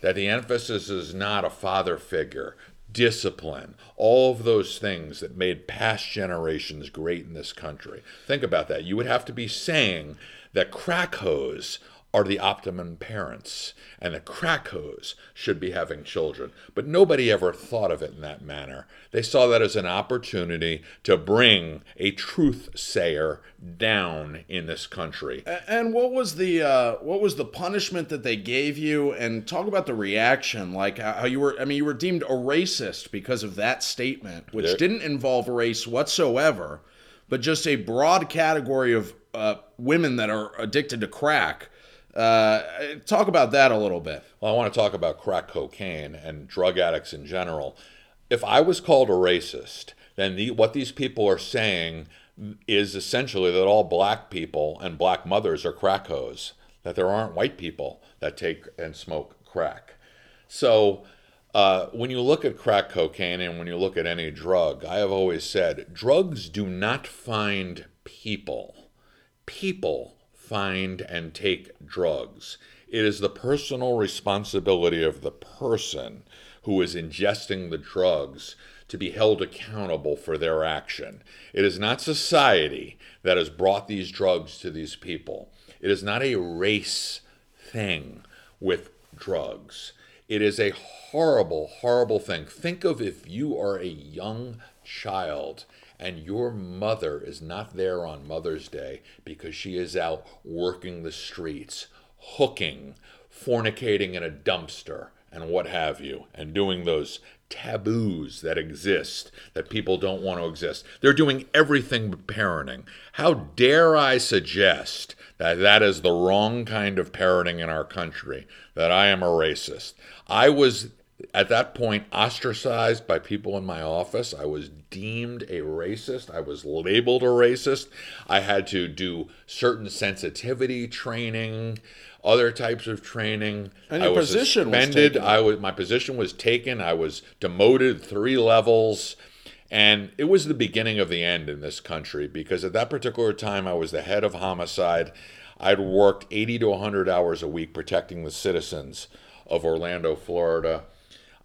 that 0.00 0.14
the 0.14 0.28
emphasis 0.28 0.88
is 0.88 1.14
not 1.14 1.44
a 1.44 1.50
father 1.50 1.98
figure, 1.98 2.56
discipline, 2.90 3.74
all 3.96 4.32
of 4.32 4.44
those 4.44 4.78
things 4.78 5.20
that 5.20 5.36
made 5.36 5.68
past 5.68 6.08
generations 6.08 6.90
great 6.90 7.26
in 7.26 7.34
this 7.34 7.52
country. 7.52 8.02
Think 8.26 8.42
about 8.42 8.68
that. 8.68 8.84
You 8.84 8.96
would 8.96 9.06
have 9.06 9.24
to 9.26 9.32
be 9.32 9.48
saying 9.48 10.16
that 10.52 10.70
crack 10.70 11.16
hoes 11.16 11.78
are 12.14 12.24
the 12.24 12.38
optimum 12.38 12.96
parents, 12.96 13.74
and 14.00 14.14
the 14.14 14.20
crack 14.20 14.68
hoes 14.68 15.14
should 15.34 15.60
be 15.60 15.72
having 15.72 16.02
children. 16.02 16.52
But 16.74 16.86
nobody 16.86 17.30
ever 17.30 17.52
thought 17.52 17.90
of 17.90 18.00
it 18.00 18.14
in 18.14 18.22
that 18.22 18.40
manner. 18.40 18.86
They 19.10 19.20
saw 19.20 19.46
that 19.48 19.60
as 19.60 19.76
an 19.76 19.84
opportunity 19.84 20.82
to 21.02 21.18
bring 21.18 21.82
a 21.98 22.12
truth 22.12 22.70
sayer 22.74 23.42
down 23.76 24.44
in 24.48 24.66
this 24.66 24.86
country. 24.86 25.44
And 25.66 25.92
what 25.92 26.12
was 26.12 26.36
the 26.36 26.62
uh, 26.62 26.92
what 26.96 27.20
was 27.20 27.36
the 27.36 27.44
punishment 27.44 28.08
that 28.08 28.22
they 28.22 28.36
gave 28.36 28.78
you? 28.78 29.12
And 29.12 29.46
talk 29.46 29.66
about 29.66 29.84
the 29.84 29.94
reaction, 29.94 30.72
like 30.72 30.98
how 30.98 31.26
you 31.26 31.40
were. 31.40 31.60
I 31.60 31.66
mean, 31.66 31.76
you 31.76 31.84
were 31.84 31.94
deemed 31.94 32.22
a 32.22 32.26
racist 32.26 33.10
because 33.10 33.42
of 33.42 33.54
that 33.56 33.82
statement, 33.82 34.54
which 34.54 34.66
there, 34.66 34.76
didn't 34.76 35.02
involve 35.02 35.46
race 35.46 35.86
whatsoever, 35.86 36.80
but 37.28 37.42
just 37.42 37.66
a 37.66 37.76
broad 37.76 38.30
category 38.30 38.94
of 38.94 39.12
uh, 39.34 39.56
women 39.76 40.16
that 40.16 40.30
are 40.30 40.52
addicted 40.58 41.02
to 41.02 41.06
crack 41.06 41.68
uh, 42.14 42.62
talk 43.06 43.28
about 43.28 43.50
that 43.52 43.70
a 43.70 43.78
little 43.78 44.00
bit. 44.00 44.24
Well, 44.40 44.52
I 44.52 44.56
want 44.56 44.72
to 44.72 44.78
talk 44.78 44.94
about 44.94 45.20
crack 45.20 45.48
cocaine 45.48 46.14
and 46.14 46.48
drug 46.48 46.78
addicts 46.78 47.12
in 47.12 47.26
general. 47.26 47.76
If 48.30 48.42
I 48.44 48.60
was 48.60 48.80
called 48.80 49.08
a 49.08 49.12
racist, 49.12 49.94
then 50.16 50.36
the, 50.36 50.50
what 50.50 50.72
these 50.72 50.92
people 50.92 51.26
are 51.28 51.38
saying 51.38 52.08
is 52.66 52.94
essentially 52.94 53.50
that 53.52 53.66
all 53.66 53.84
black 53.84 54.30
people 54.30 54.78
and 54.80 54.98
black 54.98 55.26
mothers 55.26 55.64
are 55.64 55.72
crack 55.72 56.06
hoes, 56.08 56.54
that 56.82 56.96
there 56.96 57.10
aren't 57.10 57.34
white 57.34 57.56
people 57.56 58.02
that 58.20 58.36
take 58.36 58.66
and 58.78 58.94
smoke 58.94 59.44
crack. 59.44 59.94
So 60.48 61.04
Uh, 61.54 61.86
when 61.92 62.10
you 62.10 62.20
look 62.20 62.44
at 62.44 62.58
crack 62.58 62.90
cocaine 62.90 63.40
and 63.40 63.58
when 63.58 63.66
you 63.66 63.76
look 63.76 63.96
at 63.96 64.06
any 64.06 64.30
drug, 64.30 64.84
I 64.84 64.98
have 64.98 65.10
always 65.10 65.44
said 65.44 65.86
drugs 65.94 66.50
do 66.50 66.66
not 66.66 67.06
find 67.06 67.86
people. 68.04 68.90
People 69.46 70.17
find 70.48 71.02
and 71.02 71.34
take 71.34 71.70
drugs. 71.86 72.56
It 72.88 73.04
is 73.04 73.20
the 73.20 73.28
personal 73.28 73.98
responsibility 73.98 75.04
of 75.04 75.20
the 75.20 75.30
person 75.30 76.22
who 76.62 76.80
is 76.80 76.94
ingesting 76.94 77.70
the 77.70 77.78
drugs 77.78 78.56
to 78.88 78.96
be 78.96 79.10
held 79.10 79.42
accountable 79.42 80.16
for 80.16 80.38
their 80.38 80.64
action. 80.64 81.22
It 81.52 81.64
is 81.64 81.78
not 81.78 82.00
society 82.00 82.98
that 83.22 83.36
has 83.36 83.50
brought 83.50 83.88
these 83.88 84.10
drugs 84.10 84.58
to 84.58 84.70
these 84.70 84.96
people. 84.96 85.50
It 85.80 85.90
is 85.90 86.02
not 86.02 86.22
a 86.22 86.36
race 86.36 87.20
thing 87.70 88.24
with 88.58 88.90
drugs. 89.14 89.92
It 90.28 90.40
is 90.40 90.58
a 90.58 90.70
horrible, 90.70 91.66
horrible 91.80 92.18
thing. 92.18 92.46
Think 92.46 92.84
of 92.84 93.02
if 93.02 93.28
you 93.28 93.58
are 93.58 93.78
a 93.78 93.86
young 93.86 94.62
child 94.84 95.66
and 95.98 96.18
your 96.18 96.50
mother 96.50 97.20
is 97.20 97.42
not 97.42 97.76
there 97.76 98.06
on 98.06 98.28
Mother's 98.28 98.68
Day 98.68 99.02
because 99.24 99.54
she 99.54 99.76
is 99.76 99.96
out 99.96 100.26
working 100.44 101.02
the 101.02 101.12
streets, 101.12 101.86
hooking, 102.18 102.94
fornicating 103.32 104.14
in 104.14 104.22
a 104.22 104.30
dumpster, 104.30 105.08
and 105.30 105.48
what 105.48 105.66
have 105.66 106.00
you, 106.00 106.24
and 106.34 106.54
doing 106.54 106.84
those 106.84 107.20
taboos 107.50 108.42
that 108.42 108.58
exist 108.58 109.30
that 109.54 109.70
people 109.70 109.96
don't 109.96 110.22
want 110.22 110.40
to 110.40 110.46
exist. 110.46 110.84
They're 111.00 111.12
doing 111.12 111.46
everything 111.54 112.10
but 112.10 112.26
parenting. 112.26 112.84
How 113.12 113.34
dare 113.34 113.96
I 113.96 114.18
suggest 114.18 115.14
that 115.38 115.58
that 115.58 115.82
is 115.82 116.02
the 116.02 116.12
wrong 116.12 116.64
kind 116.64 116.98
of 116.98 117.12
parenting 117.12 117.60
in 117.62 117.70
our 117.70 117.84
country, 117.84 118.46
that 118.74 118.90
I 118.90 119.06
am 119.08 119.22
a 119.22 119.26
racist. 119.26 119.94
I 120.26 120.48
was 120.48 120.88
at 121.34 121.48
that 121.48 121.74
point 121.74 122.04
ostracized 122.12 123.06
by 123.06 123.18
people 123.18 123.56
in 123.56 123.64
my 123.64 123.82
office. 123.82 124.32
I 124.32 124.44
was 124.44 124.68
deemed 124.90 125.42
a 125.42 125.60
racist. 125.60 126.32
I 126.32 126.40
was 126.40 126.64
labeled 126.64 127.22
a 127.22 127.26
racist. 127.26 127.88
I 128.28 128.40
had 128.40 128.66
to 128.68 128.88
do 128.88 129.28
certain 129.46 129.90
sensitivity 129.90 130.86
training 130.86 131.78
other 132.24 132.50
types 132.50 132.86
of 132.86 133.02
training. 133.02 133.70
And 133.90 134.02
your 134.02 134.12
I 134.12 134.14
was 134.14 134.28
position 134.28 134.70
was 134.70 134.84
suspended. 134.84 135.12
taken. 135.14 135.28
I 135.28 135.40
was 135.40 135.60
my 135.60 135.70
position 135.70 136.16
was 136.16 136.32
taken. 136.32 136.80
I 136.80 136.92
was 136.92 137.22
demoted 137.40 138.02
three 138.02 138.36
levels. 138.36 139.16
And 139.70 140.10
it 140.16 140.24
was 140.24 140.46
the 140.46 140.54
beginning 140.54 140.98
of 140.98 141.10
the 141.10 141.22
end 141.22 141.48
in 141.50 141.60
this 141.60 141.78
country 141.80 142.26
because 142.26 142.64
at 142.64 142.72
that 142.72 142.88
particular 142.88 143.32
time 143.32 143.66
I 143.68 143.74
was 143.74 143.90
the 143.90 144.02
head 144.02 144.24
of 144.24 144.34
homicide. 144.34 145.12
I'd 145.60 145.80
worked 145.80 146.26
80 146.30 146.60
to 146.60 146.68
100 146.70 147.08
hours 147.08 147.42
a 147.42 147.48
week 147.48 147.74
protecting 147.74 148.24
the 148.24 148.30
citizens 148.30 149.08
of 149.46 149.64
Orlando, 149.64 150.14
Florida. 150.14 150.84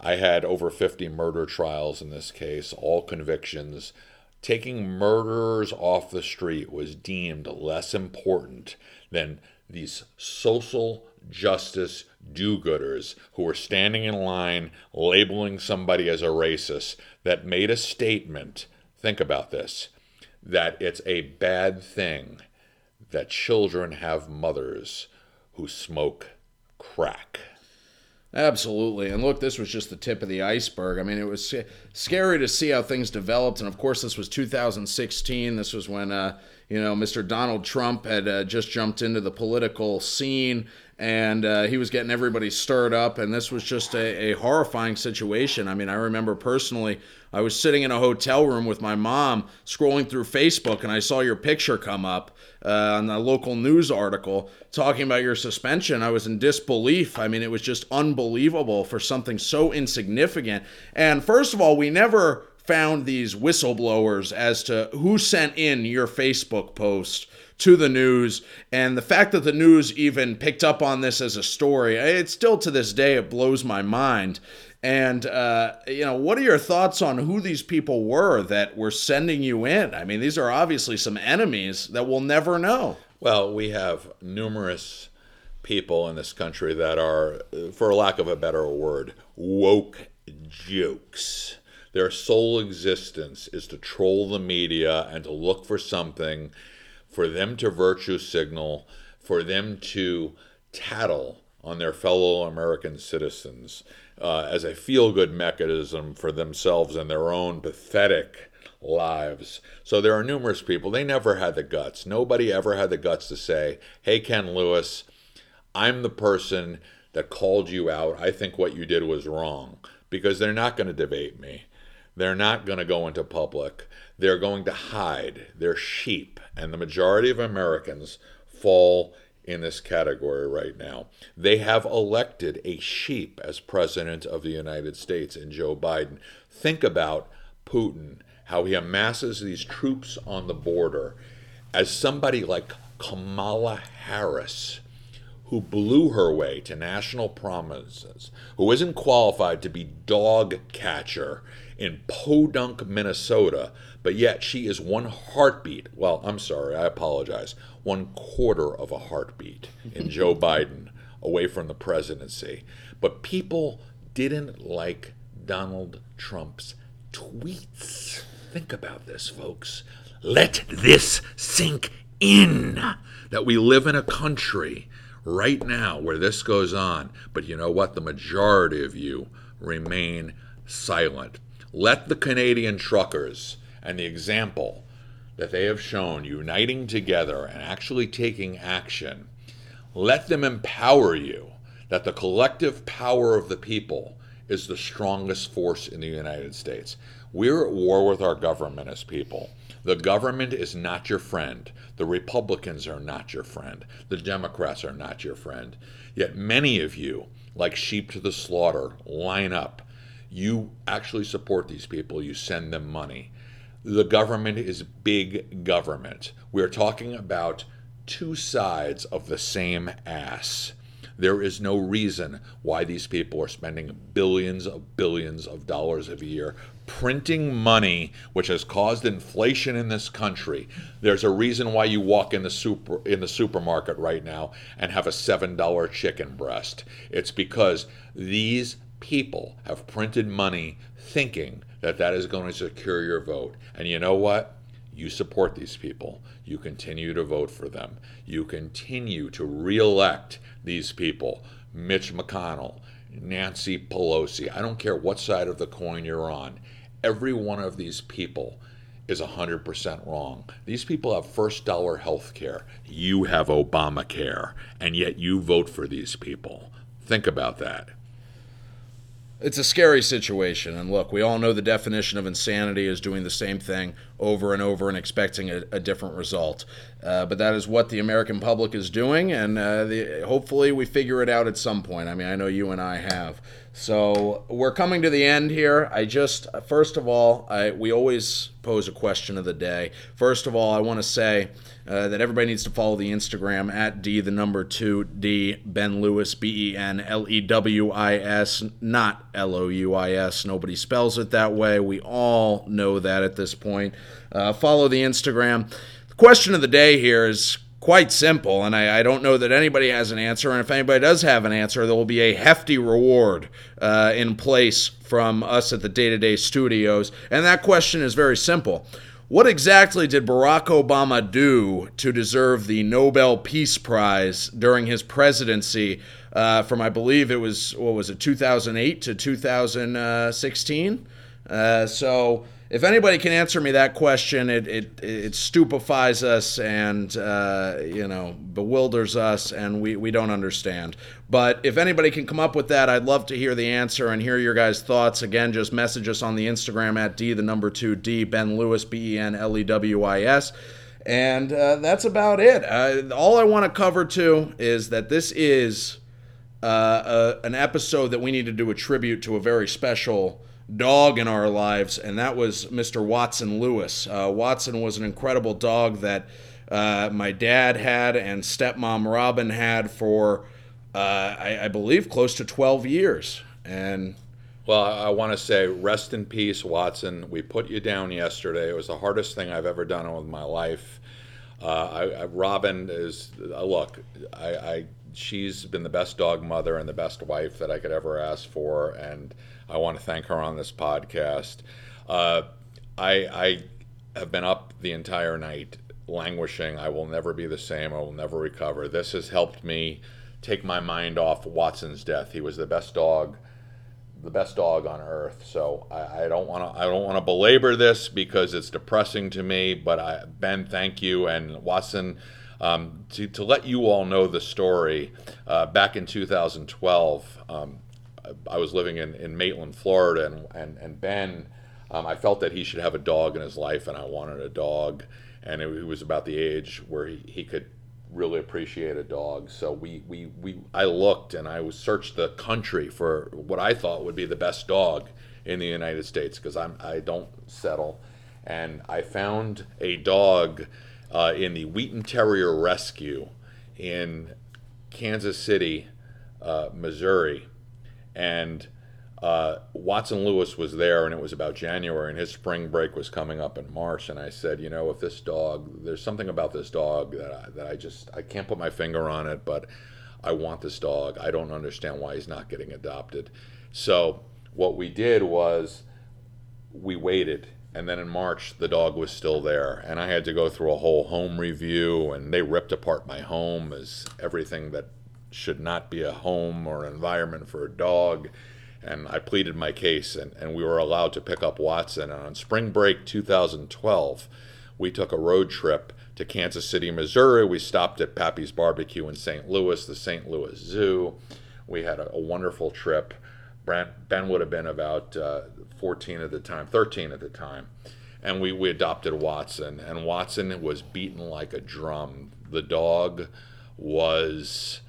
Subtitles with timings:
[0.04, 3.94] I had over 50 murder trials in this case, all convictions.
[4.42, 8.76] Taking murderers off the street was deemed less important
[9.12, 9.40] than
[9.70, 16.98] these social justice do gooders who were standing in line labeling somebody as a racist
[17.24, 18.68] that made a statement.
[19.00, 19.88] Think about this
[20.46, 22.42] that it's a bad thing
[23.12, 25.08] that children have mothers
[25.54, 26.32] who smoke
[26.78, 27.40] crack.
[28.36, 29.10] Absolutely.
[29.10, 30.98] And look, this was just the tip of the iceberg.
[30.98, 31.54] I mean, it was
[31.94, 33.60] scary to see how things developed.
[33.60, 35.56] And of course, this was 2016.
[35.56, 37.26] This was when, uh, you know, Mr.
[37.28, 40.68] Donald Trump had uh, just jumped into the political scene
[41.04, 43.18] and uh, he was getting everybody stirred up.
[43.18, 45.68] And this was just a, a horrifying situation.
[45.68, 47.02] I mean, I remember personally,
[47.34, 51.00] I was sitting in a hotel room with my mom scrolling through Facebook and I
[51.00, 52.32] saw your picture come up
[52.64, 56.02] uh, on the local news article talking about your suspension.
[56.02, 57.20] I was in disbelief.
[57.20, 60.64] I mean, it was just unbelievable for something so insignificant.
[60.94, 66.08] And first of all, we never found these whistleblowers as to who sent in your
[66.08, 67.28] Facebook post
[67.60, 68.42] to the news
[68.72, 72.30] and the fact that the news even picked up on this as a story it
[72.30, 74.40] still to this day it blows my mind.
[74.82, 78.92] And uh, you know what are your thoughts on who these people were that were
[78.92, 79.94] sending you in?
[79.94, 82.98] I mean these are obviously some enemies that we'll never know.
[83.20, 85.08] Well, we have numerous
[85.64, 87.42] people in this country that are,
[87.72, 90.10] for lack of a better word, woke
[90.50, 91.56] jokes.
[91.94, 96.52] Their sole existence is to troll the media and to look for something
[97.14, 98.88] for them to virtue signal,
[99.20, 100.34] for them to
[100.72, 103.84] tattle on their fellow American citizens
[104.20, 108.52] uh, as a feel good mechanism for themselves and their own pathetic
[108.82, 109.62] lives.
[109.84, 112.06] So there are numerous people, they never had the guts.
[112.06, 115.06] Nobody ever had the guts to say, hey, Ken Lewis,
[115.74, 116.80] I'm the person
[117.14, 118.20] that called you out.
[118.20, 119.78] I think what you did was wrong
[120.10, 121.64] because they're not going to debate me.
[122.16, 123.88] They're not going to go into public.
[124.20, 125.48] They're going to hide.
[125.56, 126.40] They're sheep.
[126.56, 131.08] And the majority of Americans fall in this category right now.
[131.36, 136.18] They have elected a sheep as president of the United States in Joe Biden.
[136.50, 137.30] Think about
[137.66, 141.16] Putin, how he amasses these troops on the border
[141.74, 144.80] as somebody like Kamala Harris
[145.46, 151.44] who blew her way to national prominence, who isn't qualified to be dog catcher
[151.78, 153.72] in Podunk, Minnesota,
[154.02, 155.90] but yet she is one heartbeat.
[155.96, 157.56] Well, I'm sorry, I apologize.
[157.84, 160.90] One quarter of a heartbeat in Joe Biden
[161.22, 162.64] away from the presidency.
[163.00, 163.80] But people
[164.14, 165.14] didn't like
[165.46, 166.76] Donald Trump's
[167.12, 168.24] tweets.
[168.52, 169.84] Think about this, folks.
[170.22, 172.82] Let this sink in
[173.30, 174.88] that we live in a country
[175.26, 177.10] right now where this goes on.
[177.34, 177.94] But you know what?
[177.96, 179.28] The majority of you
[179.60, 180.34] remain
[180.66, 181.40] silent.
[181.76, 184.84] Let the Canadian truckers and the example
[185.38, 189.28] that they have shown uniting together and actually taking action,
[189.96, 191.48] let them empower you
[191.90, 196.96] that the collective power of the people is the strongest force in the United States.
[197.32, 199.50] We're at war with our government as people.
[199.84, 201.72] The government is not your friend.
[201.98, 203.84] The Republicans are not your friend.
[204.10, 205.76] The Democrats are not your friend.
[206.14, 209.82] Yet many of you, like sheep to the slaughter, line up
[210.34, 213.30] You actually support these people, you send them money.
[213.86, 216.32] The government is big government.
[216.52, 217.66] We're talking about
[218.08, 220.74] two sides of the same ass.
[221.20, 226.16] There is no reason why these people are spending billions of billions of dollars a
[226.26, 226.56] year
[226.88, 230.68] printing money, which has caused inflation in this country.
[231.02, 234.92] There's a reason why you walk in the super in the supermarket right now and
[234.92, 236.84] have a seven dollar chicken breast.
[237.12, 243.20] It's because these people have printed money thinking that that is going to secure your
[243.20, 243.54] vote.
[243.76, 244.56] And you know what?
[244.96, 246.22] You support these people.
[246.46, 247.98] You continue to vote for them.
[248.26, 251.44] You continue to reelect these people.
[251.74, 252.80] Mitch McConnell,
[253.12, 254.50] Nancy Pelosi.
[254.56, 256.62] I don't care what side of the coin you're on.
[257.04, 258.58] Every one of these people
[259.10, 260.46] is 100% wrong.
[260.66, 262.66] These people have first dollar health care.
[262.86, 266.72] You have Obamacare, and yet you vote for these people.
[267.02, 267.90] Think about that
[269.44, 270.78] it's a scary situation.
[270.78, 274.54] And look, we all know the definition of insanity is doing the same thing over
[274.54, 276.64] and over and expecting a, a different result.
[277.04, 280.86] Uh, but that is what the American public is doing, and uh, the, hopefully we
[280.86, 282.08] figure it out at some point.
[282.08, 283.42] I mean, I know you and I have.
[283.76, 285.90] So we're coming to the end here.
[285.92, 289.92] I just, first of all, I, we always pose a question of the day.
[290.16, 291.50] First of all, I want to say
[291.88, 296.02] uh, that everybody needs to follow the Instagram at D, the number two D, Ben
[296.02, 300.46] Lewis, B E N L E W I S, not L O U I S.
[300.46, 301.80] Nobody spells it that way.
[301.80, 303.96] We all know that at this point.
[304.32, 305.68] Uh, follow the Instagram.
[306.10, 309.52] The question of the day here is quite simple, and I, I, don't know that
[309.52, 310.52] anybody has an answer.
[310.52, 313.50] And if anybody does have an answer, there will be a hefty reward
[313.82, 317.12] uh, in place from us at the Day to Day Studios.
[317.30, 318.86] And that question is very simple.
[319.28, 326.00] What exactly did Barack Obama do to deserve the Nobel Peace Prize during his presidency
[326.32, 331.06] uh, from, I believe it was, what was it, 2008 to 2016?
[331.50, 337.16] Uh, so if anybody can answer me that question, it it, it stupefies us and
[337.16, 340.98] uh, you know bewilders us, and we, we don't understand.
[341.30, 344.20] But if anybody can come up with that, I'd love to hear the answer and
[344.20, 345.22] hear your guys' thoughts.
[345.22, 348.86] Again, just message us on the Instagram at d the number two d Ben Lewis
[348.86, 350.52] B E N L E W I S.
[351.06, 352.64] And uh, that's about it.
[352.64, 356.00] Uh, all I want to cover too is that this is
[356.64, 360.42] uh, an episode that we need to do a tribute to a very special
[360.74, 363.04] dog in our lives, and that was Mr.
[363.04, 364.08] Watson Lewis.
[364.08, 366.28] Uh, Watson was an incredible dog that
[366.72, 370.46] uh, my dad had and stepmom Robin had for,
[370.96, 373.42] uh, I, I, believe, close to 12 years.
[373.66, 374.16] And
[374.66, 377.30] well, I want to say, rest in peace, Watson.
[377.30, 378.70] We put you down yesterday.
[378.70, 381.02] It was the hardest thing I've ever done with my life.
[381.62, 384.00] Uh, I, I, Robin is uh, look.
[384.34, 388.20] I, she's been the best dog mother and the best wife that I could ever
[388.20, 389.34] ask for, and
[389.74, 391.58] I want to thank her on this podcast.
[392.08, 392.44] Uh,
[392.96, 393.64] I, I
[394.16, 396.78] have been up the entire night languishing.
[396.78, 397.92] I will never be the same.
[397.92, 398.88] I will never recover.
[398.88, 400.02] This has helped me
[400.44, 402.34] take my mind off Watson's death.
[402.34, 403.38] He was the best dog,
[404.22, 405.44] the best dog on earth.
[405.44, 406.80] So I, I don't want to.
[406.80, 409.74] I don't want to belabor this because it's depressing to me.
[409.74, 412.20] But I, Ben, thank you, and Watson.
[412.62, 415.12] Um, to, to let you all know the story,
[415.46, 417.80] uh, back in 2012, um,
[418.50, 421.48] I was living in, in Maitland, Florida, and, and, and Ben,
[421.92, 424.40] um, I felt that he should have a dog in his life, and I wanted
[424.40, 425.04] a dog.
[425.44, 427.68] And it, it was about the age where he, he could
[428.12, 429.50] really appreciate a dog.
[429.50, 434.06] So we, we, we I looked and I searched the country for what I thought
[434.06, 435.10] would be the best dog
[435.46, 438.00] in the United States because I'm I don't settle,
[438.46, 440.68] and I found a dog
[441.12, 443.30] uh, in the Wheaten Terrier Rescue
[443.78, 444.34] in
[444.90, 445.88] Kansas City,
[446.42, 447.48] uh, Missouri
[448.16, 448.68] and
[449.24, 453.10] uh, Watson Lewis was there, and it was about January, and his spring break was
[453.10, 454.10] coming up in March.
[454.10, 457.50] And I said, you know, if this dog, there's something about this dog that I,
[457.52, 459.68] that I just I can't put my finger on it, but
[460.22, 461.18] I want this dog.
[461.20, 463.30] I don't understand why he's not getting adopted.
[463.72, 465.84] So what we did was
[466.74, 470.34] we waited, and then in March the dog was still there, and I had to
[470.34, 474.90] go through a whole home review, and they ripped apart my home as everything that
[475.34, 478.30] should not be a home or environment for a dog.
[478.82, 482.12] And I pleaded my case, and, and we were allowed to pick up Watson.
[482.12, 484.28] And on spring break 2012,
[484.78, 487.46] we took a road trip to Kansas City, Missouri.
[487.46, 489.50] We stopped at Pappy's Barbecue in St.
[489.50, 490.30] Louis, the St.
[490.30, 491.16] Louis Zoo.
[491.66, 493.14] We had a, a wonderful trip.
[493.66, 495.44] Brent, ben would have been about uh,
[495.80, 497.68] 14 at the time, 13 at the time.
[498.22, 502.32] And we, we adopted Watson, and Watson was beaten like a drum.
[502.50, 503.28] The dog
[503.78, 504.82] was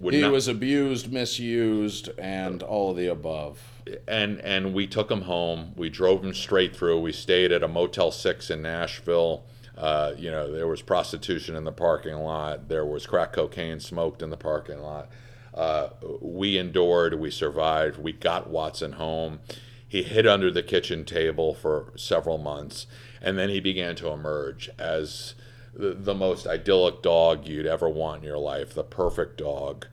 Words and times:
would 0.00 0.14
He 0.14 0.20
not, 0.22 0.32
was 0.32 0.48
abused, 0.48 1.12
misused, 1.12 2.08
and 2.18 2.62
all 2.62 2.90
of 2.90 2.96
the 2.96 3.06
above. 3.06 3.60
and 4.08 4.40
and 4.40 4.72
we 4.74 4.86
took 4.86 5.10
him 5.10 5.22
home. 5.22 5.72
We 5.76 5.88
drove 5.90 6.24
him 6.24 6.34
straight 6.34 6.74
through. 6.74 7.00
We 7.00 7.12
stayed 7.12 7.52
at 7.52 7.62
a 7.62 7.68
Motel 7.68 8.10
Six 8.10 8.50
in 8.50 8.62
Nashville. 8.62 9.44
Uh, 9.76 10.12
you 10.18 10.30
know, 10.30 10.50
there 10.52 10.66
was 10.66 10.82
prostitution 10.82 11.56
in 11.56 11.64
the 11.64 11.72
parking 11.72 12.16
lot. 12.16 12.68
There 12.68 12.84
was 12.84 13.06
crack 13.06 13.32
cocaine 13.32 13.80
smoked 13.80 14.22
in 14.22 14.30
the 14.30 14.36
parking 14.36 14.80
lot. 14.80 15.08
Uh, 15.54 15.88
we 16.20 16.58
endured. 16.58 17.18
We 17.18 17.30
survived. 17.30 17.98
We 17.98 18.12
got 18.12 18.48
Watson 18.50 18.92
home. 18.92 19.40
He 19.88 20.02
hid 20.04 20.26
under 20.26 20.50
the 20.52 20.62
kitchen 20.62 21.04
table 21.04 21.52
for 21.54 21.92
several 21.96 22.38
months, 22.38 22.86
and 23.20 23.36
then 23.38 23.48
he 23.48 23.58
began 23.58 23.96
to 23.96 24.08
emerge 24.10 24.70
as 24.78 25.34
the, 25.74 25.94
the 25.94 26.14
most 26.14 26.46
idyllic 26.46 27.02
dog 27.02 27.46
you'd 27.46 27.66
ever 27.66 27.88
want 27.88 28.22
in 28.22 28.28
your 28.28 28.38
life, 28.38 28.74
the 28.74 28.84
perfect 28.84 29.38
dog. 29.38 29.86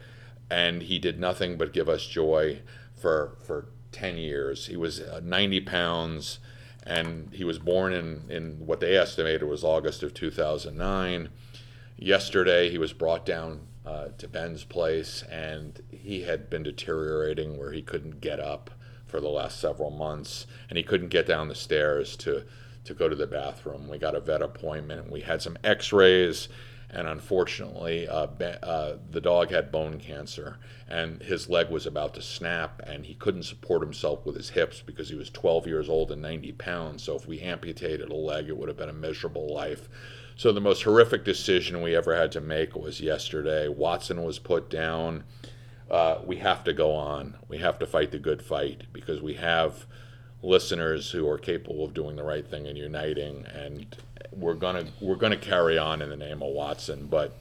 And 0.49 0.84
he 0.84 0.97
did 0.99 1.19
nothing 1.19 1.57
but 1.57 1.73
give 1.73 1.89
us 1.89 2.05
joy 2.05 2.61
for 2.95 3.38
for 3.43 3.67
10 3.91 4.17
years. 4.17 4.67
He 4.67 4.78
was 4.78 4.99
uh, 5.01 5.21
90 5.23 5.61
pounds, 5.61 6.39
and 6.84 7.34
he 7.34 7.43
was 7.43 7.59
born 7.59 7.93
in, 7.93 8.23
in 8.30 8.65
what 8.65 8.80
they 8.80 8.95
estimated 8.95 9.43
was 9.43 9.63
August 9.63 10.03
of 10.03 10.13
2009. 10.13 11.30
Yesterday, 11.97 12.69
he 12.69 12.78
was 12.78 12.93
brought 12.93 13.25
down 13.25 13.61
uh, 13.86 14.09
to 14.17 14.28
Ben's 14.28 14.63
place, 14.63 15.23
and 15.32 15.82
he 15.89 16.23
had 16.23 16.49
been 16.49 16.63
deteriorating 16.63 17.57
where 17.57 17.71
he 17.71 17.82
couldn't 17.82 18.21
get 18.21 18.39
up 18.39 18.69
for 19.07 19.19
the 19.19 19.30
last 19.30 19.59
several 19.59 19.89
months, 19.89 20.45
and 20.69 20.78
he 20.78 20.84
couldn't 20.84 21.09
get 21.09 21.25
down 21.25 21.47
the 21.47 21.55
stairs 21.55 22.15
to, 22.17 22.43
to 22.88 22.93
go 22.93 23.07
to 23.07 23.15
the 23.15 23.27
bathroom. 23.27 23.88
We 23.88 23.97
got 23.97 24.15
a 24.15 24.19
vet 24.19 24.41
appointment. 24.41 25.11
We 25.11 25.21
had 25.21 25.41
some 25.41 25.57
x 25.63 25.93
rays, 25.93 26.49
and 26.89 27.07
unfortunately, 27.07 28.07
uh, 28.07 28.27
uh, 28.63 28.97
the 29.11 29.21
dog 29.21 29.51
had 29.51 29.71
bone 29.71 29.99
cancer, 29.99 30.57
and 30.88 31.21
his 31.21 31.49
leg 31.49 31.69
was 31.69 31.85
about 31.85 32.13
to 32.15 32.21
snap, 32.21 32.81
and 32.85 33.05
he 33.05 33.13
couldn't 33.13 33.43
support 33.43 33.81
himself 33.81 34.25
with 34.25 34.35
his 34.35 34.49
hips 34.49 34.81
because 34.85 35.09
he 35.09 35.15
was 35.15 35.29
12 35.29 35.67
years 35.67 35.89
old 35.89 36.11
and 36.11 36.21
90 36.21 36.53
pounds. 36.53 37.03
So, 37.03 37.15
if 37.15 37.27
we 37.27 37.41
amputated 37.41 38.09
a 38.09 38.15
leg, 38.15 38.47
it 38.47 38.57
would 38.57 38.69
have 38.69 38.77
been 38.77 38.89
a 38.89 38.93
miserable 38.93 39.53
life. 39.53 39.89
So, 40.38 40.53
the 40.53 40.61
most 40.61 40.83
horrific 40.83 41.25
decision 41.25 41.81
we 41.81 41.95
ever 41.95 42.15
had 42.15 42.31
to 42.33 42.41
make 42.41 42.75
was 42.75 43.01
yesterday. 43.01 43.67
Watson 43.67 44.23
was 44.23 44.39
put 44.39 44.69
down. 44.69 45.25
Uh, 45.91 46.19
we 46.25 46.38
have 46.38 46.63
to 46.65 46.73
go 46.73 46.93
on. 46.93 47.35
We 47.47 47.57
have 47.57 47.79
to 47.79 47.85
fight 47.85 48.11
the 48.11 48.19
good 48.19 48.41
fight 48.41 48.83
because 48.93 49.21
we 49.21 49.33
have 49.35 49.85
listeners 50.41 51.11
who 51.11 51.27
are 51.27 51.38
capable 51.38 51.83
of 51.83 51.93
doing 51.93 52.15
the 52.15 52.23
right 52.23 52.45
thing 52.45 52.67
and 52.67 52.77
uniting, 52.77 53.45
and 53.45 53.95
we're 54.31 54.53
gonna 54.53 54.85
we're 55.01 55.15
gonna 55.15 55.38
carry 55.38 55.77
on 55.77 56.01
in 56.01 56.09
the 56.09 56.17
name 56.17 56.41
of 56.41 56.49
Watson. 56.49 57.07
But 57.07 57.35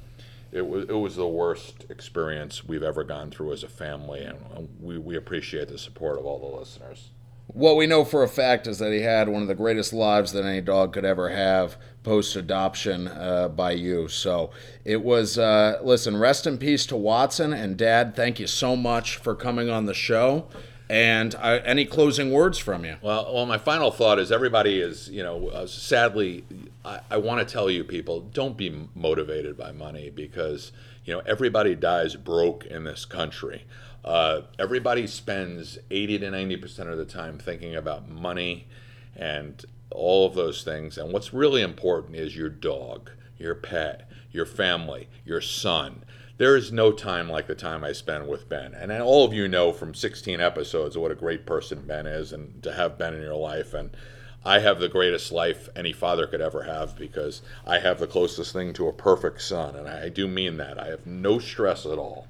it 0.53 0.67
was 0.67 0.89
it 0.89 0.95
was 0.95 1.17
the 1.17 1.27
worst 1.27 1.87
experience 1.91 2.65
we've 2.65 2.83
ever 2.83 3.05
gone 3.05 3.31
through 3.31 3.53
as 3.53 3.63
a 3.63 3.69
family, 3.69 4.23
and 4.23 4.39
we, 4.81 4.99
we 4.99 5.17
appreciate 5.17 5.69
the 5.69 5.79
support 5.79 6.19
of 6.19 6.27
all 6.27 6.39
the 6.39 6.59
listeners. 6.59 7.11
What 7.49 7.77
we 7.77 7.87
know 7.87 8.05
for 8.05 8.25
a 8.25 8.29
fact 8.29 8.67
is 8.67 8.81
that 8.81 8.93
he 8.93 9.03
had 9.03 9.29
one 9.29 9.41
of 9.41 9.49
the 9.49 9.55
greatest 9.55 9.93
lives 9.93 10.33
that 10.33 10.45
any 10.45 10.61
dog 10.61 10.93
could 10.93 11.05
ever 11.05 11.29
have 11.29 11.77
post 12.03 12.35
adoption 12.35 13.07
uh, 13.07 13.49
by 13.49 13.71
you. 13.71 14.09
So 14.09 14.51
it 14.85 15.03
was, 15.03 15.39
uh, 15.39 15.79
listen, 15.83 16.17
rest 16.17 16.49
in 16.49 16.59
peace 16.59 16.87
to 16.87 16.97
Watson. 16.97 17.53
And 17.53 17.77
Dad, 17.77 18.17
thank 18.17 18.41
you 18.41 18.49
so 18.49 18.75
much 18.75 19.17
for 19.19 19.37
coming 19.37 19.71
on 19.71 19.87
the 19.87 19.95
show. 19.95 20.49
And 20.89 21.35
uh, 21.35 21.61
any 21.65 21.85
closing 21.85 22.31
words 22.31 22.59
from 22.59 22.85
you? 22.85 22.97
Well, 23.03 23.35
well, 23.35 23.47
my 23.47 23.59
final 23.59 23.91
thought 23.91 24.21
is 24.21 24.31
everybody 24.31 24.81
is, 24.81 25.09
you 25.09 25.23
know, 25.23 25.49
uh, 25.49 25.67
sadly, 25.67 26.45
I, 26.85 27.01
I 27.11 27.17
want 27.17 27.47
to 27.47 27.53
tell 27.53 27.69
you 27.69 27.83
people 27.83 28.21
don't 28.21 28.57
be 28.57 28.89
motivated 28.95 29.57
by 29.57 29.73
money 29.73 30.11
because, 30.11 30.71
you 31.05 31.13
know, 31.13 31.23
everybody 31.27 31.75
dies 31.75 32.15
broke 32.15 32.65
in 32.67 32.85
this 32.85 33.05
country. 33.05 33.65
Uh, 34.05 34.43
everybody 34.61 35.09
spends 35.09 35.79
80 35.91 36.21
to 36.21 36.27
90% 36.31 36.79
of 36.93 36.99
the 36.99 37.05
time 37.05 37.39
thinking 37.39 37.75
about 37.75 38.09
money 38.09 38.69
and 39.17 39.65
all 39.91 40.27
of 40.27 40.35
those 40.35 40.63
things. 40.63 40.97
And 40.99 41.13
what's 41.13 41.35
really 41.35 41.63
important 41.63 42.15
is 42.15 42.37
your 42.37 42.49
dog, 42.49 43.11
your 43.39 43.57
pet, 43.57 44.09
your 44.31 44.47
family, 44.47 45.09
your 45.25 45.41
son 45.41 46.05
there 46.39 46.57
is 46.57 46.71
no 46.71 46.93
time 46.93 47.29
like 47.29 47.47
the 47.47 47.55
time 47.55 47.83
I 47.83 47.93
spend 47.93 48.29
with 48.29 48.49
Ben. 48.49 48.75
And 48.75 48.93
all 48.93 49.25
of 49.25 49.33
you 49.33 49.49
know 49.49 49.73
from 49.73 49.95
16 49.95 50.41
episodes 50.41 50.99
what 50.99 51.11
a 51.11 51.17
great 51.17 51.47
person 51.47 51.85
Ben 51.87 52.07
is 52.07 52.33
and 52.33 52.63
to 52.63 52.75
have 52.75 52.99
Ben 52.99 53.15
in 53.15 53.23
your 53.23 53.37
life. 53.37 53.73
And 53.73 53.91
I 54.45 54.59
have 54.59 54.79
the 54.79 54.89
greatest 54.89 55.33
life 55.33 55.69
any 55.75 55.93
father 55.93 56.27
could 56.27 56.41
ever 56.41 56.65
have 56.65 56.97
because 56.97 57.41
I 57.67 57.79
have 57.79 57.99
the 57.99 58.07
closest 58.07 58.53
thing 58.53 58.75
to 58.75 58.89
a 58.89 58.93
perfect 58.93 59.43
son. 59.43 59.75
And 59.77 59.89
I 59.89 60.09
do 60.11 60.29
mean 60.29 60.59
that. 60.59 60.79
I 60.79 60.89
have 60.89 61.07
no 61.07 61.39
stress 61.39 61.87
at 61.87 61.99
all 61.99 62.29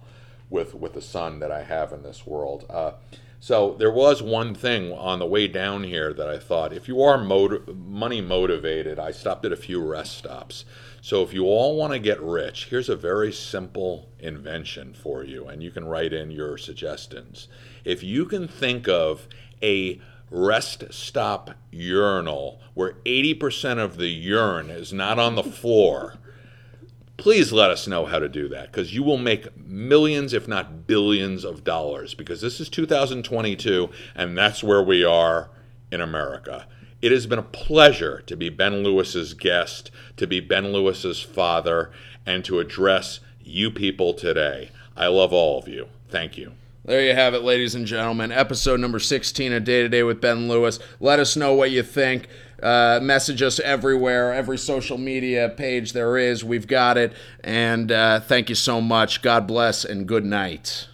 with, 0.49 0.75
with 0.75 0.95
the 0.95 1.03
son 1.03 1.41
that 1.41 1.51
I 1.51 1.65
have 1.65 1.93
in 1.93 2.05
this 2.05 2.25
world. 2.27 2.65
Uh, 2.71 2.93
so 3.41 3.75
there 3.79 3.91
was 3.91 4.23
one 4.23 4.55
thing 4.55 4.93
on 4.93 5.19
the 5.19 5.27
way 5.27 5.47
down 5.47 5.85
here 5.85 6.13
that 6.15 6.29
I 6.29 6.39
thought 6.39 6.73
if 6.73 6.89
you 6.89 7.03
are 7.03 7.19
motiv- 7.19 7.77
money 7.77 8.21
motivated, 8.21 8.99
I 8.99 9.11
stopped 9.11 9.45
at 9.45 9.53
a 9.53 9.57
few 9.57 9.85
rest 9.85 10.17
stops. 10.17 10.65
So 11.07 11.23
if 11.23 11.33
you 11.33 11.45
all 11.45 11.77
want 11.77 11.93
to 11.93 12.01
get 12.01 12.21
rich, 12.21 12.67
here's 12.69 12.89
a 12.89 12.97
very 12.97 13.33
simple 13.33 14.09
invention 14.19 14.93
for 14.93 15.23
you, 15.23 15.47
and 15.47 15.63
you 15.63 15.71
can 15.71 15.85
write 15.85 16.13
in 16.13 16.33
your 16.33 16.59
suggestions. 16.59 17.47
If 17.85 18.03
you 18.03 18.25
can 18.25 18.49
think 18.49 18.89
of 18.89 19.29
a 19.63 20.01
rest 20.33 20.83
stop 20.91 21.53
urinal 21.71 22.61
where 22.75 22.95
80% 23.05 23.79
of 23.79 23.99
the 23.99 24.09
urine 24.09 24.69
is 24.69 24.93
not 24.93 25.21
on 25.21 25.37
the 25.37 25.45
floor, 25.45 26.15
please 27.17 27.53
let 27.53 27.71
us 27.71 27.87
know 27.87 28.07
how 28.07 28.19
to 28.19 28.29
do 28.29 28.49
that 28.49 28.73
because 28.73 28.93
you 28.93 29.05
will 29.05 29.17
make 29.17 29.57
millions, 29.57 30.33
if 30.33 30.49
not 30.49 30.89
billions, 30.89 31.45
of 31.45 31.63
dollars 31.63 32.15
because 32.15 32.41
this 32.41 32.59
is 32.59 32.69
2022 32.69 33.91
and 34.17 34.37
that's 34.37 34.65
where 34.65 34.83
we 34.83 35.05
are 35.05 35.51
in 35.93 36.01
America. 36.01 36.67
It 37.03 37.13
has 37.13 37.27
been 37.27 37.39
a 37.39 37.43
pleasure 37.43 38.23
to 38.27 38.37
be 38.37 38.49
Ben 38.49 38.83
Lewis's 38.83 39.35
guest, 39.35 39.91
to 40.17 40.27
be 40.27 40.41
Ben 40.41 40.73
Lewis's 40.73 41.21
father, 41.21 41.91
and 42.25 42.45
to 42.45 42.59
address 42.59 43.21
you 43.43 43.71
people 43.71 44.15
today. 44.15 44.71
I 44.97 45.09
love 45.09 45.33
all 45.33 45.59
of 45.59 45.69
you. 45.69 45.89
Thank 46.09 46.39
you. 46.39 46.53
There 46.87 47.03
you 47.03 47.15
have 47.15 47.35
it, 47.35 47.43
ladies 47.43 47.75
and 47.75 47.85
gentlemen. 47.85 48.33
Episode 48.33 48.81
number 48.81 48.99
16 48.99 49.53
of 49.53 49.65
Day 49.65 49.83
to 49.83 49.89
Day 49.89 50.05
with 50.05 50.21
Ben 50.21 50.49
Lewis. 50.49 50.79
Let 51.01 51.19
us 51.19 51.37
know 51.37 51.53
what 51.53 51.71
you 51.71 51.83
think. 51.83 52.29
Uh, 52.63 53.01
message 53.03 53.43
us 53.43 53.61
everywhere, 53.61 54.33
every 54.33 54.57
social 54.57 54.97
media 54.97 55.49
page 55.49 55.93
there 55.93 56.17
is. 56.17 56.45
We've 56.45 56.67
got 56.67 56.97
it. 56.97 57.13
And 57.45 57.93
uh, 57.93 58.21
thank 58.21 58.49
you 58.49 58.55
so 58.55 58.81
much. 58.81 59.21
God 59.21 59.47
bless 59.47 59.85
and 59.85 60.07
good 60.07 60.25
night. 60.25 60.89